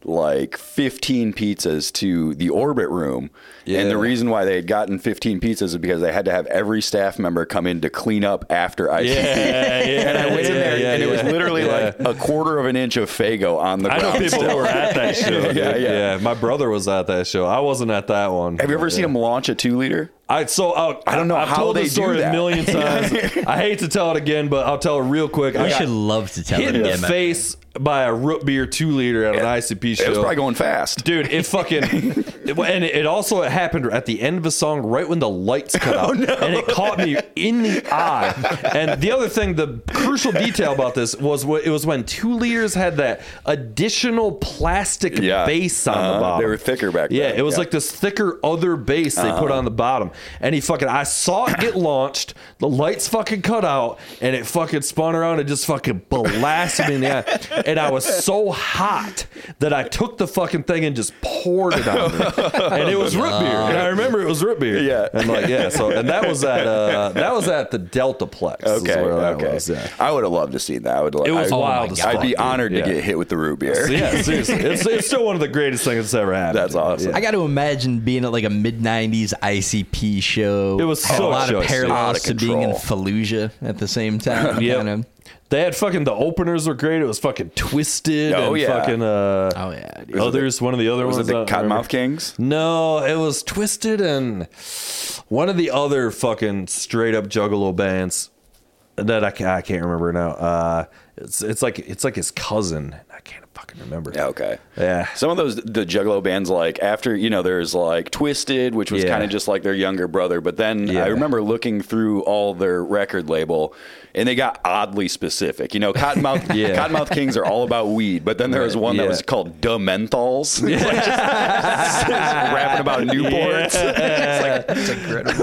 [0.04, 3.30] like 15 pizzas to the orbit room.
[3.68, 6.46] And the reason why they had gotten 15 pizzas is because they had to have
[6.46, 9.04] every staff member come in to clean up after ICP.
[9.06, 9.14] Yeah,
[9.84, 11.94] yeah, And I went in yeah, there, yeah, and it was literally Yeah.
[11.98, 14.14] like a quarter of an inch of Faygo on the I ground.
[14.14, 14.50] know people still.
[14.50, 15.30] who were at that show.
[15.30, 15.56] dude.
[15.56, 16.18] Yeah, yeah, yeah.
[16.18, 17.46] My brother was at that show.
[17.46, 18.58] I wasn't at that one.
[18.58, 20.10] Have you ever seen them launch a two liter?
[20.28, 22.30] I so uh, I don't know I've how told they this story do that.
[22.30, 23.12] a million times.
[23.46, 25.54] I hate to tell it again, but I'll tell it real quick.
[25.54, 28.66] I I should love to tell hit it in the face by a root beer
[28.66, 30.02] two liter at an ICP show.
[30.04, 31.04] It was probably going fast.
[31.04, 34.80] Dude, it fucking, it, and it, it also happened at the end of a song,
[34.82, 38.32] right when the lights cut Oh, out, and it caught me in the eye.
[38.74, 42.34] And the other thing, the crucial detail about this was what it was when two
[42.34, 45.46] liters had that additional plastic Yeah.
[45.46, 46.20] base on the Uh-huh.
[46.20, 46.40] bottom.
[46.40, 47.38] They were thicker back Yeah, then.
[47.38, 47.58] it was Yeah.
[47.60, 51.46] like this thicker other base they put on the bottom, and he fucking, I saw
[51.46, 55.64] it get launched, the lights fucking cut out, and it fucking spun around and just
[55.66, 59.26] fucking blasted me in the eye, and I was so hot
[59.60, 62.24] that I took the fucking thing and just poured it on me,
[62.80, 65.08] and it was root beer, and I remember it was root beer, Yeah.
[65.12, 68.82] and like yeah, so and that was at uh that was at the Deltaplex, is
[68.82, 69.54] Okay, where that okay.
[69.54, 69.88] was, yeah.
[69.98, 70.96] I would have loved to see that.
[70.96, 71.14] I would.
[71.26, 72.08] It was I, wild my as God.
[72.08, 72.36] I'd fuck, be dude.
[72.38, 72.84] honored Yeah.
[72.84, 73.90] to get hit with the root beer.
[73.96, 76.58] Yeah, seriously, it's, it's still one of the greatest things that's ever happened.
[76.58, 77.14] That's awesome.
[77.14, 80.78] I got to imagine being at like a mid '90s ICP show.
[80.80, 81.84] It was so a lot of choice, dude.
[81.84, 82.70] Out parallels to being in.
[82.70, 84.60] Fallujah at the same time.
[84.66, 84.76] Yep.
[84.76, 85.06] kind of.
[85.48, 87.00] They had fucking the openers were great.
[87.00, 88.66] It was fucking Twiztid Oh, and yeah.
[88.66, 90.16] fucking uh Oh yeah, dude.
[90.16, 90.60] it others.
[90.60, 91.28] one of the other Was ones.
[91.28, 91.48] the I don't.
[91.70, 92.34] Cottonmouth Kings?
[92.38, 94.48] No, it was Twiztid and
[95.28, 98.30] one of the other fucking straight up juggalo bands
[98.96, 100.30] that I can't, I can't remember now.
[100.30, 100.84] Uh,
[101.16, 102.96] it's it's like it's like his cousin.
[103.14, 104.12] I can't fucking remember.
[104.14, 104.58] Yeah, okay.
[104.76, 105.06] Yeah.
[105.14, 109.02] Some of those the Juggalo bands, like after you know, there's like Twiztid, which was
[109.04, 109.10] Yeah.
[109.10, 110.40] kind of just like their younger brother.
[110.40, 111.04] But then Yeah.
[111.04, 113.74] I remember looking through all their record label,
[114.16, 115.74] and they got oddly specific.
[115.74, 116.74] You know, Cottonmouth Yeah.
[116.74, 119.76] Cottonmouth Kings are all about weed, but then there was one that was called Da
[119.76, 120.62] Menthols.
[120.66, 123.72] It's like just, just rapping about Newports.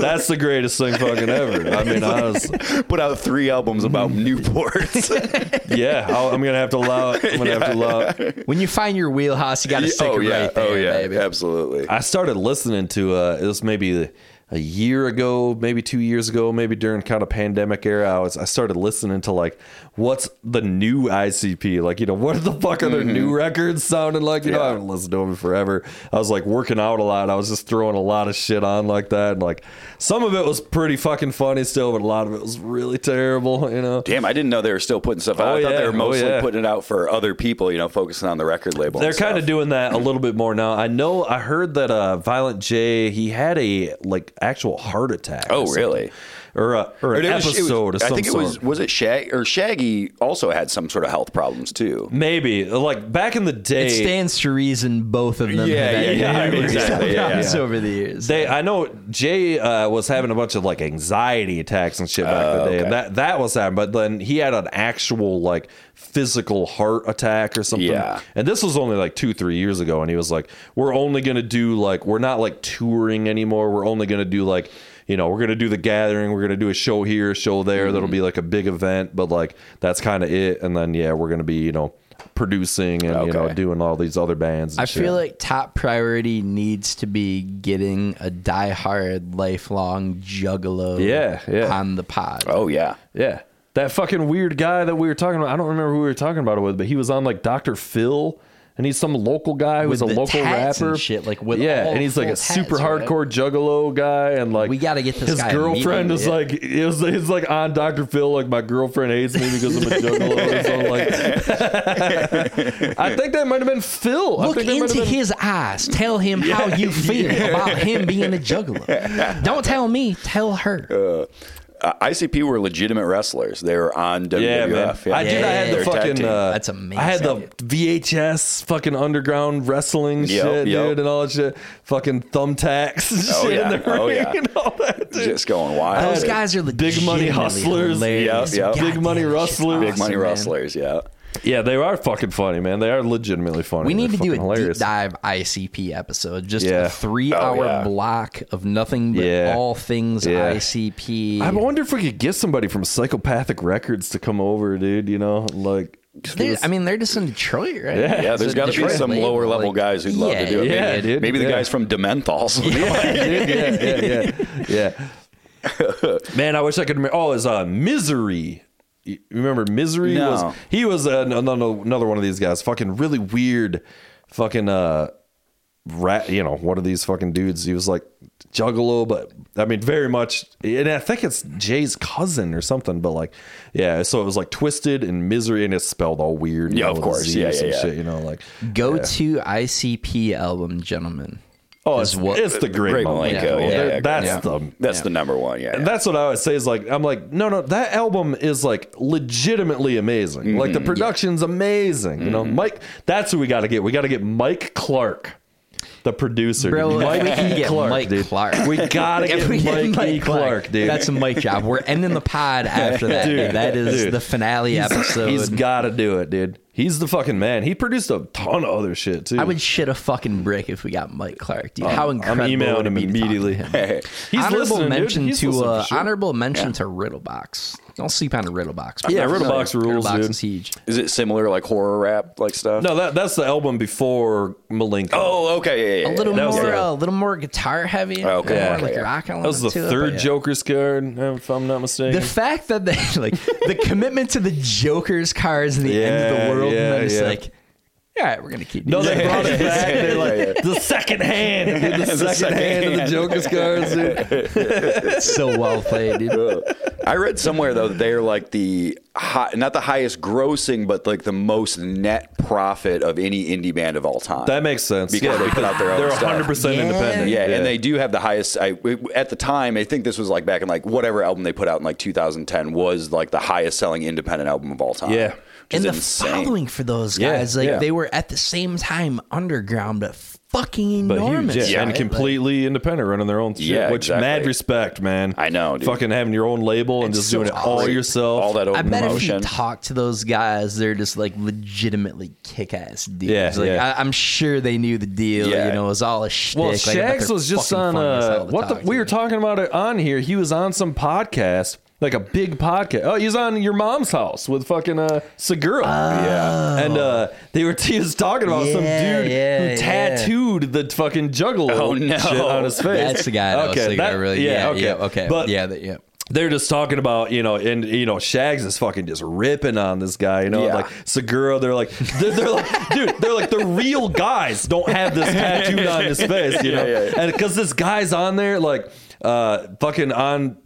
[0.02, 1.70] That's the greatest thing fucking ever.
[1.70, 2.52] I mean, I was
[2.88, 5.78] Put out three albums about Newports.
[5.78, 6.08] yeah.
[6.10, 7.24] I'll, I'm gonna have to allow it.
[7.24, 8.48] I'm gonna have to allow it.
[8.48, 10.76] When you find your wheelhouse, you got to stick oh it yeah, right there, oh
[10.76, 11.18] yeah, baby.
[11.18, 11.88] absolutely.
[11.88, 14.10] I started listening to uh, it was maybe
[14.54, 18.08] a year ago, maybe two years ago, maybe during kind of pandemic era.
[18.08, 19.60] I was I started listening to like
[19.96, 24.24] what's the new ICP like you know what the fuck are their new records sounding
[24.24, 25.84] like you know I haven't listened to them in forever.
[26.12, 27.30] I was like working out a lot.
[27.30, 29.64] I was just throwing a lot of shit on like that, and like
[30.00, 32.98] some of it was pretty fucking funny still, but a lot of it was really
[32.98, 33.70] terrible.
[33.72, 34.02] You know.
[34.02, 35.48] Damn, I didn't know they were still putting stuff out.
[35.48, 35.78] Oh, I thought yeah.
[35.80, 36.42] they were Oh, mostly yeah.
[36.42, 39.00] putting it out for other people, you know, focusing on the record label.
[39.00, 40.74] They're kind of doing that a little bit more now.
[40.74, 41.24] I know.
[41.24, 45.48] I heard that uh, Violent J he had a like actual heart attack.
[45.52, 46.10] Oh, something.
[46.54, 46.68] Really?
[46.68, 48.54] Or a, or an It was- it was- episode of some I think it was
[48.54, 48.64] sort.
[48.64, 52.08] was it Shaggy or Shaggy also had some sort of health problems too.
[52.12, 53.88] Maybe like back in the day.
[53.88, 57.54] It stands to reason both of them Yeah, have had yeah, yeah, exactly, yeah, problems
[57.54, 57.60] yeah.
[57.62, 58.28] over the years.
[58.28, 62.26] They, I know Jay uh, was having a bunch of like anxiety attacks and shit
[62.26, 62.84] back in the day, okay.
[62.84, 63.76] and that that was happening.
[63.76, 67.88] But then he had an actual like physical heart attack or something.
[67.88, 68.20] Yeah.
[68.36, 71.22] And this was only like two, three years ago, and he was like, "We're only
[71.22, 73.72] gonna do like we're not like touring anymore.
[73.72, 74.70] We're only gonna do like."
[75.08, 76.32] You know, we're gonna do the gathering.
[76.32, 77.92] We're gonna do a show here, a show there.
[77.92, 78.12] That'll Mm-hmm.
[78.12, 80.62] be like a big event, but like that's kind of it.
[80.62, 81.94] And then yeah, we're gonna be you know
[82.36, 84.76] producing and you know doing all these other bands.
[84.76, 85.04] And I shit.
[85.04, 91.74] feel like top priority needs to be getting a diehard, lifelong juggalo Yeah, yeah.
[91.78, 92.44] on the pod.
[92.48, 92.96] Oh yeah.
[93.14, 93.42] Yeah.
[93.76, 95.52] That fucking weird guy that we were talking about.
[95.52, 97.42] I don't remember who we were talking about it with, but he was on like
[97.42, 97.76] Dr.
[97.76, 98.40] Phil
[98.76, 100.98] and he's some local guy who's a local tats and rapper.
[100.98, 103.08] shit, like, with yeah, all and he's like a super tats, right?
[103.08, 106.32] hardcore juggalo guy, and like We gotta get this His guy girlfriend is yeah.
[106.32, 108.06] like, it was, it's like on Dr.
[108.08, 111.14] Phil, like my girlfriend hates me because I'm a juggalo or something like.
[113.00, 114.40] I think that might have been Phil.
[114.42, 115.88] I Look think into been- his eyes.
[115.88, 119.44] Tell him how you feel about him being a juggalo.
[119.44, 120.16] Don't tell me.
[120.16, 120.88] Tell her.
[120.90, 121.26] Uh,
[121.84, 123.60] ICP were legitimate wrestlers.
[123.60, 124.42] They were on WWF.
[124.42, 125.14] Yeah, man.
[125.14, 125.44] I did.
[125.44, 126.24] I had the fucking.
[126.26, 126.98] Uh, That's amazing.
[127.00, 130.88] I had the VHS fucking underground wrestling Yep, shit, yep.
[130.88, 131.58] dude, and all that shit.
[131.84, 133.72] Fucking thumbtacks and Oh, shit yeah.
[133.74, 134.32] in the Oh, ring yeah.
[134.34, 135.12] and all that.
[135.12, 135.24] Dude.
[135.26, 136.16] just going wild.
[136.16, 137.98] Those guys are the Big money hustlers.
[137.98, 138.56] hilarious.
[138.56, 138.82] Yeah, yeah.
[138.82, 139.80] Big money Goddamn, rustlers.
[139.82, 140.20] big money awesome, man.
[140.20, 140.76] wrestlers.
[140.76, 141.02] Yeah.
[141.44, 142.80] Yeah, they are fucking funny, man.
[142.80, 143.88] They are legitimately funny.
[143.88, 144.78] We need They're to do a hilarious.
[144.78, 146.86] deep dive ICP episode, just Yeah.
[146.86, 147.84] a three-hour Oh, yeah.
[147.84, 149.56] block of nothing but Yeah.
[149.58, 150.54] all things Yeah.
[150.54, 151.42] ICP.
[151.42, 155.10] I wonder if we could get somebody from Psychopathic Records to come over, dude.
[155.10, 155.98] You know, like.
[156.62, 157.98] I mean, they're just in Detroit, right?
[157.98, 158.22] Yeah.
[158.22, 160.32] Yeah, It's there's a got to be some label, lower level like- guys who'd love
[160.34, 160.70] yeah, to do it.
[160.70, 161.52] yeah, maybe, dude, maybe the yeah.
[161.52, 162.62] guys from Dementals.
[162.72, 164.32] yeah, yeah,
[164.70, 166.18] yeah, yeah.
[166.36, 167.16] Man, I wish I could remember.
[167.16, 168.62] Oh, it's uh, Myzery.
[169.06, 170.32] You remember Myzery No.
[170.32, 172.62] was he was uh, another another one of these guys.
[172.62, 173.82] Fucking really weird.
[174.28, 175.10] Fucking uh,
[175.88, 176.30] rat.
[176.30, 177.66] You know, one of these fucking dudes.
[177.66, 178.04] He was like
[178.54, 180.46] juggalo, but I mean, very much.
[180.64, 183.02] And I think it's Jay's cousin or something.
[183.02, 183.34] But like,
[183.74, 184.04] yeah.
[184.04, 186.74] So it was like Twiztid and Myzery, and it's spelled all weird.
[186.74, 187.28] Yeah, know, of course.
[187.34, 187.82] Yeah, yeah, some yeah.
[187.82, 188.42] Shit, you know, like
[188.74, 189.02] Go yeah.
[189.04, 191.40] to ICP album, gentlemen.
[191.86, 193.42] Oh, it's, what- it's the great, Great Milenko.
[193.42, 194.40] Milenko, yeah, yeah, that's yeah.
[194.40, 195.60] the That's the number one.
[195.60, 195.76] Yeah.
[195.76, 198.64] And that's what I always say is like, I'm like, no, no, that album is
[198.64, 200.58] like legitimately amazing.
[200.58, 200.86] Like the Mm-hmm.
[200.86, 202.22] production's amazing.
[202.22, 203.84] You know, Mike, that's who we got to get.
[203.84, 205.32] We got to get Mike Clark,
[206.04, 206.70] the producer.
[206.70, 207.56] Bro, Mike we can E.
[207.58, 208.26] get Clark, Mike dude.
[208.28, 208.66] Clark.
[208.66, 210.20] We got to If get we Mike, get E.
[210.22, 210.90] Clark, dude.
[210.90, 211.66] That's a Mike job.
[211.66, 213.26] We're ending the pod after that.
[213.26, 214.14] Dude, Dude, that is dude.
[214.14, 215.30] the finale episode.
[215.30, 216.60] He's got to do it, dude.
[216.76, 217.62] He's the fucking man.
[217.62, 219.40] He produced a ton of other shit too.
[219.40, 221.86] I would shit a fucking brick if we got Mike Clark, dude.
[221.86, 223.54] How I'm emailing would it him be to talk to immediately.
[223.54, 224.02] him?
[224.32, 224.90] He's honorable listening, dude.
[225.00, 225.98] mention He's to uh, sure.
[226.00, 227.78] honorable mention to Riddlebox.
[227.96, 229.08] Don't sleep on Riddlebox.
[229.08, 229.40] Yeah, bro.
[229.40, 230.30] Riddlebox rules, Riddlebox dude.
[230.32, 230.72] is huge.
[230.88, 232.84] Is it similar like horror rap like stuff?
[232.84, 235.10] No, that that's the album before Milenko.
[235.14, 236.02] Oh, okay.
[236.02, 238.26] Yeah, yeah, A little That was more, the- a little more guitar heavy.
[238.26, 239.02] Okay, more okay, like yeah.
[239.02, 240.20] rock that was the element to it, third but yeah.
[240.20, 242.20] Joker's card, if I'm not mistaken.
[242.20, 246.42] The fact that they like the commitment to the Joker's cards in the end of
[246.48, 247.22] the world, yeah, and then it's yeah.
[247.22, 247.52] like,
[248.20, 248.86] all right, we're gonna keep.
[248.86, 249.88] No, they brought it back.
[249.88, 250.62] They're like Yeah, yeah.
[250.62, 253.06] the second hand, dude, the, second, second hand, of the.
[253.08, 253.96] Joker's cards.
[253.96, 255.24] Dude.
[255.24, 256.64] so well played, dude.
[257.06, 261.08] I read somewhere though that they are like the high, not the highest grossing, but
[261.08, 264.46] like the most net profit of any indie band of all time.
[264.46, 265.12] That makes sense.
[265.12, 266.82] Because yeah, they put out their own They're 100 percent Yeah.
[266.84, 267.30] independent.
[267.30, 268.58] yeah, and they do have the highest.
[268.62, 268.78] I,
[269.16, 271.68] at the time, I think this was like back in like whatever album they put
[271.68, 275.12] out in like 2010 was like the highest selling independent album of all time.
[275.12, 275.34] Yeah.
[275.70, 276.32] Which and the insane.
[276.46, 277.80] following for those Yeah, guys, like yeah.
[277.80, 281.88] they were at the same time underground, but fucking but enormous, huge, yeah, right?
[281.88, 283.66] and completely independent, running their own shit.
[283.66, 284.22] Yeah, which exactly.
[284.22, 285.34] mad respect, man.
[285.36, 285.88] I know, dude.
[285.88, 287.92] Fucking having your own label and It's just so doing it all awesome.
[287.92, 288.44] yourself.
[288.44, 289.38] all that I open bet motion.
[289.38, 293.32] if you talk to those guys, they're just like legitimately kick-ass dudes.
[293.32, 293.94] Yeah, like, yeah.
[293.98, 295.48] I, I'm sure they knew the deal.
[295.48, 295.68] Yeah.
[295.68, 296.60] You know, it was all a shtick.
[296.60, 297.94] Well, like, Shags they're was just on.
[297.96, 298.76] funny Uh, hell what the?
[298.88, 300.20] We were talking about it on here.
[300.20, 303.02] He was on some podcast, like a big podcast.
[303.04, 305.84] Oh, he's on your mom's house with fucking uh, Segura.
[305.86, 306.78] yeah.
[306.78, 309.76] And uh, they were he was talking about some dude yeah, who yeah.
[309.78, 312.18] tattooed the fucking juggalo Oh, no.
[312.18, 312.86] shit on his face.
[313.14, 313.56] That's the guy.
[313.56, 314.46] That was that- really.
[314.46, 315.28] yeah, Yeah, okay, yeah, okay.
[315.30, 315.98] But yeah, that, yeah.
[316.30, 320.00] they're just talking about you know and you know Shags is fucking just ripping on
[320.00, 320.76] this guy you know Yeah.
[320.76, 325.14] like Segura they're like they're, they're like dude they're like the real guys don't have
[325.16, 327.22] this tattooed on his face you know Yeah, yeah, yeah.
[327.22, 328.90] and because this guy's on there like
[329.22, 330.58] uh fucking on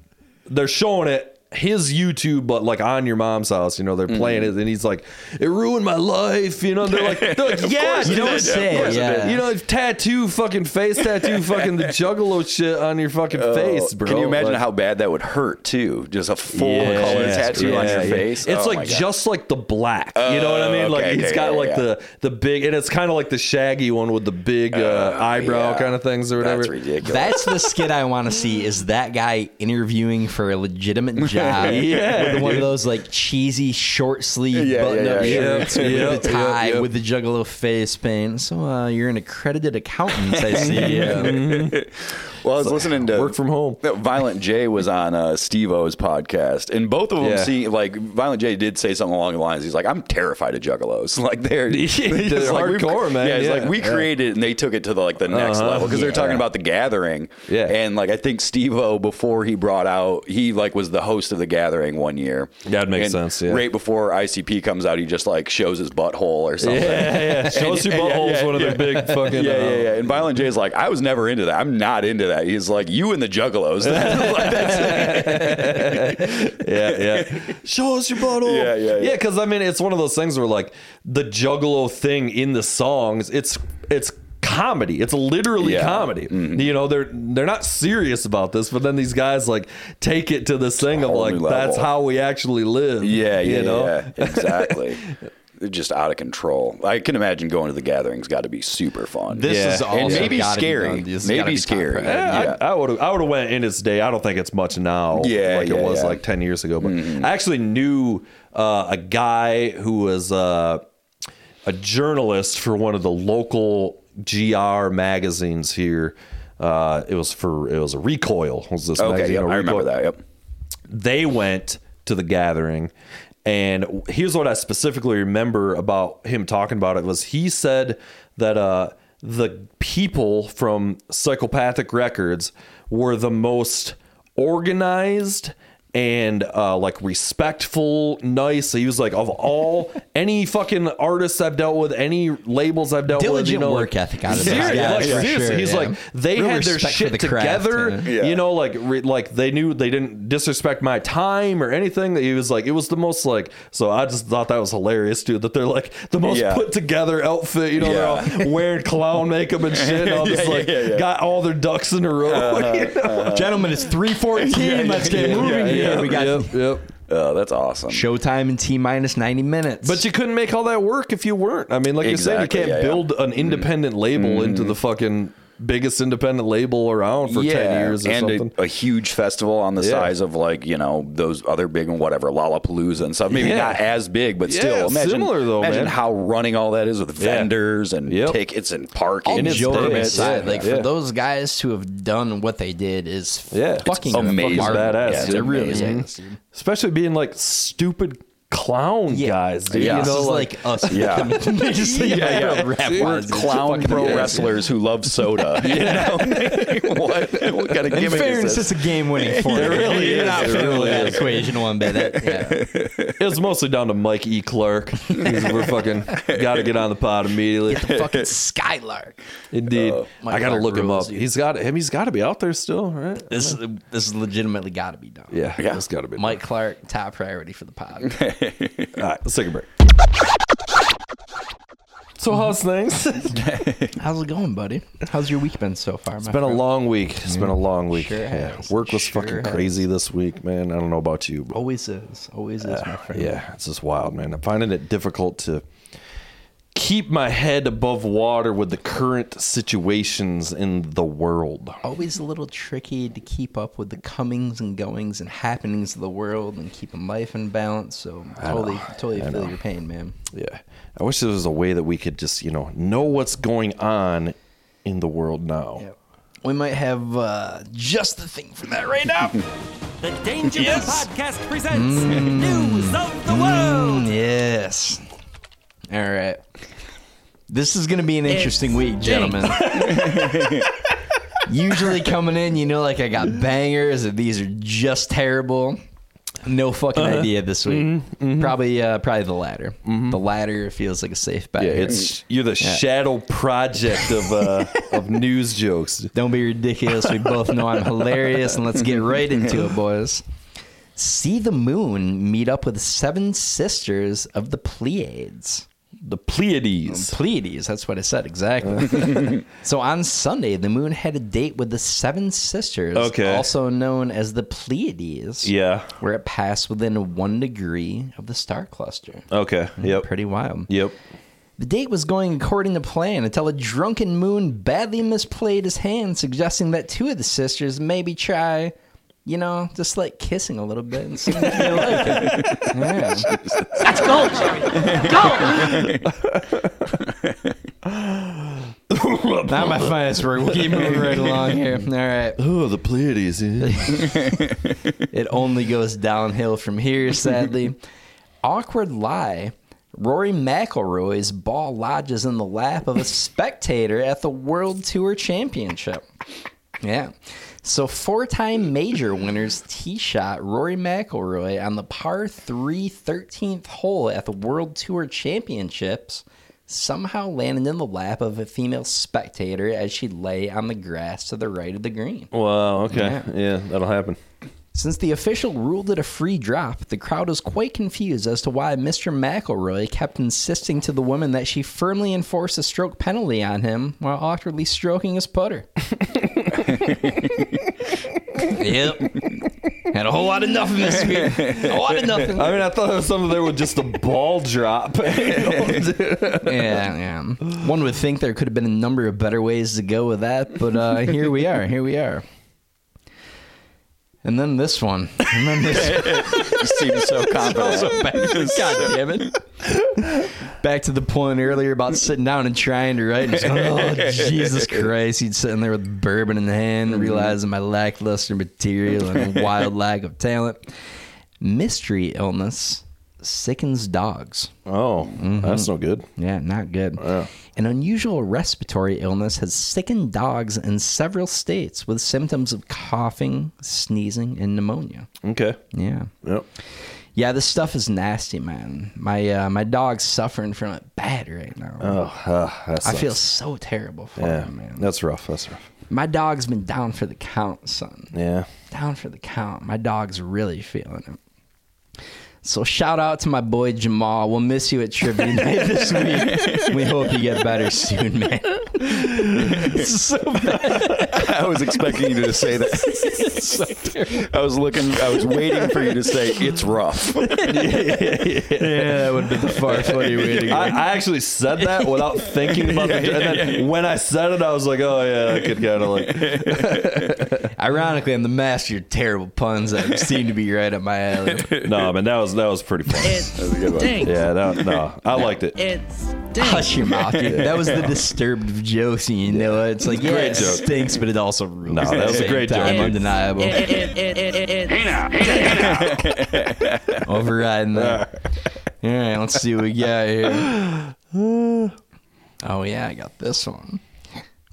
[0.50, 4.44] they're showing it his YouTube, but like on your mom's house, you know, they're playing
[4.44, 4.58] Mm-hmm.
[4.58, 5.06] it, and he's like,
[5.40, 6.88] "It ruined my life," you know.
[6.88, 8.34] They're like, they're like, "Yeah, course it dude, did.
[8.36, 9.30] of Say, yeah.
[9.30, 14.08] you know, tattoo, fucking face tattoo, fucking the Juggalo shit on your fucking face, bro."
[14.08, 16.06] Oh, Can you imagine Like- how bad that would hurt too?
[16.10, 18.10] Just a full Yeah, color yeah, tattoo on your yeah.
[18.10, 18.46] face.
[18.46, 20.12] It's Oh like just like the black.
[20.18, 20.92] you know what I Oh, mean?
[20.92, 21.76] Like okay, he's okay, got yeah, like yeah.
[21.78, 25.18] the the big, and it's kind of like the shaggy one with the big uh,
[25.20, 25.78] eyebrow yeah.
[25.80, 26.64] kind of things or whatever.
[26.64, 27.14] That's ridiculous.
[27.14, 28.66] That's the skit I want to see.
[28.66, 31.74] Is that guy interviewing for a legitimate job?
[31.84, 35.34] Yeah, with one of those like cheesy short sleeve Yeah, button up yeah, yeah.
[35.42, 36.82] shirts Yep, with yep, a tie yep.
[36.82, 38.42] with the juggalo face paint.
[38.42, 40.98] So uh, you're an accredited accountant, I see.
[40.98, 41.82] Yeah.
[42.48, 43.78] Well, I was listening to work from home.
[43.82, 47.44] Violent J was on uh, Steve O's podcast, and both of them Yeah.
[47.44, 49.64] see like Violent J did say something along the lines.
[49.64, 51.18] He's like, "I'm terrified of juggalos.
[51.28, 53.28] Like they're, they're like, hardcore, man.
[53.28, 53.54] Yeah, he's Yeah.
[53.56, 53.92] like we Yeah.
[53.92, 55.70] created it and they took it to the like the next Uh-huh.
[55.72, 57.28] level because they're talking about the Gathering.
[57.50, 57.66] Yeah.
[57.66, 61.32] and like I think Steve O before he brought out he like was the host
[61.34, 62.50] of the Gathering one year.
[62.68, 63.52] That makes And sense, yeah.
[63.52, 66.82] Right before ICP comes out, he just like shows his butthole or something.
[66.82, 67.50] Yeah, yeah.
[67.58, 69.44] Show us your butthole's yeah, one of their big fucking.
[69.44, 69.94] Yeah, yeah, yeah.
[69.96, 71.60] And Violent J is like, I was never into that.
[71.60, 72.37] I'm not into that.
[72.44, 73.86] He's like, you and the Juggalos.
[76.68, 77.54] Yeah, yeah.
[77.64, 78.56] Show us your butthole.
[78.56, 79.02] Yeah, yeah, yeah.
[79.02, 80.74] Yeah, because I mean, it's one of those things where like
[81.06, 83.58] the juggalo thing in the songs, it's
[83.90, 84.12] it's
[84.42, 85.02] comedy.
[85.02, 85.84] It's literally Yeah.
[85.84, 86.28] comedy.
[86.28, 86.60] Mm-hmm.
[86.60, 89.68] You know, they're they're not serious about this, but then these guys like
[90.00, 93.04] take it to this thing of like that's how we actually live.
[93.04, 93.86] yeah, yeah, you know?
[93.86, 94.12] yeah.
[94.26, 94.98] Exactly.
[95.60, 96.80] They're just out of control.
[96.84, 99.40] I can imagine going to the gatherings got to be super fun.
[99.40, 99.74] This Yeah.
[99.74, 100.88] is And maybe gotta be scary.
[100.90, 101.04] done.
[101.04, 102.04] This has Maybe be scary.
[102.04, 102.58] Yeah, Yeah.
[102.62, 104.02] I, I would have I would have went in its day.
[104.02, 106.06] I don't think it's much now, Yeah, like yeah, it was yeah.
[106.10, 106.80] Like ten years ago.
[106.80, 108.24] But I actually knew
[108.54, 110.80] uh, a guy who was uh,
[111.66, 116.16] a journalist for one of the local GR magazines here.
[116.60, 118.66] Uh, it was for it was a Recoil.
[118.72, 119.34] Was this Okay, magazine?
[119.36, 120.04] yep, a I remember that.
[120.04, 120.22] Yep.
[120.90, 122.90] They went to the gathering,
[123.48, 127.98] and here's what I specifically remember about him talking about it was he said
[128.36, 128.90] that uh,
[129.22, 132.52] the people from Psychopathic Records
[132.90, 133.96] were the most
[134.36, 135.54] organized
[135.94, 138.72] and uh, like respectful, nice.
[138.72, 143.22] He was like, of all any fucking artists I've dealt with, any labels I've dealt
[143.24, 145.48] with, you Diligent know, work like, ethic out of those Serious- guys, like, for seriously,
[145.48, 145.78] sure, he's yeah.
[145.80, 147.90] like they Real had their shit the together.
[147.90, 147.98] yeah.
[148.18, 148.24] Yeah.
[148.24, 152.14] You know, like re, like they knew they didn't disrespect my time or anything.
[152.16, 153.50] That he was like, it was the most like.
[153.72, 155.42] So I just thought that was hilarious, dude.
[155.42, 156.54] That they're like the most Yeah.
[156.54, 157.74] put together outfit.
[157.74, 158.22] You know, Yeah.
[158.22, 160.08] they're all wearing clown makeup and shit.
[160.08, 160.98] And all this Yeah, like yeah, yeah.
[161.00, 162.58] got all their ducks in a row.
[162.74, 163.36] you know?
[163.36, 164.88] Gentlemen, it's 314.
[164.88, 166.02] Let's get yeah, moving yeah, here.
[166.02, 166.92] We got Yep, yep.
[167.10, 167.90] Oh, that's awesome.
[167.90, 169.88] showtime in T minus 90 minutes.
[169.88, 171.72] But you couldn't make all that work if you weren't.
[171.72, 172.82] I mean, like you said, you can't yeah, yeah.
[172.82, 173.40] build an mm-hmm.
[173.40, 174.50] independent label mm-hmm.
[174.50, 175.32] into the fucking
[175.66, 178.52] biggest independent label around for ten years or and something.
[178.58, 179.90] A, a huge festival on the Yeah.
[179.92, 183.32] size of like you know those other big and whatever Lollapalooza and stuff.
[183.32, 183.58] Maybe Yeah.
[183.58, 184.88] not as big, but Yeah, still.
[184.88, 185.94] Imagine, similar though, Imagine man.
[185.94, 187.36] how running all that is with Yeah.
[187.36, 188.32] vendors and Yep.
[188.34, 189.32] tickets and parking.
[189.34, 190.76] all And it's joking Yeah, like yeah.
[190.78, 193.78] for those guys to have done what they did is Yeah.
[193.86, 194.52] fucking It's amazing.
[194.52, 194.80] remarkable.
[195.00, 195.36] Badass, Yeah, dude.
[195.36, 196.00] it really Amazing.
[196.00, 196.14] is.
[196.16, 196.26] dude.
[196.54, 198.18] especially being like stupid
[198.50, 199.84] clown guys, dude.
[199.84, 199.98] Yeah.
[199.98, 200.92] You this know, is like, like, us.
[200.98, 201.24] Yeah.
[201.72, 202.64] just like, Yeah, yeah.
[202.66, 204.16] We're clown pro crazy.
[204.16, 205.62] wrestlers who love soda.
[205.68, 207.32] You know what?
[207.54, 208.72] What kind of In gimmick fairness, is this?
[208.72, 209.70] it's a game winning formula.
[209.70, 210.26] really You're is.
[210.26, 211.16] not It really with that is.
[211.16, 211.94] equation one bit.
[211.94, 212.48] That, yeah.
[213.20, 214.42] it was mostly down to Mike E.
[214.42, 214.92] Clark.
[215.10, 216.04] We're fucking
[216.42, 217.76] got to get on the pod immediately.
[217.76, 219.20] Get the fucking Skylark.
[219.52, 221.08] Indeed, oh, Mike I got to look him up.
[221.08, 221.20] dude.
[221.20, 221.76] He's got him.
[221.76, 223.22] He's got to be out there still, right?
[223.30, 223.58] This is
[223.92, 225.28] this is legitimately got to be done.
[225.32, 225.76] Yeah, Yeah.
[225.76, 226.18] it's got to be.
[226.18, 228.14] Mike Clark, top priority for the pod.
[228.98, 229.66] All right, let's take a break.
[232.20, 233.04] So how's things?
[234.02, 234.82] How's it going, buddy?
[235.10, 236.16] How's your week been so far?
[236.16, 236.22] Man?
[236.24, 237.12] It's been a long week.
[237.24, 237.62] It's been a mm-hmm.
[237.62, 238.08] long week.
[238.08, 238.70] Sure Yeah, has.
[238.70, 239.54] Work was Sure fucking has.
[239.54, 240.72] crazy this week, man.
[240.72, 242.30] I don't know about you, but Always is.
[242.34, 243.22] Always is, my uh, friend.
[243.22, 244.34] yeah, it's just wild, man.
[244.34, 245.62] I'm finding it difficult to
[246.78, 251.74] keep my head above water with the current situations in the world.
[251.84, 256.02] Always a little tricky to keep up with the comings and goings and happenings of
[256.02, 257.96] the world and keeping life in balance.
[257.96, 259.50] So totally, totally I feel know.
[259.50, 260.14] your pain, man.
[260.34, 260.60] Yeah.
[261.00, 263.78] I wish there was a way that we could just, you know, know what's going
[263.80, 264.36] on
[264.86, 265.96] in the world now.
[266.44, 269.32] We might have uh, just the thing for that right now.
[270.00, 271.08] The Danger Yes.
[271.08, 274.04] Podcast presents News of the World.
[274.04, 275.02] Mm, yes.
[275.92, 276.38] All right.
[277.50, 279.50] This is going to be an interesting week, gentlemen.
[281.50, 285.80] Usually coming in, you know, like I got bangers, and these are just terrible.
[286.46, 288.02] No fucking idea this week.
[288.42, 289.74] Probably, uh, probably the latter.
[289.86, 291.64] The latter feels like a safe bet.
[291.64, 296.00] Yeah, it's you're the shadow project of uh, of news jokes.
[296.00, 297.10] Don't be ridiculous.
[297.10, 300.22] We both know I'm hilarious, and let's get right into it, boys.
[300.96, 305.68] See the moon meet up with seven sisters of the Pleiades.
[306.10, 307.10] The Pleiades.
[307.14, 309.44] Pleiades, that's what I said exactly.
[309.64, 313.36] so on Sunday, the moon had a date with the seven sisters, Okay.
[313.36, 315.50] also known as the Pleiades.
[315.50, 315.82] Yeah.
[316.00, 319.22] Where it passed within one degree of the star cluster.
[319.32, 319.66] Okay.
[319.66, 320.04] Hmm, yep.
[320.04, 320.68] Pretty wild.
[320.70, 320.92] Yep.
[321.60, 326.18] The date was going according to plan until a drunken moon badly misplayed his hand,
[326.18, 328.72] suggesting that two of the sisters maybe try,
[329.28, 332.46] you know, just like kissing a little bit and seeing if they like it.
[332.78, 333.14] Yeah.
[339.44, 340.40] Not my finest work.
[340.40, 341.76] We'll keep moving right along here.
[341.76, 342.34] All right.
[342.40, 343.42] Oh, the Pleiades.
[343.42, 343.68] yeah.
[345.12, 347.76] It only goes downhill from here, sadly.
[348.44, 349.52] Awkward lie.
[349.98, 356.06] Rory McIlroy's ball lodges in the lap of a spectator at the World Tour Championship.
[356.82, 357.12] Yeah.
[357.68, 364.24] So four-time major winners tee shot Rory McIlroy on the par 3 13th hole at
[364.24, 366.24] the World Tour Championships
[366.66, 371.28] somehow landed in the lap of a female spectator as she lay on the grass
[371.28, 372.30] to the right of the green.
[372.32, 372.84] Wow.
[372.84, 373.00] Okay.
[373.00, 373.24] Yeah.
[373.36, 373.58] Yeah.
[373.58, 374.16] that'll happen.
[374.78, 378.52] Since the official ruled it a free drop, the crowd was quite confused as to
[378.52, 379.12] why Mr.
[379.12, 383.96] McIlroy kept insisting to the woman that she firmly enforce a stroke penalty on him
[383.98, 385.66] while awkwardly stroking his putter.
[388.62, 389.00] yep.
[389.96, 391.40] Had a whole lot of nothing this week.
[391.40, 392.40] A lot of nothing.
[392.40, 394.96] I mean, I thought it was something there with just a ball drop.
[395.00, 397.24] yeah, yeah.
[397.66, 400.20] One would think there could have been a number of better ways to go with
[400.20, 401.66] that, but uh, here we are.
[401.66, 402.22] Here we are.
[404.28, 405.08] And then this one.
[405.34, 405.88] And then this.
[406.58, 408.52] You seem so confident.
[408.58, 410.32] God damn it.
[410.62, 413.30] Back to the point earlier about sitting down and trying to write.
[413.30, 415.22] And going, oh, Jesus Christ.
[415.22, 417.02] He'd sitting there with bourbon in the hand, mm-hmm.
[417.02, 420.58] realizing my lackluster material and wild lack of talent.
[421.40, 422.84] Mystery illness
[423.22, 424.50] sickens dogs.
[424.66, 425.42] oh, mm-hmm.
[425.42, 426.04] that's no good.
[426.18, 427.00] Yeah, not good.
[427.58, 434.38] An unusual respiratory illness has sickened dogs in several states with symptoms of coughing, sneezing,
[434.40, 435.08] and pneumonia.
[435.26, 435.56] Okay.
[435.74, 436.04] Yeah.
[436.24, 436.46] Yep.
[437.16, 438.92] Yeah, this stuff is nasty, man.
[438.96, 441.78] My uh, my dog's suffering from it bad right now.
[441.82, 444.76] Oh, uh, I feel so terrible for Yeah, him, man.
[444.78, 445.26] that's rough.
[445.26, 445.72] That's rough.
[445.90, 448.06] My dog's been down for the count, son.
[448.14, 448.44] Yeah.
[448.70, 449.64] Down for the count.
[449.64, 451.04] My dog's really feeling
[451.98, 452.04] it.
[452.48, 454.30] So shout out to my boy Jamal.
[454.30, 456.74] We'll miss you at trivia night this week.
[456.76, 458.40] We hope you get better soon, man.
[459.86, 461.30] So bad.
[461.30, 464.30] I was expecting you to say that.
[464.34, 464.94] I was looking.
[465.02, 467.16] I was waiting for you to say it's rough.
[467.48, 470.54] Yeah, that would be the far funny way to go.
[470.54, 473.08] I, I actually said that without thinking about it.
[473.10, 475.90] And then when I said it, I was like, oh, yeah, I could kind of
[475.90, 477.60] like.
[477.60, 481.36] Ironically, I'm the master of terrible puns that seem to be right up my alley.
[481.68, 483.08] No, man, that was that was pretty funny.
[483.08, 483.80] It That's a good one.
[483.80, 484.10] stinks.
[484.10, 485.58] Yeah, that, no, I liked it.
[485.60, 486.50] It stinks.
[486.50, 487.34] Hush your mouth, dude.
[487.40, 489.64] That was the disturbed of jokes, you know.
[489.66, 490.64] It's like, yeah, Great it joke.
[490.64, 491.74] stinks, but it also rules.
[491.74, 492.78] No, at that was a great joke, time.
[492.78, 492.86] Mark.
[492.88, 493.44] Undeniable.
[497.08, 498.22] Overriding that.
[498.84, 500.96] All right, let's see what we got here.
[502.44, 503.80] Oh, yeah, I got this one.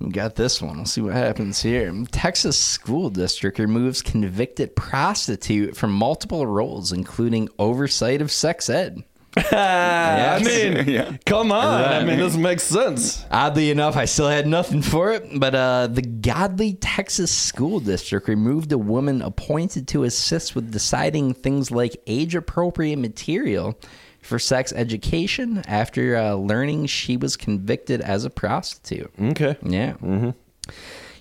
[0.01, 0.77] We got this one.
[0.79, 1.93] We'll see what happens here.
[2.11, 9.05] Texas school district removes convicted prostitute from multiple roles, including oversight of sex ed.
[9.37, 11.17] I mean, Yeah.
[11.27, 11.83] come on.
[11.83, 13.25] I mean, this makes sense.
[13.31, 18.29] Oddly enough, I still had nothing for it, but uh, the Godly Texas School District
[18.29, 23.79] removed a woman appointed to assist with deciding things like age appropriate material
[24.23, 29.13] for sex education after uh, learning she was convicted as a prostitute.
[29.21, 29.57] Okay.
[29.63, 29.93] Yeah.
[29.95, 30.31] Mm-hmm.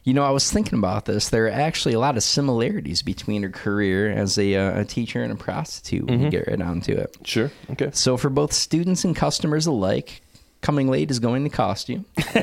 [0.03, 1.29] You know, I was thinking about this.
[1.29, 5.23] There are actually a lot of similarities between her career as a, uh, a teacher
[5.23, 7.15] and a prostitute when you get right down to it.
[7.23, 7.51] Sure.
[7.71, 7.89] Okay.
[7.93, 10.21] So for both students and customers alike,
[10.63, 12.03] coming late is going to cost you.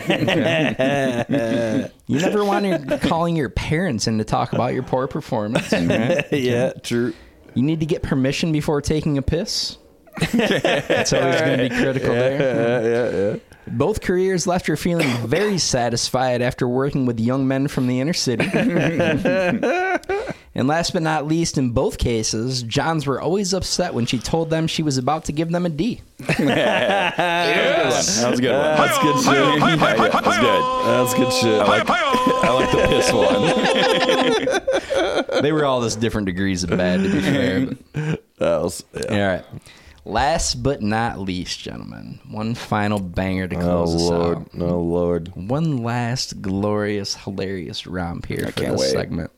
[2.07, 5.73] you never want to calling your parents in to talk about your poor performance.
[5.73, 6.25] right?
[6.33, 7.13] yeah, true.
[7.55, 9.77] You need to get permission before taking a piss.
[10.33, 12.41] That's always going to be critical there.
[12.41, 13.37] Yeah, yeah, yeah.
[13.73, 18.13] Both careers left her feeling very satisfied after working with young men from the inner
[18.13, 18.45] city.
[20.55, 24.51] and last but not least, in both cases, Johns were always upset when she told
[24.51, 26.01] them she was about to give them a D.
[26.39, 27.87] That
[28.31, 28.77] was a good one.
[28.77, 29.35] That's good shit.
[29.35, 30.63] Yeah, yeah, that was good.
[30.87, 31.61] That's good shit.
[31.61, 33.31] I like, I like the piss one.
[35.43, 37.67] They were all just different degrees of bad, to be fair.
[37.67, 37.79] But.
[38.39, 38.85] That was.
[38.95, 39.03] Yeah.
[39.11, 39.45] All right.
[40.05, 44.39] Last but not least, gentlemen, one final banger to Oh close us lord.
[44.39, 44.49] out.
[44.59, 45.33] Oh lord.
[45.35, 48.91] One last glorious, hilarious romp here for can't this wait.
[48.91, 49.31] segment.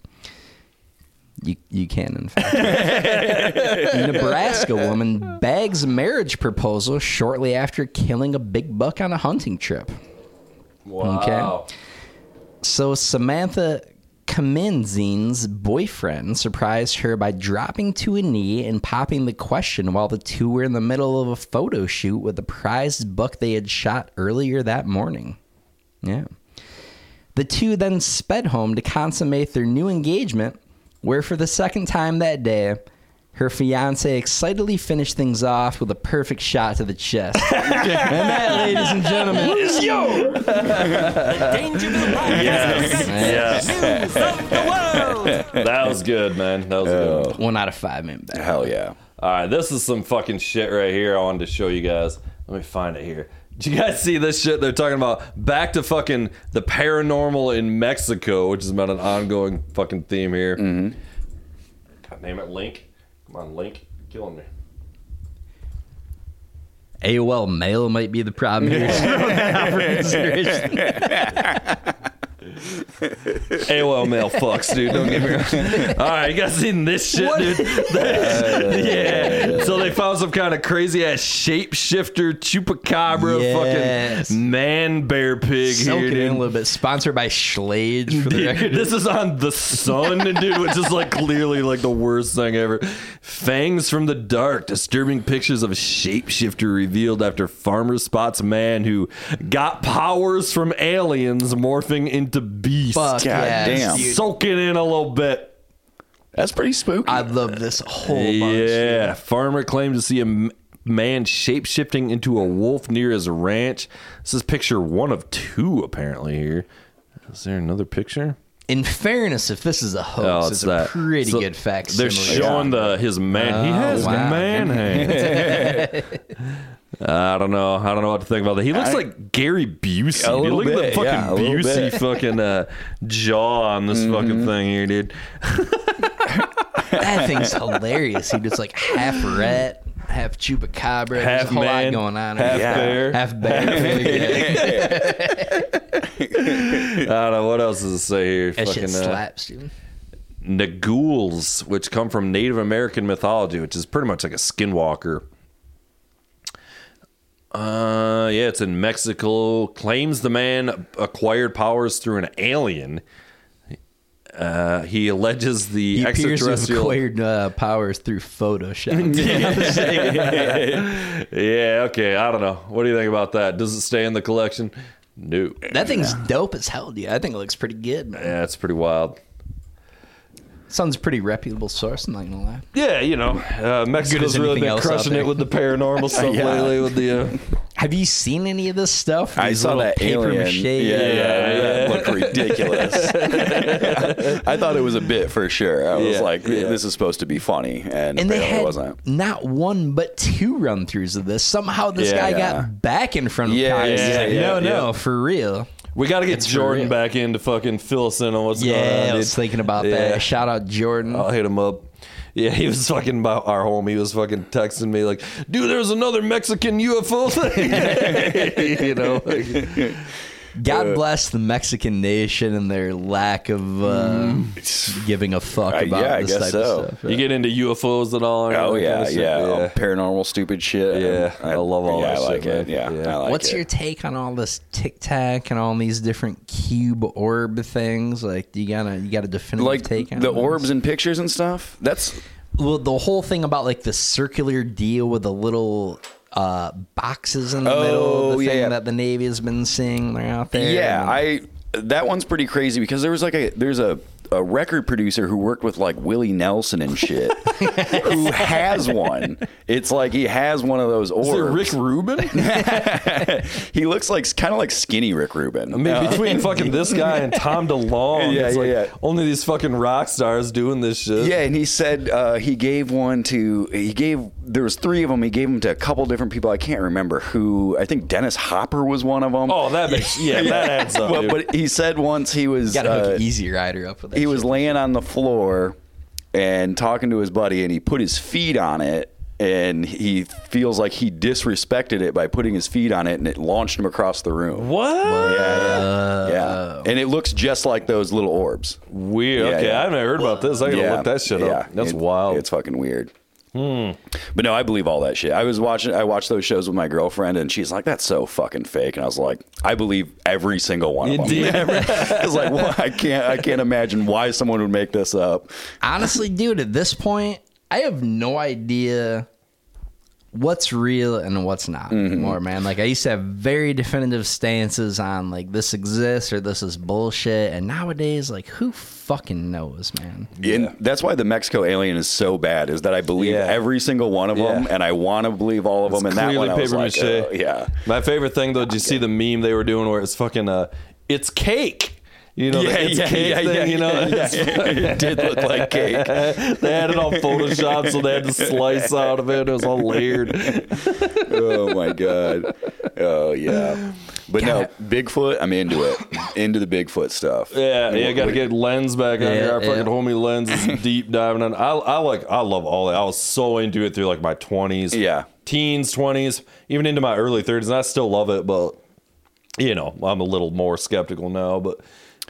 [1.42, 2.54] You you can in fact.
[4.12, 9.90] Nebraska woman bags marriage proposal shortly after killing a big buck on a hunting trip.
[10.88, 11.74] Okay.
[12.62, 13.82] So Samantha
[14.32, 20.16] Kaminzin's boyfriend surprised her by dropping to a knee and popping the question while the
[20.16, 23.68] two were in the middle of a photo shoot with the prized buck they had
[23.68, 25.36] shot earlier that morning.
[26.00, 26.24] Yeah.
[27.34, 30.58] The two then sped home to consummate their new engagement,
[31.02, 32.76] where for the second time that day,
[33.34, 37.38] Her fiance excitedly finished things off with a perfect shot to the chest.
[37.52, 40.32] and that, ladies and gentlemen, is yo.
[40.34, 43.68] Dangerville Podcast Yes.
[43.68, 45.66] News of the world.
[45.66, 46.68] That was good, man.
[46.68, 47.38] That was good.
[47.38, 48.20] One out of five, man.
[48.20, 48.36] Back.
[48.42, 48.94] Hell yeah.
[49.18, 51.16] All right, this is some fucking shit right here.
[51.16, 52.18] I wanted to show you guys.
[52.48, 53.30] Let me find it here.
[53.56, 54.60] Did you guys see this shit?
[54.60, 59.62] They're talking about back to fucking the paranormal in Mexico, which is about an ongoing
[59.74, 60.56] fucking theme here.
[60.56, 60.98] Mm-hmm.
[62.10, 62.88] God damn it, Link.
[63.32, 63.86] Come on, Link.
[64.10, 64.42] Killing me.
[67.02, 68.88] AOL mail might be the problem here.
[72.78, 73.76] Out for consideration.
[73.76, 74.92] AOL mail fucks, dude.
[74.92, 75.96] Don't get me wrong.
[75.98, 77.58] All right, you guys seen this shit, dude?
[78.84, 79.64] yeah.
[79.64, 84.28] So they found some kind of crazy ass shapeshifter chupacabra Yes.
[84.28, 86.66] fucking man bear pig Soak here, it in a little bit.
[86.66, 88.74] Sponsored by Schlage for the Dude, record.
[88.74, 92.78] this is on the Sun, dude, which is like clearly like the worst thing ever.
[93.20, 98.84] Fangs from the dark, disturbing pictures of a shapeshifter revealed after farmer spots a man
[98.84, 99.08] who
[99.48, 102.94] got powers from aliens morphing into beasts.
[102.94, 103.96] Fuck God yes, damn.
[103.96, 104.14] dude.
[104.16, 105.48] Soak in a little bit.
[106.32, 107.08] That's pretty spooky.
[107.08, 108.56] I love this whole bunch.
[108.68, 110.50] Yeah, farmer claimed to see a m-
[110.84, 113.88] man shape shifting into a wolf near his ranch.
[114.22, 116.64] This is picture one of two apparently here.
[117.30, 118.36] Is there another picture?
[118.68, 120.88] In fairness, if this is a hoax, Oh, it's, it's a that.
[120.88, 121.96] pretty So good fact.
[121.96, 123.64] They're showing the his man.
[123.64, 124.30] he Oh, has wow.
[124.30, 126.04] man hands.
[127.00, 127.74] I don't know.
[127.76, 128.64] I don't know what to think about that.
[128.64, 130.24] He looks I- like Gary Busey.
[130.24, 130.40] A dude.
[130.42, 131.94] little Look at the bit, fucking yeah, a little Busey bit.
[132.00, 132.64] fucking uh,
[133.06, 134.12] jaw on this Mm-hmm.
[134.14, 135.12] fucking thing here, dude.
[136.92, 138.30] that thing's hilarious.
[138.30, 139.81] He just like half rat,
[140.12, 141.08] half chupacabra.
[141.08, 142.36] There's Half a whole man, lot going on.
[142.36, 142.60] half here.
[142.60, 143.12] bear.
[143.12, 143.62] half bear.
[146.22, 148.52] I don't know what else does it say here.
[148.52, 149.70] that shit fucking uh, slaps, dude.
[150.44, 155.22] Naguals, which come from Native American mythology, which is pretty much like a skinwalker.
[157.52, 159.66] Uh, yeah, it's in Mexico.
[159.68, 163.00] Claims the man acquired powers through an alien.
[164.36, 166.82] Uh, he alleges the He appears extraterrestrial.
[166.82, 169.14] acquired uh, powers through Photoshop.
[171.32, 172.16] yeah, okay.
[172.16, 172.54] I don't know.
[172.68, 173.58] What do you think about that?
[173.58, 174.70] Does it stay in the collection?
[175.16, 175.52] No.
[175.72, 177.08] that thing's dope as hell, dude.
[177.08, 178.22] I think it looks pretty good, man.
[178.22, 179.20] Yeah, it's pretty wild.
[180.72, 182.06] Sounds a pretty reputable source.
[182.06, 182.60] I'm not gonna lie.
[182.72, 186.44] Yeah, you know, uh, Mexico's really been else crushing it with the paranormal stuff Yeah.
[186.50, 186.80] lately.
[186.80, 187.36] With the uh,
[187.74, 189.38] Have you seen any of this stuff?
[189.38, 190.44] I These saw that paper alien.
[190.44, 190.54] mache.
[190.56, 191.94] Yeah, yeah, Yeah, that yeah.
[191.94, 192.94] looked ridiculous.
[194.46, 195.88] I thought it was a bit for sure.
[195.90, 196.64] I was Yeah, like, yeah.
[196.68, 199.06] this is supposed to be funny, and, And they had it wasn't.
[199.06, 201.42] not one but two run throughs of this.
[201.42, 202.30] Somehow this Yeah.
[202.30, 202.52] guy Yeah.
[202.62, 204.00] got back in front of Yeah, Congress.
[204.00, 204.68] yeah, He's like, yeah, no, yeah.
[204.70, 205.68] no, for real.
[205.94, 208.62] We got to get It's Jordan back in to fucking fill us in on what's
[208.62, 208.84] going on.
[208.84, 209.16] Yeah, I dude.
[209.16, 209.96] was thinking about Yeah.
[210.12, 210.22] that.
[210.22, 211.14] Shout out Jordan.
[211.14, 211.82] I'll hit him up.
[212.34, 213.86] Yeah, he was fucking about our home.
[213.88, 215.20] He was fucking texting me like,
[215.50, 219.94] "Dude, there's another Mexican UFO thing." you know, like,
[220.60, 224.34] God bless the Mexican nation and their lack of uh,
[225.06, 226.80] giving a fuck Uh, about yeah, I this guess type so.
[226.80, 227.10] of stuff.
[227.10, 228.50] you get into UFOs at all?
[228.50, 229.44] or Oh yeah, kind of yeah, yeah.
[229.44, 231.00] Oh, paranormal stupid shit.
[231.02, 232.68] Yeah, I love all yeah, that I shit, like it.
[232.68, 232.68] man.
[232.68, 233.14] Yeah, Yeah.
[233.14, 233.56] I like What's it.
[233.56, 238.22] your take on all this tic tac and all these different cube orb things?
[238.22, 240.38] Like, do you gotta you got a definitive like take on the this?
[240.42, 241.76] orbs and pictures and stuff?
[241.80, 242.20] That's
[242.56, 246.00] Well, the whole thing about like the circular deal with the little
[246.32, 248.68] uh, boxes in the middle of Oh, the yeah, thing yeah.
[248.70, 250.14] that the Navy has been seeing.
[250.14, 250.72] They're out there.
[250.72, 251.40] Yeah, and- I
[251.74, 253.98] that one's pretty crazy because there was like a there's a
[254.32, 259.38] a record producer who worked with like Willie Nelson and shit who has one.
[259.68, 261.28] It's like he has one of those orbs.
[261.28, 262.18] Is it Rick Rubin?
[263.72, 265.74] he looks like kind of like skinny Rick Rubin.
[265.74, 268.96] I mean, between fucking this guy and Tom DeLonge, Yeah, it's yeah, like yeah.
[269.02, 271.26] only these fucking rock stars doing this shit.
[271.26, 275.10] Yeah, and he said uh, he gave one to he gave there was three of
[275.10, 275.22] them.
[275.22, 276.50] He gave them to a couple different people.
[276.50, 277.76] I can't remember who.
[277.78, 279.50] I think Dennis Hopper was one of them.
[279.50, 281.10] Oh, that makes yeah, that adds up.
[281.10, 284.02] but, but he said once he was Got to hook uh, an Easy Rider up
[284.02, 284.20] with that.
[284.22, 285.76] He was laying on the floor
[286.32, 289.08] and talking to his buddy, and he put his feet on it.
[289.40, 293.36] And he feels like he disrespected it by putting his feet on it, and it
[293.36, 294.68] launched him across the room.
[294.68, 294.94] what?
[294.94, 296.82] Yeah, yeah, yeah.
[296.86, 298.78] And it looks just like those little orbs.
[298.88, 299.48] Weird.
[299.48, 299.80] Yeah, okay, yeah.
[299.80, 300.62] I haven't heard about this.
[300.62, 301.46] I gotta yeah, look that shit yeah.
[301.46, 301.72] up.
[301.72, 302.36] That's It- wild.
[302.36, 303.10] It's fucking weird.
[303.54, 303.90] Hmm.
[304.34, 305.30] But no, I believe all that shit.
[305.32, 305.94] I was watching.
[305.94, 309.04] I watched those shows with my girlfriend, and she's like, "That's so fucking fake." And
[309.04, 312.88] I was like, "I believe every single one of them." I was like, well, "I
[312.88, 313.26] can't.
[313.26, 315.50] I can't imagine why someone would make this up."
[315.82, 319.28] Honestly, dude, at this point, I have no idea
[320.32, 322.20] what's real and what's not Mm-hmm.
[322.22, 322.64] more, man.
[322.64, 326.76] Like I used to have very definitive stances on like this exists or this is
[326.76, 330.26] bullshit, and nowadays, like who fucking knows, man?
[330.42, 332.70] And that's why the Mexico alien is so bad.
[332.70, 333.46] Is that I believe Yeah.
[333.46, 336.06] every single one of them, and I want to believe all of them.
[336.06, 337.02] And that clearly one, I was paper like, mache.
[337.04, 340.00] uh, yeah, My favorite thing though, did you see the meme they were doing where
[340.00, 340.68] it's fucking uh,
[341.08, 342.01] it's cake.
[342.34, 343.54] You know, yeah, the it's yeah, cake yeah, thing.
[343.54, 344.62] yeah, you know, yeah, It's- yeah.
[344.92, 346.06] it did look like cake.
[346.06, 349.50] they had it on Photoshop, so they had to slice out of it.
[349.50, 350.30] It was all layered.
[351.30, 352.54] oh my god.
[352.96, 353.92] Oh yeah.
[354.30, 355.36] But no, Bigfoot.
[355.42, 355.98] I'm into it.
[356.34, 357.52] Into the Bigfoot stuff.
[357.54, 359.52] Yeah, yeah, got to get lens back on Yeah, here.
[359.52, 359.92] Our fucking yeah.
[359.92, 361.54] homie lens is deep diving on.
[361.54, 362.94] I, I like, I love all that.
[362.96, 365.24] I was so into it through like my twenties, Yeah.
[365.44, 366.40] teens, twenties,
[366.70, 368.46] even into my early thirties, and I still love it.
[368.46, 368.74] But
[369.58, 371.60] you know, I'm a little more skeptical now.
[371.60, 371.80] But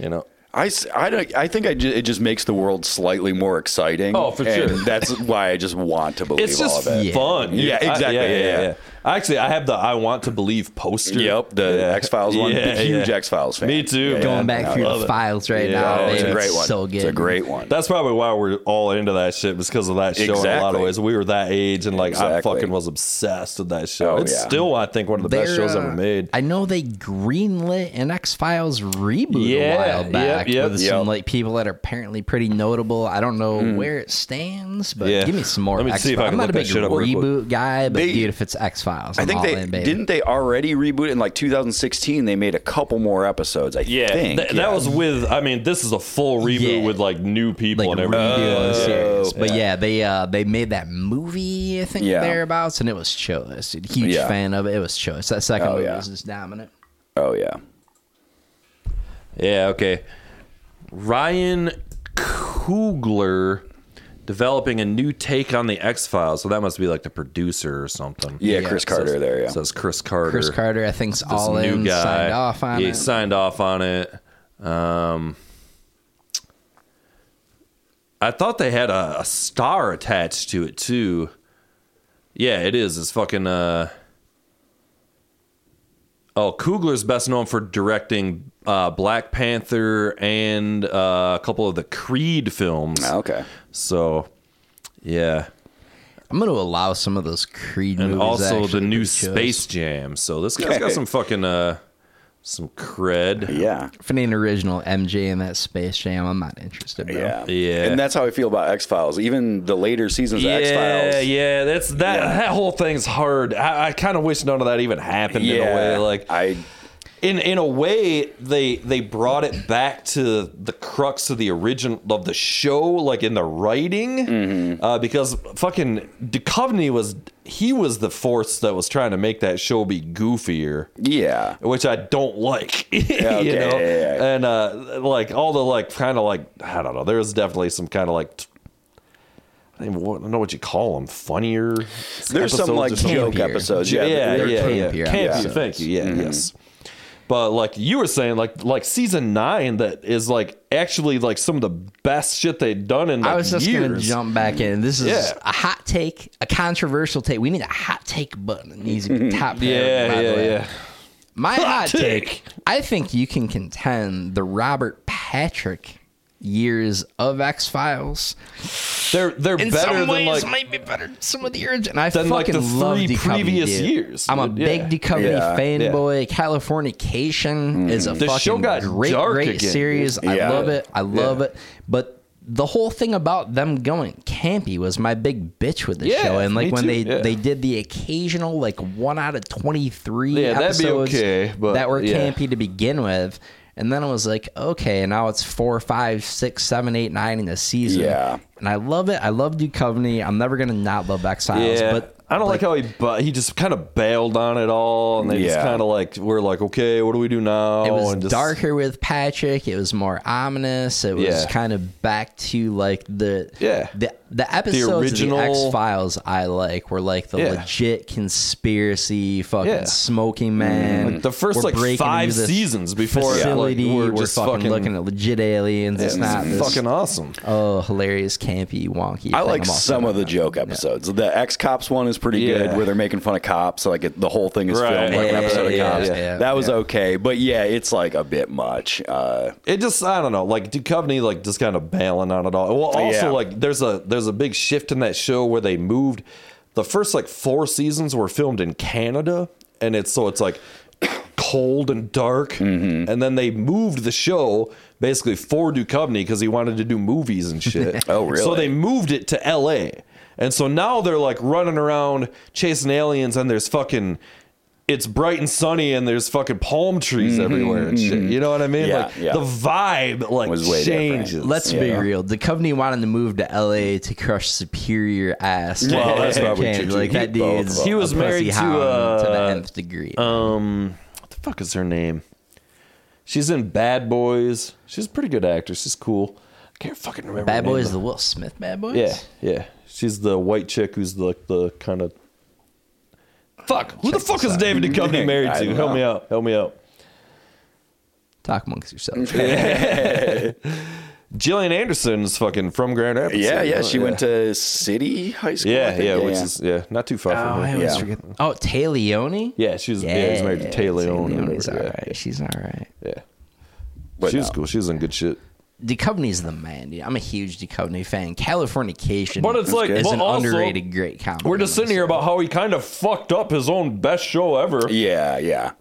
[0.01, 3.33] you know, I, I, don't- I think I ju- it just makes the world slightly
[3.33, 4.15] more exciting.
[4.15, 4.85] Oh, for and sure.
[4.85, 7.07] That's why I just want to believe it's all just of it.
[7.07, 7.15] Yeah.
[7.15, 7.55] fun.
[7.55, 8.15] Yeah, I- exactly.
[8.17, 8.75] Yeah, yeah.
[9.05, 11.19] Actually, I have the "I Want to Believe" poster.
[11.21, 11.95] Yep, the Yeah.
[11.97, 12.53] X Files one.
[12.53, 13.15] Yeah, huge yeah.
[13.17, 13.69] X Files fan.
[13.69, 13.99] Me too.
[14.13, 14.21] Yeah.
[14.23, 15.09] Going back I through love the it.
[15.09, 15.81] files right Yeah.
[15.81, 16.67] now, Oh, it's a it's great one.
[16.67, 16.95] So good.
[16.97, 17.69] It's a great one.
[17.69, 20.61] That's probably why we're all into that shit, is because of that show in a
[20.63, 20.99] lot of ways.
[21.01, 24.17] We were that age, and like I fucking was obsessed with that show.
[24.19, 24.39] Oh, it's yeah.
[24.47, 26.29] still, I think, one of the best They're, shows uh, ever made.
[26.33, 30.91] I know they greenlit an X Files reboot Yeah, a while back yep, with yep.
[30.91, 33.07] some like people that are apparently pretty notable.
[33.07, 35.25] I don't know where it stands, but Yeah.
[35.25, 35.77] give me some more.
[35.79, 36.31] Let me X see if I Files.
[36.31, 37.25] can I'm not look a big shit up real quick.
[37.25, 39.85] reboot guy, but dude, if it's X Files, I think all they in, baby.
[39.85, 42.25] didn't they already reboot it in like 2016.
[42.25, 43.77] They made a couple more episodes.
[43.77, 44.39] I Yeah, think.
[44.39, 44.73] th- that yeah.
[44.73, 45.25] was with.
[45.31, 46.87] I mean, this is a full reboot Yeah.
[46.87, 48.39] with like new people like and everything.
[48.41, 49.33] redoing series.
[49.35, 49.57] Oh, But yeah.
[49.57, 52.21] yeah, they uh they made that movie I think Yeah.
[52.21, 53.73] thereabouts, and it was choice.
[53.73, 54.29] Dude, huge Yeah.
[54.29, 54.75] fan of it.
[54.75, 55.29] It was choice.
[55.29, 55.97] That second Oh, movie yeah.
[55.97, 56.71] was just dominant.
[57.17, 57.55] Oh yeah.
[59.39, 60.03] Yeah, okay.
[60.91, 61.71] Ryan
[62.17, 63.63] Coogler
[64.33, 66.41] developing a new take on the X Files.
[66.43, 68.39] So that must be like the producer or something.
[68.41, 69.43] Yeah, Yeah, Chris Carter says, there.
[69.43, 69.49] Yeah.
[69.51, 70.31] Says Chris Carter.
[70.31, 72.03] Chris Carter, I think's This all new in, guy.
[72.03, 72.89] signed off on yeah, it.
[72.89, 74.11] he signed off on it.
[74.59, 75.37] Um,
[78.23, 81.29] I thought they had a, a star attached to it too.
[82.33, 82.97] Yeah, it is.
[82.97, 83.47] It's fucking.
[83.47, 83.91] Uh,
[86.37, 91.85] oh, Coogler's best known for directing uh, Black Panther and uh, a couple of the
[91.85, 93.01] Creed films.
[93.03, 93.45] Ah, okay.
[93.71, 94.29] So,
[95.03, 95.49] yeah,
[96.31, 98.23] I'm going to allow some of those Creed and movies.
[98.23, 99.07] also the new to.
[99.07, 100.17] Space Jam.
[100.17, 101.79] So this guy's got some fucking uh,
[102.43, 103.57] some cred.
[103.57, 103.91] Yeah.
[103.99, 107.07] If it ain't original MJ in that Space Jam, I'm not interested.
[107.07, 107.17] Bro.
[107.17, 107.45] Yeah.
[107.47, 107.85] Yeah.
[107.85, 109.19] And that's how I feel about X Files.
[109.19, 111.25] Even the later seasons of X Files.
[111.25, 112.17] yeah, that's that.
[112.17, 112.37] Yeah.
[112.39, 113.55] That whole thing's hard.
[113.55, 115.97] I, I kind of wish none of that even happened in a way.
[115.97, 116.57] Like, I
[117.23, 122.03] in in a way, they they brought it back to the crux of the original
[122.11, 124.85] of the show, like in the writing, Mm-hmm.
[124.85, 129.59] uh, because fucking Duchovny was he was the force that was trying to make that
[129.61, 131.57] show be goofier yeah.
[131.61, 132.93] which I don't like.
[132.93, 134.25] you know, yeah, yeah.
[134.35, 137.05] and uh, like all the like kind of like I don't know.
[137.05, 138.37] There was definitely some kind of like.
[138.37, 138.47] t-
[139.79, 141.07] I don't even wa- I don't know what you call them.
[141.07, 141.75] Funnier.
[142.31, 143.91] There's some like joke episodes.
[143.91, 144.17] Yeah, Yeah.
[144.17, 144.91] yeah, they're- yeah, yeah.
[144.91, 145.55] campier Campier, episodes.
[145.55, 145.87] Thank you.
[145.89, 146.21] Yeah, Mm-hmm.
[146.21, 146.53] yes.
[147.33, 151.55] But like you were saying, like like season nine, that is like actually like some
[151.57, 151.71] of the
[152.03, 153.89] best shit they've done in like I was just years.
[153.89, 154.83] gonna jump back in.
[154.83, 155.33] This is Yeah.
[155.41, 157.41] a hot take, a controversial take.
[157.41, 158.71] We need a hot take button.
[158.73, 159.39] It needs to be mm-hmm.
[159.39, 159.57] top.
[159.57, 160.51] priority, Yeah, by the yeah, way.
[160.51, 160.67] yeah.
[161.35, 162.27] My Hot hot, take.
[162.29, 162.43] take.
[162.67, 166.02] I think you can contend the Robert Patrick
[166.43, 168.37] years of X Files.
[169.13, 171.99] They're they're In better some than like might be better than some of the original.
[171.99, 172.13] I like,
[172.47, 173.91] fucking the love three Duchovny, previous dude.
[173.91, 174.27] years.
[174.29, 174.67] I'm a Yeah.
[174.67, 175.57] big Duchovny Yeah.
[175.57, 176.29] fanboy.
[176.29, 177.91] Californication mm.
[177.91, 180.19] is a The fucking great, great again, series.
[180.19, 180.89] I love it.
[180.93, 181.47] I love Yeah.
[181.47, 181.57] it.
[181.89, 186.23] But the whole thing about them going campy was my big bitch with the Yeah,
[186.23, 186.39] show.
[186.39, 187.19] And like when too, they yeah.
[187.19, 191.89] they did the occasional like one out of twenty three Yeah, episodes okay, but, that
[191.89, 192.19] were yeah.
[192.31, 193.39] campy to begin with.
[193.77, 197.39] And then I was like, okay, and now it's four, five, six, seven, eight, nine
[197.39, 198.03] in the season.
[198.03, 198.39] Yeah.
[198.59, 199.15] And I love it.
[199.23, 200.25] I love Duchovny.
[200.25, 201.81] I'm never gonna not love X Files.
[201.81, 204.69] Yeah, But I don't like, how he but he just kind of bailed on it
[204.71, 207.85] all, and they just kind of like we're like, okay, what do we do now?
[207.85, 209.69] It was and just, darker with Patrick.
[209.69, 211.05] It was more ominous.
[211.05, 211.47] It was Yeah.
[211.51, 213.89] kind of back to like the Yeah.
[213.95, 217.51] the the episodes original- of the X Files I like were like the Yeah.
[217.51, 218.07] legit
[218.63, 219.85] conspiracy fucking Yeah.
[219.85, 221.13] smoking man.
[221.15, 224.55] Like the 1st We're like breaking five seasons before it, like, we're we're just fucking,
[224.55, 226.01] fucking looking at legit aliens.
[226.01, 227.33] it's it's not this fucking awesome.
[227.47, 229.35] oh hilarious campy wonky.
[229.35, 229.49] I thing.
[229.49, 231.13] like some of the joke episodes.
[231.13, 232.59] The X Cops one is pretty Yeah.
[232.59, 233.83] good, where they're making fun of cops.
[233.83, 235.11] So like it, the whole thing is Right.
[235.11, 236.09] filmed like an episode yeah, of Cops.
[236.19, 239.03] yeah, that was okay, but yeah, it's like a bit much.
[239.07, 242.55] Uh, It just I don't know, like Duchovny like just kind of bailing on it
[242.55, 242.69] all.
[242.69, 246.23] Well, also like there's a there's a big shift in that show where they moved
[246.75, 249.49] the first like four seasons were filmed in Canada,
[249.83, 250.59] and it's so it's like
[251.37, 252.53] cold and dark.
[252.55, 253.11] Mm-hmm.
[253.11, 257.51] And then they moved the show basically for Duchovny because he wanted to do movies
[257.51, 258.05] and shit.
[258.09, 258.43] Oh, really?
[258.45, 260.03] So they moved it to L.A.
[260.39, 264.19] And so now they're like running around chasing aliens, and there's fucking.
[264.89, 268.25] It's bright and sunny, and there's fucking palm trees everywhere and shit.
[268.25, 268.89] You know what I mean?
[268.89, 269.33] Mm-hmm, Yeah, like yeah.
[269.33, 271.27] the vibe like Was way different.
[271.29, 271.45] changes.
[271.47, 272.23] Let's be real.
[272.25, 275.87] The company wanted to move to LA to crush superior ass.
[275.89, 277.85] Well, that's probably probably true, Like that Both dude's.
[277.85, 280.15] He was a married to, hound to the uh, nth degree.
[280.19, 282.23] Um, what the fuck is her name?
[283.25, 284.73] She's in Bad Boys.
[284.87, 285.83] She's a pretty good actress.
[285.83, 286.37] She's cool.
[286.75, 287.47] I can't fucking remember.
[287.47, 287.99] Bad her name, Boys, though.
[287.99, 288.97] the Will Smith Bad Boys.
[288.97, 289.65] Yeah, yeah.
[289.93, 292.15] She's the white chick who's the the kind of.
[293.67, 293.93] Fuck.
[294.03, 294.61] Who the fuck this is out.
[294.61, 295.75] David Duchovny married to?
[295.75, 296.27] Help me out.
[296.29, 296.77] Help me out.
[298.43, 299.31] Talk amongst yourselves.
[301.37, 303.41] Gillian Anderson's fucking from Grand Rapids.
[303.45, 303.83] Yeah, yeah.
[303.83, 304.05] She yeah.
[304.05, 305.73] went to City High School.
[305.73, 306.05] I Yeah, think.
[306.05, 307.77] yeah, which is yeah, not too far Oh, from I her.
[307.77, 307.99] always Yeah.
[308.01, 308.19] forget.
[308.41, 309.55] Oh, Téa Leoni.
[309.57, 310.03] Yeah, she was.
[310.05, 311.37] Yeah, he's married to Téa Leoni.
[311.37, 312.17] or Leoni's all whatever, right.
[312.17, 312.89] She's all right.
[313.03, 313.23] Yeah, yeah.
[314.19, 314.53] But she was no.
[314.55, 314.67] cool.
[314.67, 315.39] She was in good shit.
[315.85, 317.01] Duchovny's the man, dude.
[317.03, 318.35] I'm a huge Duchovny fan.
[318.35, 321.49] Californication, But it's like, is but an also, underrated great comedy.
[321.49, 324.57] We're just sitting here about how he kind of fucked up his own best show
[324.57, 324.83] ever.
[324.91, 325.73] Yeah, yeah.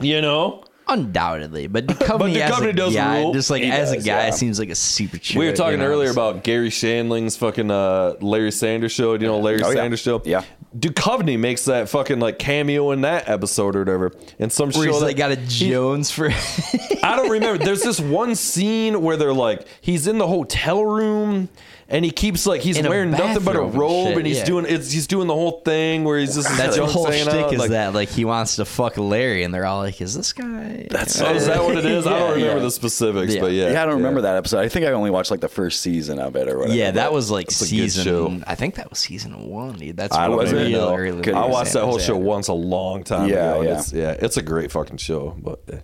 [0.00, 3.32] You know, undoubtedly, but Duchovny, as a does guy, rule.
[3.32, 4.30] just like He as a guy, yeah.
[4.30, 5.18] seems like a super.
[5.18, 5.90] Chill, we were talking you know?
[5.90, 9.16] earlier about Garry Shandling's fucking uh, Larry Sanders show.
[9.16, 9.74] Do you know Larry Oh, yeah.
[9.74, 10.20] Sanders show?
[10.24, 10.44] Yeah.
[10.76, 14.12] Duchovny makes that fucking like cameo in that episode or whatever.
[14.38, 16.30] In some Where show he's that like got a he- Jones for.
[17.02, 17.64] I don't remember.
[17.64, 21.48] There's this one scene where they're like, he's in the hotel room
[21.88, 24.16] and he keeps like he's In a wearing nothing but a bathrobe and robe shit,
[24.18, 24.44] and he's yeah.
[24.44, 27.34] doing it's he's doing the whole thing where he's just That's the whole hanging shtick
[27.34, 30.14] out, is like, that like he wants to fuck Larry, and they're all like, "Is
[30.16, 32.06] this guy?" That's Oh, is that what it is?
[32.06, 32.62] I don't remember yeah.
[32.62, 33.40] the specifics, Yeah.
[33.40, 33.72] but yeah.
[33.72, 34.60] Yeah, I don't remember that episode.
[34.60, 36.74] I think I only watched like the first season of it or whatever.
[36.76, 38.26] Yeah, that but- was like It's a good show.
[38.28, 38.44] season.
[38.46, 39.74] I think that was season one.
[39.74, 39.96] Dude.
[39.96, 40.56] That's I don't Was it?
[40.56, 40.96] even real know.
[40.96, 41.32] early.
[41.32, 43.60] I watched that whole show once a long time Yeah, ago.
[43.60, 43.78] and yeah.
[43.78, 45.36] It's, yeah, it's a great fucking show.
[45.40, 45.78] But yeah.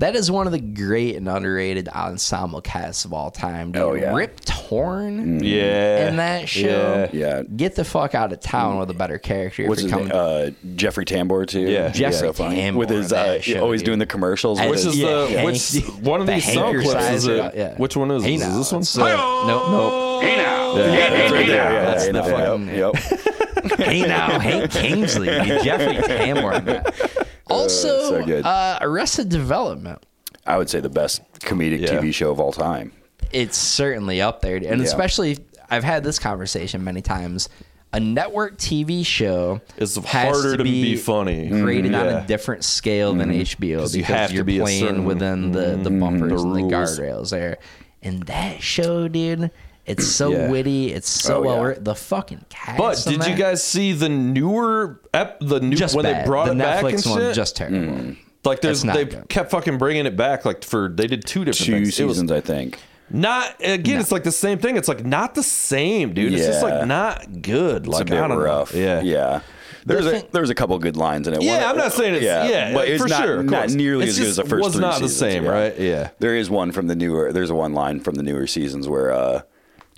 [0.00, 3.70] That is one of the great and underrated ensemble casts of all time.
[3.72, 3.82] Dude.
[3.82, 4.14] Oh, yeah.
[4.14, 7.08] Rip Torn yeah, in that show.
[7.12, 7.42] Yeah.
[7.42, 9.68] Get the fuck out of town with a better character.
[9.68, 10.10] What's if his name?
[10.12, 11.60] Uh, Jeffrey Tambor too.
[11.68, 11.90] Yeah.
[11.90, 12.56] Jeffrey So funny.
[12.56, 13.86] Tambor with his uh, show, always dude.
[13.86, 14.58] doing the commercials.
[14.58, 17.10] As- with Which is Yeah, the Hank- which one of the these sound Hanker clips
[17.10, 17.54] is it?
[17.54, 17.74] yeah.
[17.76, 18.36] Which one is, Hey it?
[18.36, 18.80] is now, this one?
[18.80, 19.06] it's, uh,
[19.46, 20.22] nope, nope.
[20.22, 21.72] yeah, that's right there.
[21.72, 22.94] Yeah, That's yeah, the yeah, fucking- Yep.
[22.94, 23.36] yep.
[23.76, 27.26] hey now, Hank Kingsley, dude, Jeffrey Tambor.
[27.46, 28.44] Also, so good.
[28.44, 30.04] Uh, Arrested Development.
[30.46, 32.00] I would say the best comedic Yeah.
[32.00, 32.92] TV show of all time.
[33.32, 34.84] It's certainly up there, and Yeah.
[34.84, 35.38] especially
[35.70, 37.48] I've had this conversation many times.
[37.92, 41.48] A network TV show It's has harder to be funny.
[41.48, 42.24] graded on Yeah.
[42.24, 43.40] a different scale than mm-hmm.
[43.40, 45.98] HBO because you have you're be a playing certain- within the the mm-hmm.
[46.00, 47.58] bumpers the and the guardrails there.
[48.02, 49.50] And that show, dude,
[49.86, 50.50] it's so Yeah.
[50.50, 51.74] witty, it's so Oh, well yeah.
[51.80, 52.78] The fucking cast.
[52.78, 56.24] But on did you guys see the newer ep, the new just when bad.
[56.24, 57.34] they brought the it back Netflix and one shit?
[57.34, 58.16] just terrible.
[58.44, 59.28] like there's they good.
[59.28, 61.98] kept fucking bringing it back like for they did two different Two things.
[62.00, 62.78] It was seasons, I think.
[63.10, 64.00] not again.
[64.00, 64.76] It's like the same thing.
[64.76, 66.32] It's like not the same, dude.
[66.32, 67.86] It's just like not good.
[67.86, 68.74] It's like a bit I don't rough.
[68.74, 68.80] know.
[68.80, 69.40] Yeah, yeah.
[69.86, 71.42] There's a thing- there's a couple good lines in it.
[71.42, 74.12] Yeah, One- I'm not saying it's yeah, but it's for not, sure, not nearly It's
[74.12, 75.50] as good as the first was three not the same, yeah.
[75.50, 75.78] right?
[75.80, 76.08] Yeah.
[76.18, 77.32] There is one from the newer.
[77.32, 79.40] There's a one line from the newer seasons where uh,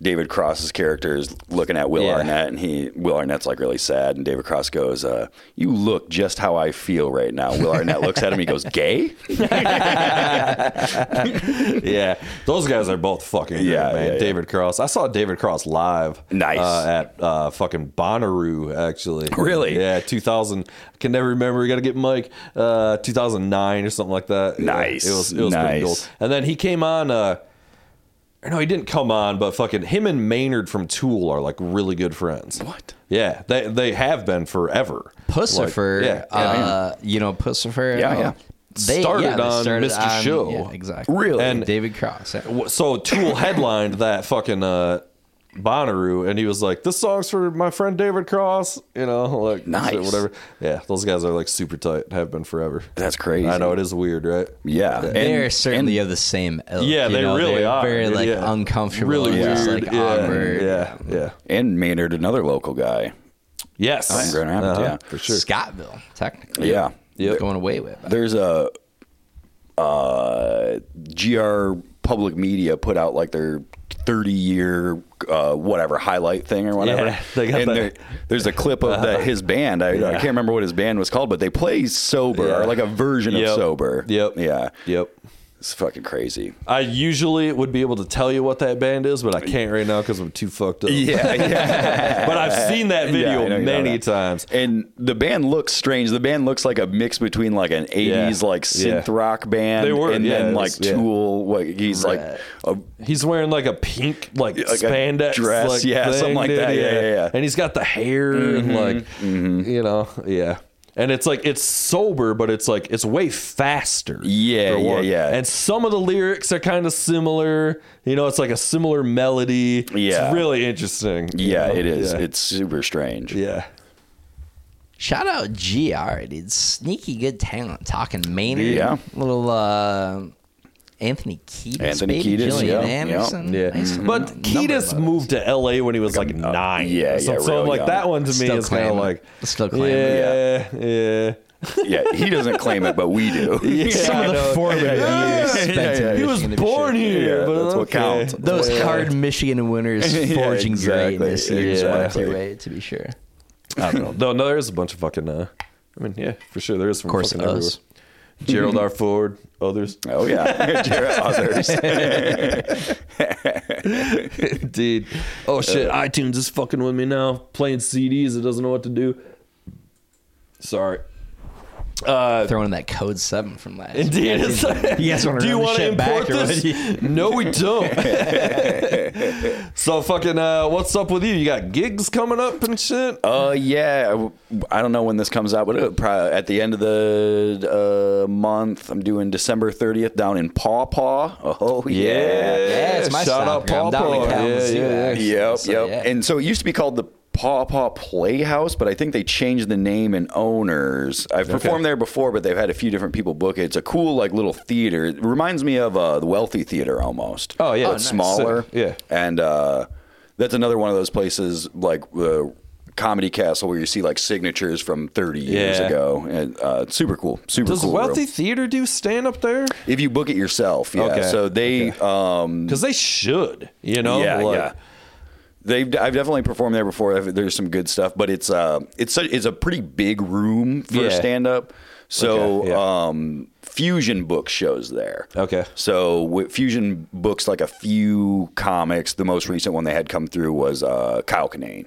[0.03, 2.17] David Cross's character is looking at Will Yeah.
[2.17, 6.09] Arnett, and he Will Arnett's like really sad, and David Cross goes, uh, "You look
[6.11, 9.13] just how I feel right now." Will Arnett looks at him, he goes, "Gay."
[11.83, 12.15] yeah,
[12.47, 14.13] those guys are both fucking good, Yeah, man.
[14.15, 14.19] yeah.
[14.19, 14.81] David Cross.
[14.81, 16.23] I saw David Cross live.
[16.31, 16.59] Nice.
[16.59, 19.29] uh, at uh, fucking Bonnaroo, actually.
[19.37, 19.79] Really?
[19.79, 20.69] Yeah, 2000.
[20.69, 21.61] I can never remember.
[21.61, 22.31] We got to get Mike.
[22.55, 24.59] Uh, 2009 or something like that.
[24.59, 25.07] Nice.
[25.07, 26.07] it was it was pretty Nice.
[26.07, 26.15] cool.
[26.21, 27.11] And then he came on.
[28.45, 31.57] Or no, he didn't come on, but fucking him and Maynard from Tool are like
[31.61, 32.61] really good friends.
[32.63, 32.95] What?
[33.09, 35.13] Yeah, they they have been forever.
[35.29, 37.99] Puscifer, Like, yeah, uh, you know Puscifer.
[38.01, 38.33] Yeah, uh, yeah.
[38.75, 40.09] They Started yeah, they on started Mr.
[40.17, 40.51] on- Show.
[40.51, 41.15] yeah, exactly.
[41.15, 41.45] Really?
[41.45, 42.35] And- David Cross.
[42.35, 42.67] yeah.
[42.69, 45.01] So Tool headlined that fucking uh,
[45.57, 49.67] Bonnaroo, and he was like, "This song's for my friend David Cross," you know, like
[49.67, 49.91] Nice.
[49.91, 50.33] shit, whatever.
[50.61, 52.83] Yeah, those guys are like super tight, have been forever.
[52.95, 53.47] That's crazy.
[53.49, 54.49] I know it is weird, right?
[54.65, 56.87] Yeah, They're certainly and- of the same ilk.
[56.87, 57.83] Yeah, they know, really they're are.
[57.83, 58.51] Very like yeah.
[58.51, 59.83] uncomfortable, really and just weird.
[59.85, 60.63] like yeah, awkward.
[60.63, 61.31] yeah, yeah.
[61.51, 63.13] and Maynard, another local guy.
[63.77, 65.09] Yes, in Grand Rapids, Uh-huh, yeah.
[65.09, 65.37] for sure.
[65.37, 66.71] Scottville, technically.
[66.71, 66.93] Yeah.
[67.17, 67.37] yeah.
[67.37, 68.01] going away with.
[68.03, 68.71] There's a
[69.77, 70.79] uh,
[71.15, 71.73] GR
[72.03, 73.63] Public Media put out like their
[74.07, 77.07] 30 year uh, whatever highlight thing or whatever.
[77.37, 77.93] Yeah, and there,
[78.29, 79.83] there's a clip of the, his band.
[79.83, 82.57] I, I can't remember what his band was called, but they play sober Yeah.
[82.61, 83.49] or like a version Yep.
[83.49, 84.05] of sober.
[84.09, 84.33] Yep.
[84.37, 84.69] Yeah.
[84.87, 85.11] Yep.
[85.63, 86.55] It's fucking crazy.
[86.67, 89.71] I usually would be able to tell you what that band is, but I can't
[89.71, 90.91] right now because I'm too fucked up.
[90.93, 92.27] Yeah, yeah.
[92.27, 94.03] But I've seen that video I know you know many that.
[94.03, 94.45] times.
[94.51, 96.11] And the band looks strange.
[96.11, 98.49] The band looks like a mix between like an '80s Yeah.
[98.49, 99.15] like synth Yeah.
[99.15, 100.95] rock band, They were, and yeah, then like was- yeah.
[100.95, 101.47] Tool.
[101.47, 102.77] What he's like, a,
[103.07, 106.51] He's wearing like a pink like, Like a spandex dress, like, yeah, thing, something like
[106.51, 106.75] that.
[106.75, 107.31] Yeah, yeah, yeah.
[107.33, 109.71] And he's got the hair and mm-hmm, like mm-hmm.
[109.71, 110.59] you know, yeah.
[110.95, 114.21] And it's like it's sober, but it's like it's way faster.
[114.23, 115.29] Yeah, yeah, yeah.
[115.29, 117.81] And some of the lyrics are kind of similar.
[118.05, 119.87] You know, it's like a similar melody.
[119.95, 120.27] Yeah.
[120.27, 121.31] It's really interesting.
[121.35, 121.75] yeah, know?
[121.75, 122.13] it is.
[122.13, 122.19] Yeah.
[122.19, 123.35] It's super strange.
[123.35, 123.65] yeah.
[124.99, 126.53] Shout out GR, dude.
[126.53, 127.85] Sneaky good talent.
[127.87, 128.67] Talking Maynard.
[128.67, 128.99] Yeah.
[129.15, 130.27] Little uh,
[131.03, 131.81] Anthony Kiedis.
[131.83, 132.37] Anthony baby.
[132.37, 133.53] Kiedis, Gillian yeah, Anderson.
[133.53, 135.81] Yeah, Nice but number Kiedis moved to L.A.
[135.81, 136.89] when he was like, nine.
[136.89, 137.87] yeah, so, yeah, so real like young.
[137.89, 139.97] that one to me Still is kind of like Still claiming.
[139.99, 141.35] yeah, yeah.
[141.85, 143.59] Yeah, yeah, he doesn't claim it, but we do.
[143.93, 144.53] Some of the know.
[144.55, 145.37] formative Yeah.
[145.39, 147.83] years spent Yeah, yeah, He was Michigan, to be born here, Yeah, but that's what
[147.83, 147.99] okay.
[147.99, 148.33] counts.
[148.39, 148.83] Those Yeah.
[148.83, 151.19] hard Michigan winners Yeah, forging exactly.
[151.19, 151.99] greatness years Yeah.
[151.99, 153.07] went your way, to be sure.
[153.77, 154.13] I don't know.
[154.19, 155.29] No, no, there's a bunch of fucking.
[155.29, 155.47] Uh,
[155.99, 157.79] I mean, yeah, for sure, there is from Of course, fucking us.
[157.79, 157.92] everywhere.
[158.45, 158.91] Gerald R.
[158.91, 159.99] Ford, others.
[160.09, 161.69] Oh yeah, Jared others.
[164.63, 165.07] Indeed.
[165.49, 168.37] Oh shit, uh, iTunes is fucking with me now, playing CDs.
[168.37, 169.21] It doesn't know what to do.
[170.61, 171.01] Sorry.
[172.05, 173.97] Uh, Throwing in that code seven from last.
[173.97, 174.41] Indeed.
[174.41, 174.63] It's
[175.01, 177.03] You guys wanna Do you want to shit back import or this?
[177.03, 177.93] no, we don't.
[179.75, 181.35] so fucking, uh, what's up with you?
[181.35, 183.19] You got gigs coming up and shit?
[183.25, 184.29] Uh, yeah.
[184.71, 188.25] I I don't know when this comes out, but probably at the end of the
[188.25, 191.37] uh, month, I'm doing December 30th down in Paw Paw.
[191.43, 192.03] Oh yeah.
[192.13, 193.87] Yeah, it's my Shout out stop.
[193.87, 194.31] I'm down in Pawpaw.
[194.31, 195.49] Kalamazoo, Yeah, yeah.
[195.51, 196.05] Yep, So, yep.
[196.05, 196.11] yeah.
[196.11, 197.05] And so it used to be called the
[197.43, 201.27] Paw Paw Playhouse, but I think they changed the name and owners.
[201.35, 203.63] I've performed there before, but they've had a few different people book it.
[203.63, 205.07] It's a cool, like, little theater.
[205.07, 207.57] It reminds me of uh, the Wealthy Theater almost.
[207.59, 207.87] Oh, yeah.
[207.87, 208.07] But Oh, nice.
[208.09, 208.63] smaller.
[208.63, 208.71] Sick.
[208.73, 208.95] Yeah.
[209.11, 209.87] And uh,
[210.37, 212.55] that's another one of those places like the
[212.95, 215.87] Comedy Castle where you see like signatures from 30 years Yeah.
[215.87, 216.27] ago.
[216.31, 217.41] And uh, super cool.
[217.49, 217.75] Super cool.
[217.75, 217.93] Does cool.
[217.93, 218.27] Wealthy room.
[218.29, 219.67] Theater do stand up there?
[219.89, 221.05] If you book it yourself, yeah.
[221.05, 221.91] Okay, So they.
[221.93, 224.23] Um, Because they should, you know?
[224.23, 224.73] yeah, Like- yeah.
[225.65, 227.21] They've I've definitely performed there before.
[227.21, 230.95] There's some good stuff, but it's uh it's a, it's a pretty big room for
[231.05, 231.09] Yeah.
[231.11, 231.73] stand up.
[232.09, 233.07] So Okay, yeah.
[233.09, 235.29] um Fusion Books shows there.
[235.37, 235.65] Okay.
[235.75, 239.15] So Fusion books like a few comics.
[239.15, 241.87] The most recent one they had come through was uh Kyle Kinane.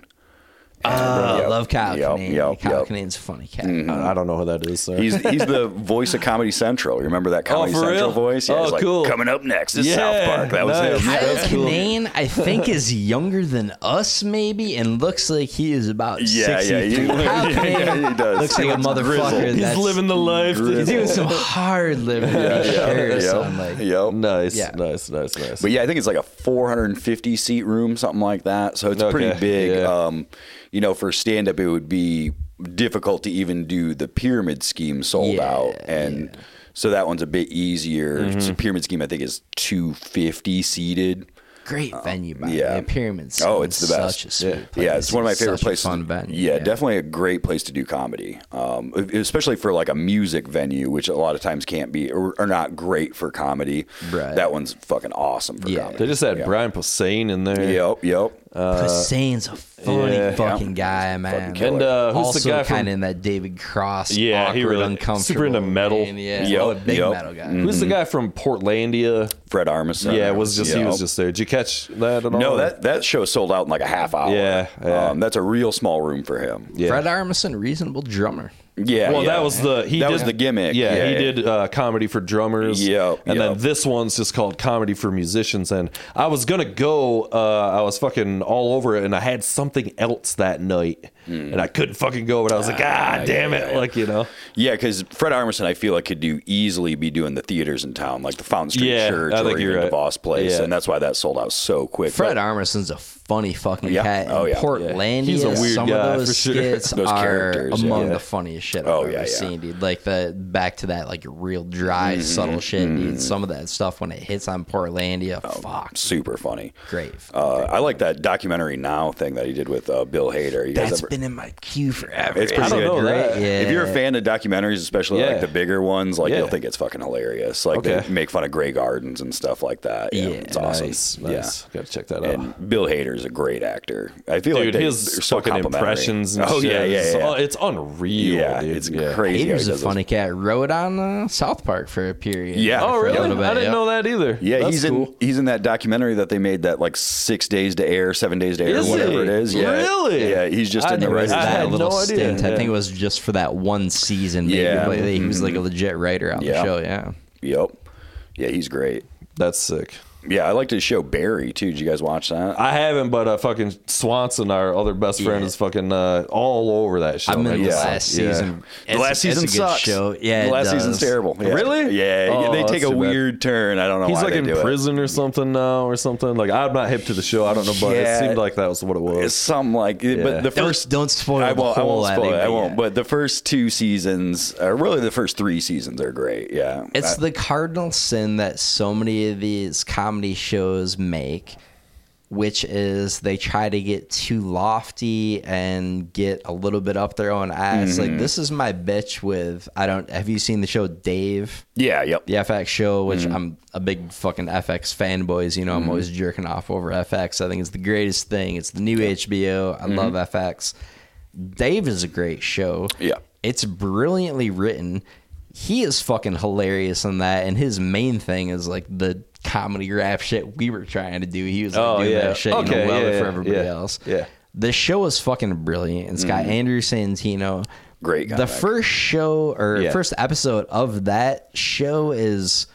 [0.85, 2.33] I Yep, love Kyle yep, Kinane.
[2.33, 2.87] yep, Kyle yep.
[2.87, 3.65] Kinane's a funny cat.
[3.65, 4.81] I I don't know who that is.
[4.81, 5.01] Sorry.
[5.01, 6.97] He's he's the voice of Comedy Central.
[6.99, 8.11] You remember that Comedy for Central real?
[8.11, 8.49] voice?
[8.49, 9.05] Yeah, Oh, he's like, cool.
[9.05, 10.49] Coming up next is Yeah, South Park.
[10.51, 11.01] That was nice.
[11.01, 11.07] him.
[11.07, 11.65] Kyle cool.
[11.65, 16.47] Kinane, I think, is younger than us, maybe, and looks like he is about Yeah,
[16.49, 17.01] yeah, 63.
[17.01, 18.39] he- Kyle yeah, Kinane he does.
[18.39, 19.45] looks like He a motherfucker.
[19.47, 20.57] He's that's- living the life.
[20.57, 22.29] He's doing some hard living.
[22.33, 24.13] Yeah, Yeah, yeah, sure, yep, son, like, yep.
[24.13, 24.71] Nice, Yeah.
[24.75, 25.61] nice, nice, nice.
[25.61, 28.77] But yeah, I think it's like a 450 seat room, something like that.
[28.77, 29.83] So it's Okay, pretty big.
[29.83, 30.25] Um,
[30.75, 32.33] you know, for stand up, it would be
[32.75, 35.75] difficult to even do the pyramid scheme sold Yeah, out.
[35.87, 36.37] And
[36.73, 38.19] so that one's a bit easier.
[38.19, 38.39] Mm-hmm.
[38.41, 41.27] So pyramid scheme, I think, is 250 seated.
[41.65, 42.75] great venue, by yeah.
[42.75, 42.81] yeah.
[42.85, 43.41] Pyramids.
[43.41, 44.19] Oh, it's the best.
[44.19, 44.65] Such a sweet Yeah.
[44.71, 44.85] place.
[44.85, 45.85] Yeah, it's one of my favorite Such a places.
[45.85, 46.35] fun venue.
[46.39, 50.89] Yeah, definitely a great place to do comedy, um, especially for like a music venue,
[50.91, 53.85] which a lot of times can't be or are not great for comedy.
[54.11, 54.35] Right.
[54.35, 55.79] That one's fucking awesome for Yeah.
[55.85, 55.97] comedy.
[55.99, 56.45] they just had yeah.
[56.45, 57.63] Brian Posehn in there.
[57.71, 58.31] Yep, yep.
[58.55, 60.35] Hussein's a funny yeah.
[60.35, 61.53] fucking guy, man.
[61.53, 61.73] killer.
[61.73, 64.61] And uh, who's also the guy from kind of in that David Cross, Yeah, he
[64.61, 66.05] awkward, really- uncomfortable, super into metal.
[66.05, 66.17] vein.
[66.17, 67.11] Yeah, Yep, oh, a big yep.
[67.11, 67.47] metal guy.
[67.51, 69.31] Who's the guy from Portlandia?
[69.49, 70.15] Fred Armisen.
[70.15, 71.27] Yeah, it was just he was just there.
[71.27, 72.39] Did you catch that at all?
[72.39, 74.33] No, that that show sold out in like a half hour.
[74.33, 75.09] Yeah, yeah.
[75.09, 76.69] Um, that's a real small room for him.
[76.75, 76.89] Yeah.
[76.89, 78.51] Fred Armisen, reasonable drummer.
[78.77, 79.35] Yeah, Well, yeah.
[79.35, 80.75] that was the he that did, was the gimmick.
[80.75, 81.17] Yeah, he yeah.
[81.17, 82.85] did uh, comedy for drummers.
[82.85, 85.71] Yep, and then this one's just called comedy for musicians.
[85.71, 87.23] And I was gonna go.
[87.23, 91.59] Uh, I was fucking all over it, and I had something else that night, and
[91.61, 92.43] I couldn't fucking go.
[92.43, 93.77] But I was like, ah, damn yeah, it, yeah.
[93.79, 94.27] like you know.
[94.55, 97.93] Yeah, because Fred Armisen, I feel like could do easily be doing the theaters in
[97.93, 99.91] town, like the Fountain Street Yeah, Church I or think even you're right.
[99.91, 100.63] DeVos Place, Yeah.
[100.63, 102.13] and that's why that sold out so quick.
[102.13, 104.03] Fred But- Armisen's a funny fucking Yeah.
[104.03, 104.27] cat.
[104.29, 104.61] Oh, In yeah.
[104.61, 106.53] Portlandia, He's a weird some guy, of those for sure.
[106.53, 108.13] skits Those are characters, among yeah.
[108.13, 109.25] the funniest shit I've Oh, ever yeah, yeah.
[109.25, 109.81] seen, dude.
[109.81, 113.19] Like the back to that like real dry, subtle shit, dude.
[113.19, 116.73] Some of that stuff when it hits on Portlandia, fuck, super funny.
[116.89, 117.13] great.
[117.33, 120.67] Uh, I like that documentary now thing that he did with uh, Bill Hader.
[120.67, 122.39] You guys ever- been in my queue forever.
[122.41, 122.85] It's pretty I don't good.
[122.87, 123.39] know that.
[123.39, 123.61] Yeah.
[123.61, 125.27] If you're a fan of documentaries, especially Yeah.
[125.27, 126.39] like the bigger ones, like Yeah.
[126.39, 127.65] you'll think it's fucking hilarious.
[127.65, 128.01] Like Okay.
[128.01, 130.13] they make fun of Grey Gardens and stuff like that.
[130.13, 130.29] Yeah, Yeah.
[130.35, 130.87] it's awesome.
[130.87, 131.29] Nice, Yeah.
[131.37, 131.61] nice.
[131.73, 132.25] Gotta check that out.
[132.25, 134.11] And Bill Hader is a great actor.
[134.27, 136.71] I feel like Dude, they, his so fucking impressions and oh shit.
[136.71, 137.33] yeah, yeah, yeah.
[137.37, 138.33] it's unreal.
[138.35, 138.75] yeah, dude.
[138.77, 139.13] it's Yeah.
[139.13, 139.45] crazy.
[139.49, 140.09] Hader's a funny those.
[140.09, 140.35] cat.
[140.35, 142.57] Wrote on uh, South Park for a period.
[142.57, 142.83] Yeah.
[142.83, 143.15] Oh, really?
[143.29, 143.71] bit, I didn't yep.
[143.71, 144.37] know that either.
[144.41, 145.05] Yeah, That's he's cool.
[145.07, 148.39] in he's in that documentary that they made that like six days to air, seven
[148.39, 149.53] days to air, Is whatever it is.
[149.53, 150.29] Yeah, Really?
[150.29, 151.31] Yeah, he's just in the didn't.
[151.31, 152.33] I that had little no idea.
[152.33, 154.47] I think it was just for that one season.
[154.47, 154.59] Maybe.
[154.59, 154.87] Yeah.
[154.87, 155.65] Like, he was like a mm-hmm.
[155.65, 156.53] legit writer on Yeah.
[156.53, 156.77] the show.
[156.79, 157.11] Yeah.
[157.41, 157.71] Yep.
[158.37, 159.05] Yeah, he's great.
[159.37, 159.95] That's sick.
[160.29, 161.71] Yeah, I liked his show Barry too.
[161.71, 162.59] Did you guys watch that?
[162.59, 165.47] I haven't, but uh, fucking Swanson, our other best friend, Yeah.
[165.47, 167.33] is fucking uh, all over that show.
[167.33, 167.53] I'm man.
[167.55, 167.75] in the Yeah.
[167.75, 168.31] last Yeah.
[168.33, 168.63] season.
[168.85, 169.79] the It's- last season a good sucks.
[169.81, 170.15] show.
[170.19, 171.07] Yeah, the it last season's does.
[171.07, 171.37] terrible.
[171.39, 171.47] Yeah.
[171.49, 171.95] Really?
[171.97, 172.99] Yeah, Oh, they that's take a too bad.
[172.99, 173.79] weird turn.
[173.79, 174.07] I don't know.
[174.07, 174.61] He's why like they in do it.
[174.63, 176.35] prison or something now, or something.
[176.35, 177.45] Like I'm not hip to the show.
[177.45, 178.15] I don't know, but Yeah.
[178.17, 179.35] it seemed like that was what it It's was.
[179.35, 181.77] something like, but the Don't- first don't spoil I the won't.
[181.77, 182.37] I whole won't spoil it.
[182.37, 182.69] I but won't.
[182.71, 182.75] yeah.
[182.75, 186.51] But the first two seasons, uh, really the first three seasons, are great.
[186.51, 189.83] Yeah, It's I- the cardinal sin that so many of these
[190.15, 191.55] comedy shows make,
[192.29, 197.31] which is they try to get too lofty and get a little bit up their
[197.31, 197.89] own ass.
[197.89, 198.01] Mm-hmm.
[198.01, 201.65] Like this is my bitch with I don't have you seen the show Dave?
[201.75, 202.01] yeah.
[202.03, 202.27] Yep.
[202.27, 203.35] The FX show, which Mm-hmm.
[203.35, 205.57] I'm a big fucking FX fanboys.
[205.57, 207.43] You know, I'm always jerking off over FX.
[207.45, 208.55] I think it's the greatest thing.
[208.55, 209.79] It's the new HBO.
[209.81, 210.73] I love FX.
[211.49, 212.87] Dave is a great show.
[212.87, 213.03] Mm-hmm.
[213.03, 213.15] Yeah.
[213.43, 215.03] It's brilliantly written.
[215.53, 220.21] He is fucking hilarious in that, and his main thing is like the comedy rap
[220.21, 221.45] shit we were trying to do.
[221.45, 222.21] He was like Oh, doing yeah.
[222.27, 223.99] that shit, you Okay, know, well yeah, for everybody yeah, else.
[224.05, 224.25] yeah.
[224.53, 226.09] The show is fucking brilliant.
[226.11, 226.51] It's got mm-hmm.
[226.51, 227.65] Andrew Santino.
[228.03, 228.51] Great guy, The guy.
[228.51, 232.67] first show or first episode of that show is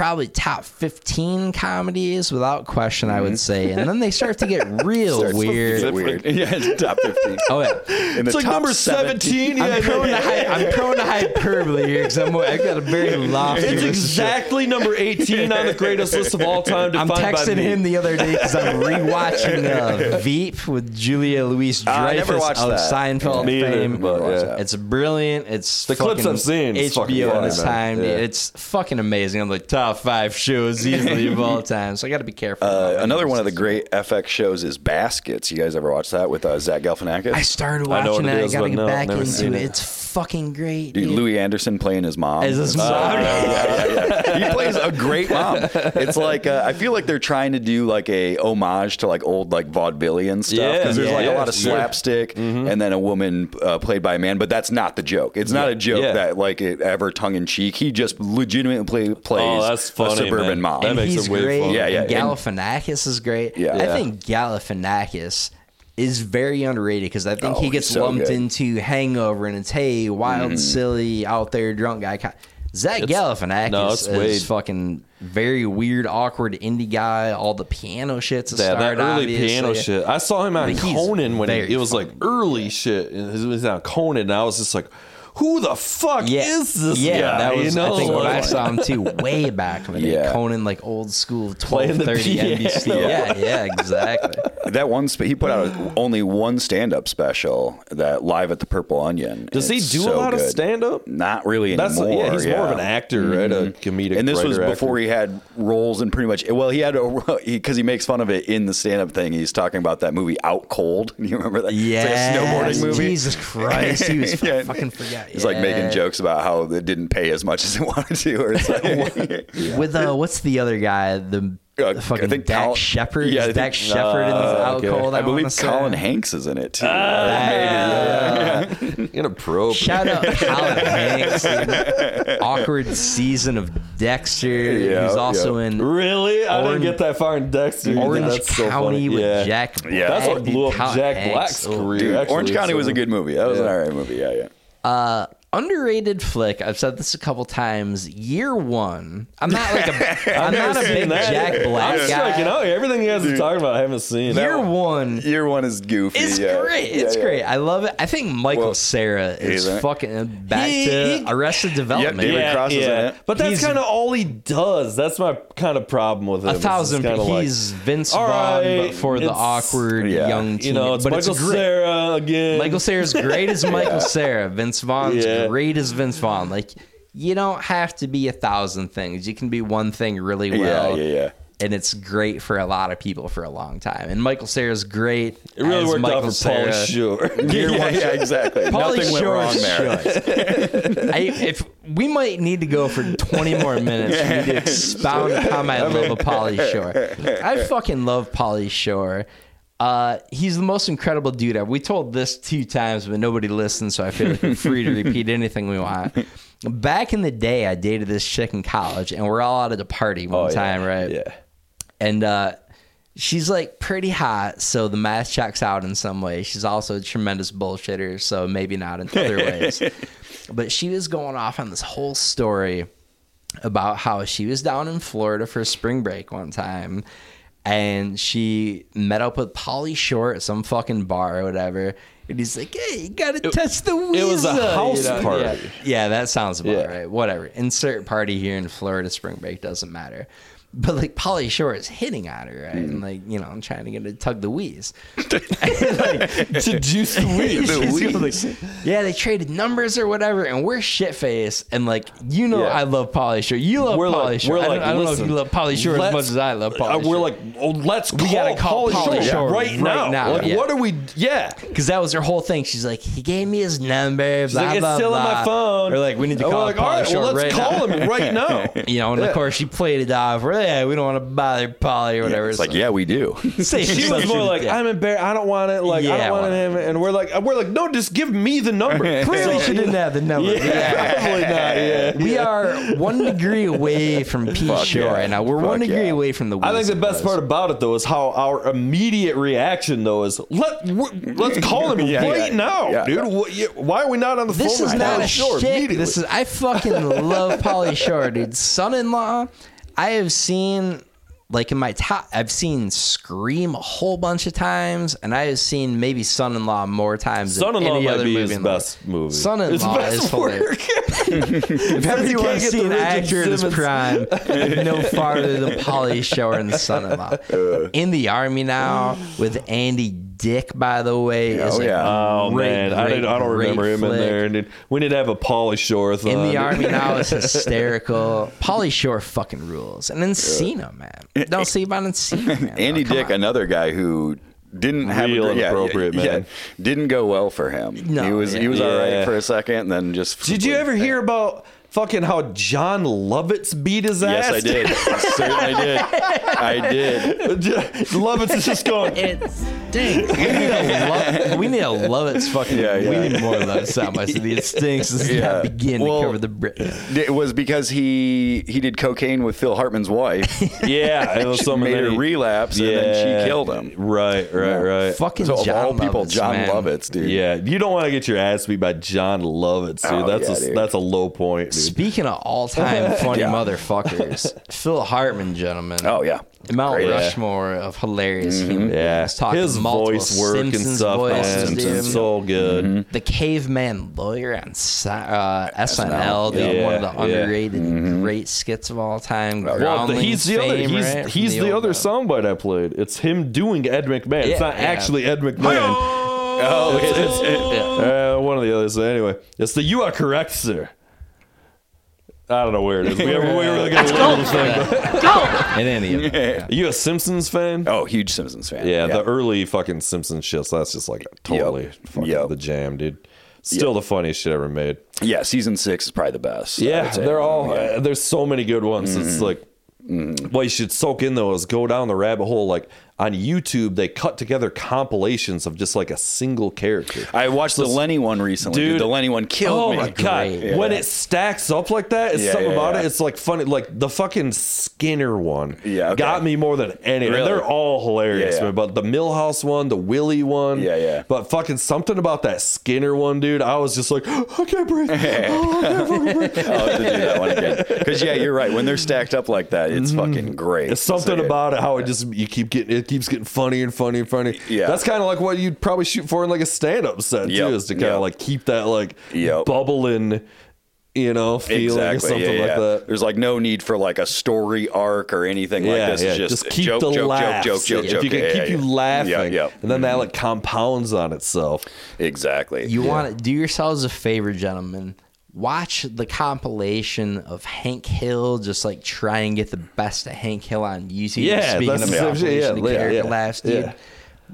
[0.00, 4.66] probably top 15 comedies without question i would say and then they start to get
[4.84, 6.24] real weird weird.
[6.24, 7.36] Yeah, it's top fifteen.
[7.50, 9.56] oh yeah In It's like number 17.
[9.58, 10.20] Yeah, I'm prone, to yeah.
[10.22, 13.66] hy- I'm prone to hyperbole here because I'm I've got a very lofty.
[13.66, 16.96] It's exactly number 18 on the greatest list of all time.
[16.96, 21.44] I'm Defined by texting him the other day because I'm rewatching uh, Veep with Julia
[21.44, 22.92] Louise Ah, I Dreyfus never watched of that.
[22.92, 23.96] Seinfeld Me either, fame.
[24.00, 24.56] but, yeah.
[24.58, 25.46] It's brilliant.
[25.48, 28.00] It's The clips fucking I've seen, HBO fucking in its time.
[28.00, 29.40] It's fucking amazing.
[29.40, 31.96] I'm like top five shows easily of all time.
[31.96, 32.66] So I got to be careful.
[32.66, 35.50] Uh, another one of the great FX shows is Baskets.
[35.50, 37.32] You guys ever watch that with uh, Zach Galifianakis?
[37.32, 38.44] I started I know watching what it that.
[38.44, 39.54] I got to get no, back into it.
[39.54, 39.62] it.
[39.62, 40.92] It's fucking great.
[40.92, 41.12] Dude, dude.
[41.12, 42.42] Louie Anderson playing his mom.
[42.44, 42.90] As his mom.
[42.90, 44.16] yeah, yeah, yeah.
[44.30, 45.58] He plays a great mom.
[45.74, 49.24] It's like uh, I feel like they're trying to do like a homage to like
[49.24, 51.72] old like vaudevillian stuff Yeah, because there's like a lot of sure.
[51.72, 54.38] slapstick and then a woman uh, played by a man.
[54.38, 55.36] But that's not the joke.
[55.36, 56.12] It's not a joke Yeah.
[56.12, 57.76] that like it ever tongue in cheek.
[57.76, 60.60] He just legitimately play, plays Oh, that's funny, a suburban man.
[60.60, 60.80] mom.
[60.82, 61.60] That and makes he's it way great.
[61.60, 61.70] fun.
[61.74, 62.02] Yeah, yeah.
[62.02, 63.56] And Galifianakis is great.
[63.56, 63.74] Yeah.
[63.74, 63.94] I Yeah.
[63.94, 65.50] think Galifianakis
[65.96, 68.34] is very underrated because I think Oh, he gets so lumped good.
[68.34, 70.56] into Hangover and it's hey wild, mm-hmm.
[70.58, 72.16] silly, out there drunk guy.
[72.16, 72.28] ki-
[72.74, 74.42] Zach It's- Galifianakis no, it's is Wade.
[74.42, 77.32] fucking very weird, awkward indie guy.
[77.32, 79.46] All the piano shit's a That, early obviously.
[79.48, 80.06] piano shit.
[80.06, 83.12] I saw him on But Conan when very it, it was like early shit.
[83.12, 84.86] It was on Conan, and I was just like,
[85.40, 87.74] "Who the fuck Yeah, is this yeah, guy?" that was.
[87.74, 87.94] you know?
[87.94, 90.32] I think when I saw him too, way back when they Yeah.
[90.32, 92.86] Conan like old school twelve thirty twelve NBC.
[92.88, 94.42] Yeah, yeah, exactly.
[94.70, 99.00] That one, sp- he put out only one stand-up special that live at the Purple
[99.00, 99.48] Onion.
[99.50, 100.50] Does he do so a lot of good.
[100.50, 101.08] stand up?
[101.08, 102.26] Not really That's anymore.
[102.26, 102.32] yeah.
[102.32, 103.50] He's more of an actor, right?
[103.50, 103.80] A mm-hmm.
[103.80, 104.18] comedic.
[104.18, 104.98] and this was before actor.
[104.98, 108.30] he had roles in pretty much well he had a because he, makes fun of
[108.30, 111.72] it in the stand-up thing he's talking about that movie out cold you remember that
[111.72, 114.62] Yeah, like snowboarding movie Jesus Christ, he was Yeah.
[114.62, 115.29] fucking forgot.
[115.32, 118.36] He's like making jokes about how it didn't pay as much as it wanted to
[118.36, 121.18] or it's like, with uh, what's the other guy?
[121.18, 123.28] The, Uh, the fucking I think Dax Col- Shepard.
[123.28, 124.36] Yeah, Is Dax think- Shepard in Uh,
[124.66, 124.88] Out okay.
[124.88, 125.14] Cold.
[125.14, 125.66] I believe wanna say?
[125.68, 126.86] Colin Hanks is in it too
[129.12, 129.76] inappropriate.
[129.76, 131.44] Shout out Colin Hanks.
[132.42, 134.48] Awkward season of Dexter.
[134.48, 135.66] Yeah, He's also yeah.
[135.68, 136.46] in Really?
[136.46, 137.96] I Orange- didn't get that far in Dexter.
[137.98, 139.08] Orange That's so County funny.
[139.08, 139.44] with yeah.
[139.44, 139.82] Jack.
[139.82, 139.92] Black.
[139.94, 140.08] Yeah.
[140.08, 141.32] That's what blew up Colin Jack Hanks.
[141.34, 141.76] Black's Oh.
[141.82, 141.98] career.
[142.00, 144.32] Dude, actually, Orange County so- was a good movie that was an alright movie yeah
[144.32, 144.48] yeah
[144.82, 146.60] Uh, underrated flick.
[146.62, 148.08] I've said this a couple times.
[148.08, 149.26] Year one.
[149.40, 150.36] I'm not like a.
[150.38, 151.32] I'm not a big that.
[151.32, 152.06] Jack Black I'm guy.
[152.06, 152.64] striking out.
[152.66, 154.36] Everything you guys are talking about, I haven't seen.
[154.36, 156.60] Year That- one year one is goofy It's yeah.
[156.60, 156.84] great.
[156.90, 157.22] It's yeah.
[157.22, 157.42] great.
[157.42, 157.94] I love it.
[157.98, 159.80] I think Michael Well, Cera is he's in it.
[159.80, 162.20] fucking back He- to he- Arrested Development.
[162.20, 163.14] David Cross is.
[163.26, 164.94] But that's kind of all he does.
[164.96, 166.50] That's my kind of problem with him.
[166.50, 167.02] a thousand.
[167.02, 170.28] kinda like, He's Vince Vaughn, right, but for the awkward yeah.
[170.28, 170.68] young teen.
[170.68, 171.56] you know, it's but Michael it's great.
[171.56, 172.58] Cera again.
[172.58, 174.48] Michael Cera's great as Michael Cera.
[174.48, 175.48] Vince Vaughn's Yeah.
[175.48, 176.50] great as Vince Vaughn.
[176.50, 176.72] Like
[177.12, 179.26] you don't have to be a thousand things.
[179.26, 180.98] You can be one thing really well.
[180.98, 181.30] yeah yeah
[181.60, 184.08] and it's great for a lot of people for a long time.
[184.08, 185.38] And Michael Cera's great.
[185.56, 186.72] It really as worked Michael out for Cera.
[186.72, 187.30] Pauly Shore.
[187.38, 188.64] yeah, yeah, exactly.
[188.64, 189.90] Pauly Nothing went Shore wrong there.
[191.14, 195.32] I, if we might need to go for 20 more minutes for me to expound
[195.32, 196.92] upon my love of Pauly Shore.
[197.44, 199.26] I fucking love Pauly Shore.
[199.80, 201.68] Uh, he's the most incredible dude ever.
[201.68, 204.90] We told this two times, but nobody listened, so I feel like we're free to
[205.02, 206.14] repeat anything we want.
[206.62, 209.80] Back in the day, I dated this chick in college, and we're all out at
[209.80, 210.54] a party one Oh, yeah.
[210.54, 211.10] time, right?
[211.10, 211.32] Yeah.
[211.98, 212.52] and uh,
[213.16, 216.42] she's like pretty hot, so the math checks out in some way.
[216.42, 219.82] She's also a tremendous bullshitter, so maybe not in other ways.
[220.52, 222.86] But she was going off on this whole story
[223.62, 227.02] about how she was down in Florida for spring break one time.
[227.64, 231.94] And she met up with Pauly Short at some fucking bar or whatever.
[232.28, 235.20] And he's like, hey, you gotta touch the weasel." it was a Weezer," house Yeah.
[235.22, 235.70] party.
[235.84, 236.84] Yeah, that sounds about Yeah.
[236.84, 237.10] right.
[237.10, 237.46] Whatever.
[237.46, 240.26] Insert party here in Florida spring break doesn't matter.
[240.72, 242.76] But like Pauly Shore is hitting on her, right?
[242.76, 242.84] Mm.
[242.88, 244.92] And like, you know, I'm trying to get her to tug the wheeze.
[246.60, 247.66] To juice the weed.
[247.66, 251.66] she's going like, yeah, they traded numbers or whatever, and we're shit faced.
[251.72, 252.68] And like, you know, Yeah.
[252.70, 253.58] I love Pauly Shore.
[253.58, 254.56] You love We're Pauly like, Shore.
[254.56, 256.12] we're I don't, like, I don't know if listen, you love Pauly Shore as let's-
[256.14, 259.14] much as I love Uh, Pauly we're like, oh, let's call gotta call Pauly Pauly
[259.14, 260.10] Shore Shore right, right now.
[260.10, 260.56] now, Like, yeah.
[260.56, 260.94] what are we?
[261.16, 261.50] Yeah.
[261.60, 262.64] Because that was her whole thing.
[262.64, 264.48] She's like, he gave me his number.
[264.48, 265.34] Blah, like, it's blah, still on blah.
[265.34, 265.92] my phone.
[265.92, 267.54] Or like, we need to And call we're like, Pauly all right, Shore well, let's
[267.56, 267.96] right call now.
[267.96, 268.72] him right now.
[268.86, 270.42] You know, and of course she played it off.
[270.42, 272.48] Where yeah, we don't want to bother Pauly or whatever.
[272.50, 273.36] It's like, yeah, we do.
[273.58, 274.76] Say She was more like, yeah.
[274.76, 275.22] I'm embarrassed.
[275.22, 275.82] I don't want it.
[275.82, 276.80] Like, I Yeah, don't want whatever.
[276.80, 276.88] him.
[276.90, 278.98] And we're like, we're like, no, just give me the number.
[279.24, 280.54] Clearly, So- she didn't have the number.
[280.54, 281.50] Yeah, probably not.
[281.50, 282.16] Yeah.
[282.16, 285.12] We are one degree away from P Fuck Shore yeah.
[285.12, 285.42] right now.
[285.42, 286.12] We're Fuck one degree yeah.
[286.12, 286.58] away from the.
[286.60, 287.34] I think the Weezer best Bros.
[287.34, 291.92] part about it though is how our immediate reaction though is let we're- let's call
[291.92, 292.56] him Yeah, right yeah.
[292.56, 293.04] now, Yeah.
[293.06, 293.24] dude.
[293.32, 294.62] Wh- you- Why are we not on the phone?
[294.66, 294.86] This phone?
[294.88, 295.68] is with not Pauly a Shore shtick.
[295.70, 295.96] immediately?
[295.96, 298.56] This is I fucking love Pauly Shore, dude.
[298.56, 299.46] Son-in-law.
[300.00, 301.02] I have seen
[301.50, 302.26] like in my top.
[302.32, 307.18] I've seen Scream a whole bunch of times, and I have seen maybe Son-in-law more
[307.18, 307.56] times.
[307.56, 309.34] Son-in-law than any might other be movie his in the best movie.
[309.34, 310.88] Son-in-law is hilarious.
[311.28, 315.02] If ever you can't want to get see the an actor in his prime, no
[315.02, 317.36] farther than Pauly Shore and the son-in-law.
[317.52, 317.90] Uh.
[317.92, 321.52] In the army now with Andy Dick, by the way.
[321.52, 322.02] is Oh, yeah.
[322.06, 324.44] Oh great, man, I, didn't, I don't great remember him in there.
[324.46, 326.30] And we need to have a Pauly Shore thon.
[326.32, 328.50] In the army now is hysterical.
[328.60, 330.10] Pauly Shore fucking rules.
[330.10, 331.46] And then Encino, man.
[331.48, 332.78] Don't sleep on Encino, man.
[332.78, 333.32] Andy Oh, come Dick, on.
[333.32, 334.38] another guy who
[334.78, 336.40] didn't have Real a, yeah, inappropriate, yeah, man.
[336.42, 337.96] Yeah, didn't go well for him.
[338.14, 338.60] No, he was yeah.
[338.60, 339.16] he was all Yeah.
[339.18, 340.42] right for a second, and then just.
[340.44, 344.64] Did you ever hear about fucking how Jon Lovitz beat his Yes, ass?
[344.64, 344.86] Yes, I did.
[345.14, 346.00] I certainly did.
[346.00, 347.90] I did.
[348.08, 349.16] Lovitz is just going.
[349.16, 350.26] It's dang.
[350.28, 351.58] We need a love.
[351.58, 352.78] We need a love it's fucking.
[352.78, 353.10] Yeah, yeah.
[353.10, 353.28] We yeah.
[353.28, 354.34] need more of that sound bites.
[354.34, 355.10] It stinks.
[355.10, 355.40] Does Yeah.
[355.52, 356.76] not begin Well, to cover the Brit.
[356.78, 360.60] It was because he he did cocaine with Phil Hartman's wife.
[360.90, 363.92] Yeah, it was some made of her the- relapse, and then she killed him.
[363.96, 365.14] Right, right, right.
[365.14, 366.68] Fucking So of Jon all people, Lovitz, Jon man.
[366.68, 367.28] Lovitz, dude.
[367.30, 370.12] Yeah, you don't want to get your ass beat by Jon Lovitz, dude.
[370.12, 370.76] Oh, that's yeah, a dude.
[370.76, 371.94] that's a low point, dude.
[371.94, 373.50] Speaking of all-time funny Yeah.
[373.52, 375.98] motherfuckers, Phil Hartman, gentlemen.
[376.04, 376.40] Oh yeah.
[376.72, 377.10] Mount Great.
[377.10, 378.92] Rushmore of hilarious humor.
[378.94, 381.86] Yeah, Let's talk his voice work and Simpsons stuff, voices, man, dude.
[381.86, 383.10] is so good.
[383.10, 387.36] The caveman lawyer on Si- uh, SNL, dude, Yeah, one of the yeah.
[387.38, 389.62] underrated great skits of all time.
[389.64, 390.68] Well, Well, the- he's Groundlings the other.
[390.76, 392.92] fame, He's right, he's the, old, other soundbite I played.
[392.92, 394.44] It's him doing Ed McMahon.
[394.44, 394.82] it's not yeah.
[394.82, 395.78] actually Ed McMahon.
[396.62, 397.40] Oh, It's, it's
[398.02, 398.92] uh, one of the others.
[398.94, 400.90] So anyway, it's the "You Are Correct, Sir."
[402.50, 403.18] I don't know where it is.
[403.18, 405.20] We, ever, we really got to look this thing.
[405.22, 406.62] but- In any of them.
[406.68, 407.84] Are you a Simpsons fan?
[407.86, 408.86] oh, huge Simpsons fan.
[408.86, 410.70] Yeah, the early fucking Simpsons shits.
[410.70, 411.94] That's just like totally Yep.
[412.06, 412.48] fucking Yep.
[412.48, 413.28] the jam, dude.
[413.62, 414.02] Still Yep.
[414.02, 414.96] the funniest shit ever made.
[415.22, 415.42] yeah.
[415.42, 416.78] Season six is probably the best.
[416.78, 417.68] Yeah, they're all.
[417.68, 417.80] Yeah.
[417.82, 419.14] Uh, there's so many good ones.
[419.16, 419.62] It's like.
[420.02, 422.66] What you should soak in though is go down the rabbit hole.
[422.66, 422.88] Like
[423.20, 427.26] on YouTube, they cut together compilations of just like a single character.
[427.34, 428.80] I watched So the Lenny one recently.
[428.80, 428.92] Dude.
[428.92, 429.96] Dude, the Lenny one killed oh me.
[429.98, 430.48] my god!
[430.60, 430.76] Great.
[430.76, 433.02] When it stacks up like that, it's Yeah, something yeah, about yeah.
[433.02, 433.06] it.
[433.06, 433.64] It's like funny.
[433.64, 436.16] Like the fucking Skinner one, Yeah, okay.
[436.16, 437.28] got me more than any.
[437.28, 437.44] Really?
[437.44, 438.64] They're all hilarious, Yeah, yeah.
[438.66, 438.74] man.
[438.74, 441.22] But the Milhouse one, the Willie one, Yeah, yeah.
[441.28, 443.60] But fucking something about that Skinner one, dude.
[443.62, 445.10] I was just like, I can't breathe.
[445.50, 446.58] Oh, I can't fucking breathe.
[446.68, 447.84] I'll have to do that one again.
[447.88, 448.72] Because yeah, you're right.
[448.72, 450.84] When they're stacked up like that, it's fucking great.
[450.84, 450.92] Mm-hmm.
[450.92, 453.84] It's something So, about it how it just you keep getting it keeps getting funnier
[453.84, 454.54] and funnier and funnier.
[454.68, 454.86] Yeah.
[454.86, 457.50] that's kind of like what you'd probably shoot for in like a stand up set
[457.50, 457.68] Yep.
[457.68, 458.20] too, is to kind of Yep.
[458.20, 459.64] like keep that like Yep.
[459.66, 460.40] bubbling,
[461.14, 462.28] you know, feeling or Exactly.
[462.28, 463.04] something yeah, like that.
[463.08, 466.22] There's like no need for like a story arc or anything like this.
[466.22, 466.30] yeah.
[466.34, 467.66] It's just, keep joke, the joke, laughs.
[467.66, 468.94] joke, joke, joke, if you can Yeah, keep yeah, you yeah.
[468.94, 469.68] laughing, Yeah, yeah.
[469.82, 470.18] and then that mm-hmm.
[470.20, 471.84] like compounds on itself.
[472.20, 472.86] Exactly.
[472.86, 475.16] You want to do yourselves a favor, gentlemen.
[475.52, 480.64] Watch the compilation of Hank Hill, just like try and get the best of Hank
[480.64, 481.44] Hill on YouTube.
[481.44, 483.22] Yeah, speaking of the compilation Yeah, character yeah.
[483.22, 483.84] laughs, dude.
[483.86, 483.92] Yeah.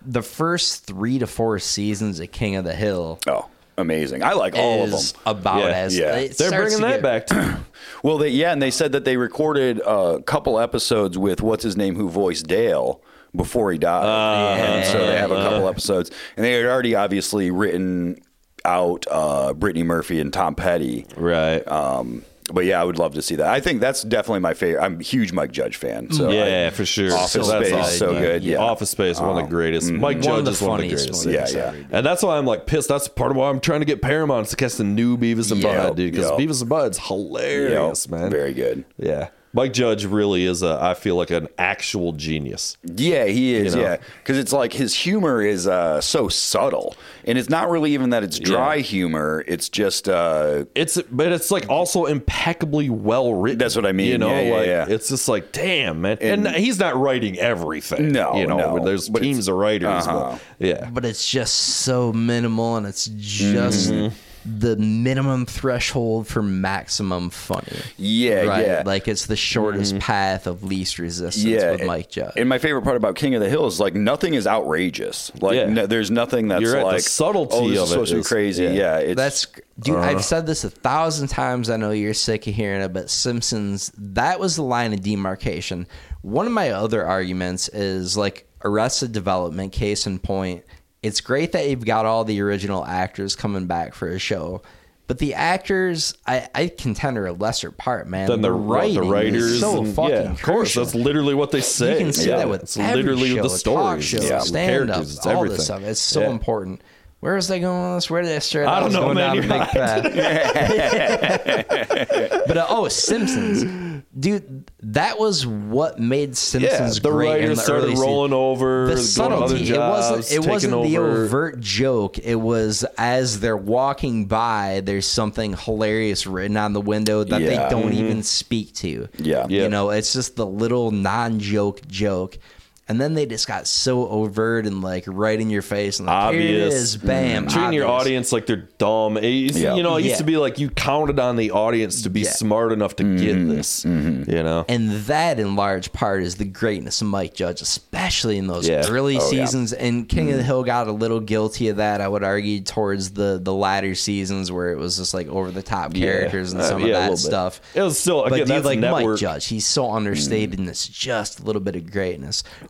[0.07, 3.47] The first three to four seasons of King of the Hill Oh,
[3.79, 4.23] amazing!
[4.23, 5.01] I like all of them.
[5.25, 6.27] about Yeah, as yeah.
[6.29, 7.27] They're bringing that get- back.
[7.27, 7.53] Too.
[8.03, 11.77] Well, they, yeah, and they said that they recorded a couple episodes with what's his
[11.77, 13.01] name who voiced Dale
[13.35, 14.05] before he died.
[14.05, 14.55] Ah.
[14.55, 18.19] and so they have a couple episodes, and they had already obviously written
[18.67, 21.07] out uh, Brittany Murphy and Tom Petty.
[21.17, 21.67] right.
[21.67, 22.25] Um,
[22.55, 23.49] but yeah, I would love to see that.
[23.49, 24.81] I think that's definitely my favorite.
[24.81, 26.13] I'm a huge Mike Judge fan.
[26.13, 27.13] So yeah, I- for sure.
[27.13, 28.23] Office So that's Space, awesome, so man.
[28.23, 28.45] good.
[28.45, 29.91] Yeah, Office Space, is one of the greatest.
[29.91, 31.27] Mike Judge is one of the greatest.
[31.27, 31.75] Yeah, yeah.
[31.91, 32.89] And that's why I'm like pissed.
[32.89, 35.61] That's part of why I'm trying to get Paramount to cast the new Beavis and
[35.61, 36.13] Yep, Butthead, dude.
[36.13, 36.39] Because yep.
[36.39, 38.31] Beavis and Butthead's hilarious, Yep, man.
[38.31, 38.85] Very good.
[38.97, 39.31] Yeah.
[39.53, 40.79] Mike Judge really is a.
[40.83, 42.77] I feel like an actual genius.
[42.85, 43.75] Yeah, he is.
[43.75, 43.87] You know?
[43.89, 46.95] Yeah, because it's like his humor is uh, so subtle,
[47.25, 48.83] and it's not really even that it's dry Yeah.
[48.83, 49.45] humor.
[49.49, 53.59] It's just uh, It's but it's like also impeccably well written.
[53.59, 54.09] That's what I mean.
[54.09, 54.87] You know, Yeah, yeah, like yeah.
[54.91, 56.19] it's just like damn man.
[56.21, 58.13] And, And- he's not writing everything.
[58.13, 58.85] No, you know, no.
[58.85, 60.07] there's But teams of writers.
[60.07, 60.39] Uh-huh.
[60.59, 64.15] But yeah, but it's just so minimal and it's just Mm-hmm.
[64.47, 67.79] The minimum threshold for maximum funny.
[67.97, 68.67] yeah, right?
[68.67, 68.83] yeah.
[68.87, 70.01] Like it's the shortest Mm-hmm.
[70.01, 72.33] path of least resistance yeah, with Mike Judge.
[72.37, 75.33] And my favorite part about King of the Hill is like nothing is outrageous.
[75.41, 75.67] Like Yeah.
[75.67, 78.15] no, there's nothing that's You're right, the like subtlety oh, this of is supposed it
[78.15, 78.65] to be is- crazy.
[78.65, 78.71] yeah.
[78.71, 79.47] Yeah, it's, That's
[79.81, 79.97] dude.
[79.97, 80.09] Uh-huh.
[80.09, 81.71] I've said this a thousand times.
[81.71, 83.91] I know you're sick of hearing it, but Simpsons.
[83.99, 85.87] That was the line of demarcation.
[86.23, 89.73] One of my other arguments is like Arrested Development.
[89.73, 90.65] Case in point,
[91.07, 94.63] it's great that you've got all the original actors coming back for a show.
[95.07, 98.29] But the actors, I, I contend, are a lesser part, man.
[98.29, 100.85] then the, writing the writers, so and, fucking yeah, of course, crucial.
[100.85, 101.93] that's literally what they say.
[101.93, 102.39] You can see Yeah.
[102.39, 105.57] that with it's every literally show, the talk show, yeah, stand up, all everything.
[105.57, 105.83] this stuff.
[105.83, 106.31] It's so Yeah.
[106.31, 106.83] important.
[107.21, 108.11] Where is they going with this?
[108.11, 108.67] Where did they start?
[108.67, 109.37] I don't know, man.
[109.37, 110.03] You're path.
[112.49, 114.66] but uh, oh, Simpsons, dude,
[114.97, 117.29] that was what made Yeah, Simpsons the great.
[117.29, 119.71] in writers the started early rolling over, the going to other subtlety.
[119.75, 120.33] It wasn't.
[120.33, 122.19] It wasn't the overt joke.
[122.19, 127.49] It was as they're walking by, there's something hilarious written on the window that Yeah.
[127.49, 129.09] they don't even speak to.
[129.19, 129.43] Yeah.
[129.43, 129.51] Mm-hmm.
[129.51, 129.63] Yeah.
[129.63, 132.39] you know, it's just the little non-joke joke.
[132.89, 136.35] And then they just got so overt and like right in your face and like
[136.35, 136.75] here it Obvious.
[136.75, 137.43] is, bam.
[137.47, 137.49] Mm-hmm.
[137.53, 139.17] treating your audience like they're dumb.
[139.17, 139.75] It used, Yeah.
[139.75, 140.19] You know, it used Yeah.
[140.19, 142.31] to be like you counted on the audience to be Yeah.
[142.31, 143.49] smart enough to get mm-hmm.
[143.49, 143.83] this.
[143.83, 144.31] Mm-hmm.
[144.31, 148.47] You know, And that, in large part, is the greatness of Mike Judge, especially in
[148.47, 148.85] those Yeah.
[148.87, 149.45] Oh, early Oh, yeah.
[149.45, 149.73] seasons.
[149.73, 153.11] And King of the Hill got a little guilty of that, I would argue, towards
[153.11, 156.69] the the latter seasons where it was just like over the top characters and Uh,
[156.69, 157.19] some yeah, of little that bit.
[157.19, 157.61] stuff.
[157.75, 159.19] It was still But again dude, that's like Mike.
[159.19, 162.45] Judge, he's so understated, and it's just a little bit of greatness.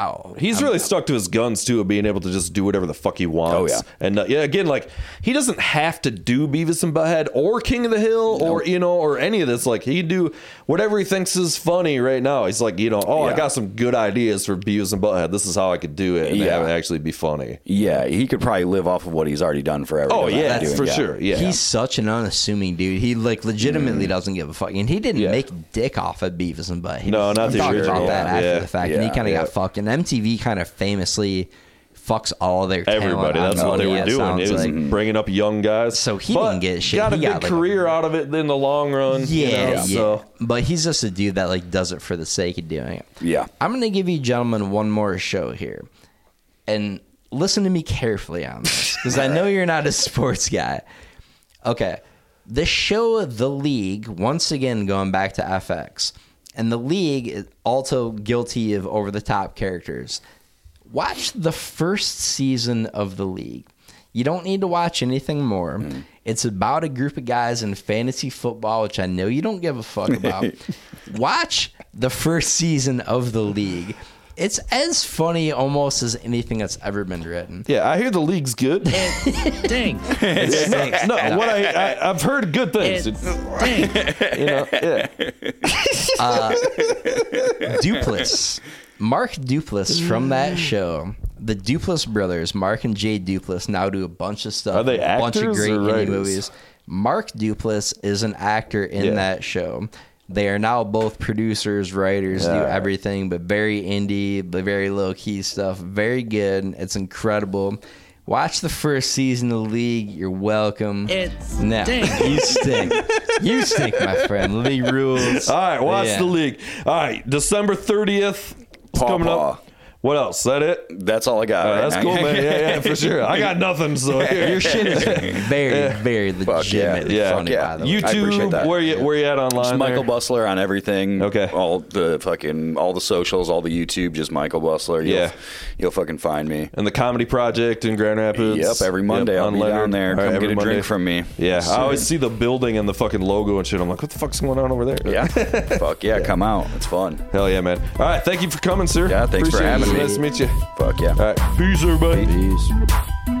[0.00, 2.64] Oh, He's I'm- really stuck to his guns too, of being able to just do
[2.64, 3.72] whatever the fuck he wants.
[3.72, 3.82] Oh, yeah.
[4.00, 4.88] and uh, yeah, again, like
[5.22, 8.78] he doesn't have to do Beavis and Butthead or King of the Hill or you
[8.78, 9.66] know or any of this.
[9.66, 10.32] Like he do
[10.66, 12.46] whatever he thinks is funny right now.
[12.46, 15.30] He's like, you know, oh, I got some good ideas for Beavis and Butthead.
[15.32, 16.56] This is how I could do it and Yeah.
[16.58, 17.58] have it actually be funny.
[17.64, 20.10] yeah, he could probably live off of what he's already done forever.
[20.12, 21.20] Oh yeah, that, doing- for sure.
[21.20, 23.00] Yeah, He's such an unassuming dude.
[23.00, 25.24] He like legitimately doesn't give a fuck, and he didn't Mm.
[25.24, 25.30] Yeah.
[25.32, 27.06] make dick off of Beavis and Butthead.
[27.06, 28.58] No, not I'm the talking original about that after Yeah.
[28.60, 29.40] the fact, and he kind of yeah.
[29.40, 29.76] got fucked.
[29.78, 31.50] And MTV kind of famously
[31.94, 34.38] fucks all their Everybody, that's what they were doing.
[34.40, 34.90] It was like.
[34.90, 35.98] bringing up young guys.
[35.98, 36.96] So he But didn't get shit.
[36.98, 39.20] Got a He good got, like, career out of it in the long run.
[39.26, 39.82] you Yeah, know, yeah.
[39.82, 42.94] So But he's just a dude that like does it for the sake of doing
[42.94, 43.06] it.
[43.20, 43.46] Yeah.
[43.60, 45.84] I'm gonna give you gentlemen one more show here,
[46.66, 47.00] and
[47.30, 50.80] listen to me carefully on this because I know you're not a sports guy.
[51.66, 51.98] Okay,
[52.46, 56.12] the show The League once again going back to FX,
[56.54, 60.20] and The League is also guilty of over the top characters.
[60.92, 63.66] Watch the first season of The League.
[64.12, 65.78] You don't need to watch anything more.
[65.78, 66.00] Mm-hmm.
[66.24, 69.76] It's about a group of guys in fantasy football, which I know you don't give
[69.76, 70.46] a fuck about.
[71.14, 73.96] Watch the first season of The League.
[74.40, 77.62] It's as funny almost as anything that's ever been written.
[77.68, 78.84] yeah, I hear the league's good.
[78.84, 79.96] Ding.
[80.22, 83.06] no, what I, I I've heard good things.
[83.06, 84.20] It stinks.
[84.38, 85.06] you know, yeah.
[86.18, 86.52] Uh,
[87.82, 88.60] Duplass.
[88.98, 91.14] Mark Duplass from that show.
[91.38, 94.76] The Duplass brothers, Mark and Jay Duplass, now do a bunch of stuff.
[94.76, 96.50] Are they a bunch of great indie movies.
[96.86, 99.14] Mark Duplass is an actor in Yeah.
[99.14, 99.88] that show.
[100.32, 105.42] They are now both producers, writers, do everything, but very indie, but very low key
[105.42, 105.78] stuff.
[105.78, 106.74] Very good.
[106.78, 107.82] It's incredible.
[108.26, 110.08] Watch the first season of the League.
[110.10, 111.08] You're welcome.
[111.10, 112.20] It's no, stinks.
[112.28, 112.92] you stink.
[113.42, 114.62] You stink, my friend.
[114.62, 115.48] League rules.
[115.48, 116.18] All right, watch Yeah.
[116.18, 116.60] the league.
[116.86, 118.54] All right, December thirtieth.
[118.92, 119.50] Paw coming Paw.
[119.54, 119.66] up.
[120.02, 120.38] What else?
[120.38, 120.86] Is that it?
[121.04, 121.66] That's all I got.
[121.66, 122.02] Uh, right that's now.
[122.02, 122.36] cool, man.
[122.36, 123.22] Yeah, yeah, for sure.
[123.22, 123.96] I got nothing.
[123.96, 125.02] So Your shit is
[125.48, 127.10] very, very Fuck legitimate.
[127.10, 127.18] yeah.
[127.22, 127.34] Yeah.
[127.34, 127.68] funny, Yeah.
[127.68, 127.92] by the way.
[127.92, 128.50] I appreciate YouTube.
[128.52, 128.66] that.
[128.66, 129.64] Where you where you at online?
[129.64, 130.16] Just Michael there?
[130.16, 131.20] Bussler on everything.
[131.20, 131.50] Okay.
[131.52, 135.04] All the fucking all the socials, all the YouTube, just Michael Bussler.
[135.06, 135.32] You'll, Yeah.
[135.76, 136.70] You'll fucking find me.
[136.74, 138.56] and the comedy project in Grand Rapids.
[138.80, 140.12] Yep, every Monday I'll be down there.
[140.12, 140.72] All Come every get a Monday.
[140.72, 141.24] drink from me.
[141.36, 141.74] Yeah, Soon.
[141.74, 143.80] I always see the building and the fucking logo and shit.
[143.80, 144.98] I'm like, what the fuck's going on over there?
[145.04, 145.26] Yeah.
[145.78, 146.66] Fuck yeah, come out.
[146.76, 147.18] It's fun.
[147.32, 147.78] Hell yeah, man.
[147.98, 149.08] All right, thank you for coming, sir.
[149.10, 149.70] Yeah, thanks for Appreciate it.
[149.80, 149.89] having me.
[149.98, 150.48] Nice to meet you.
[150.76, 151.10] Fuck yeah.
[151.10, 152.26] All right, peace, everybody.
[152.26, 153.39] Peace.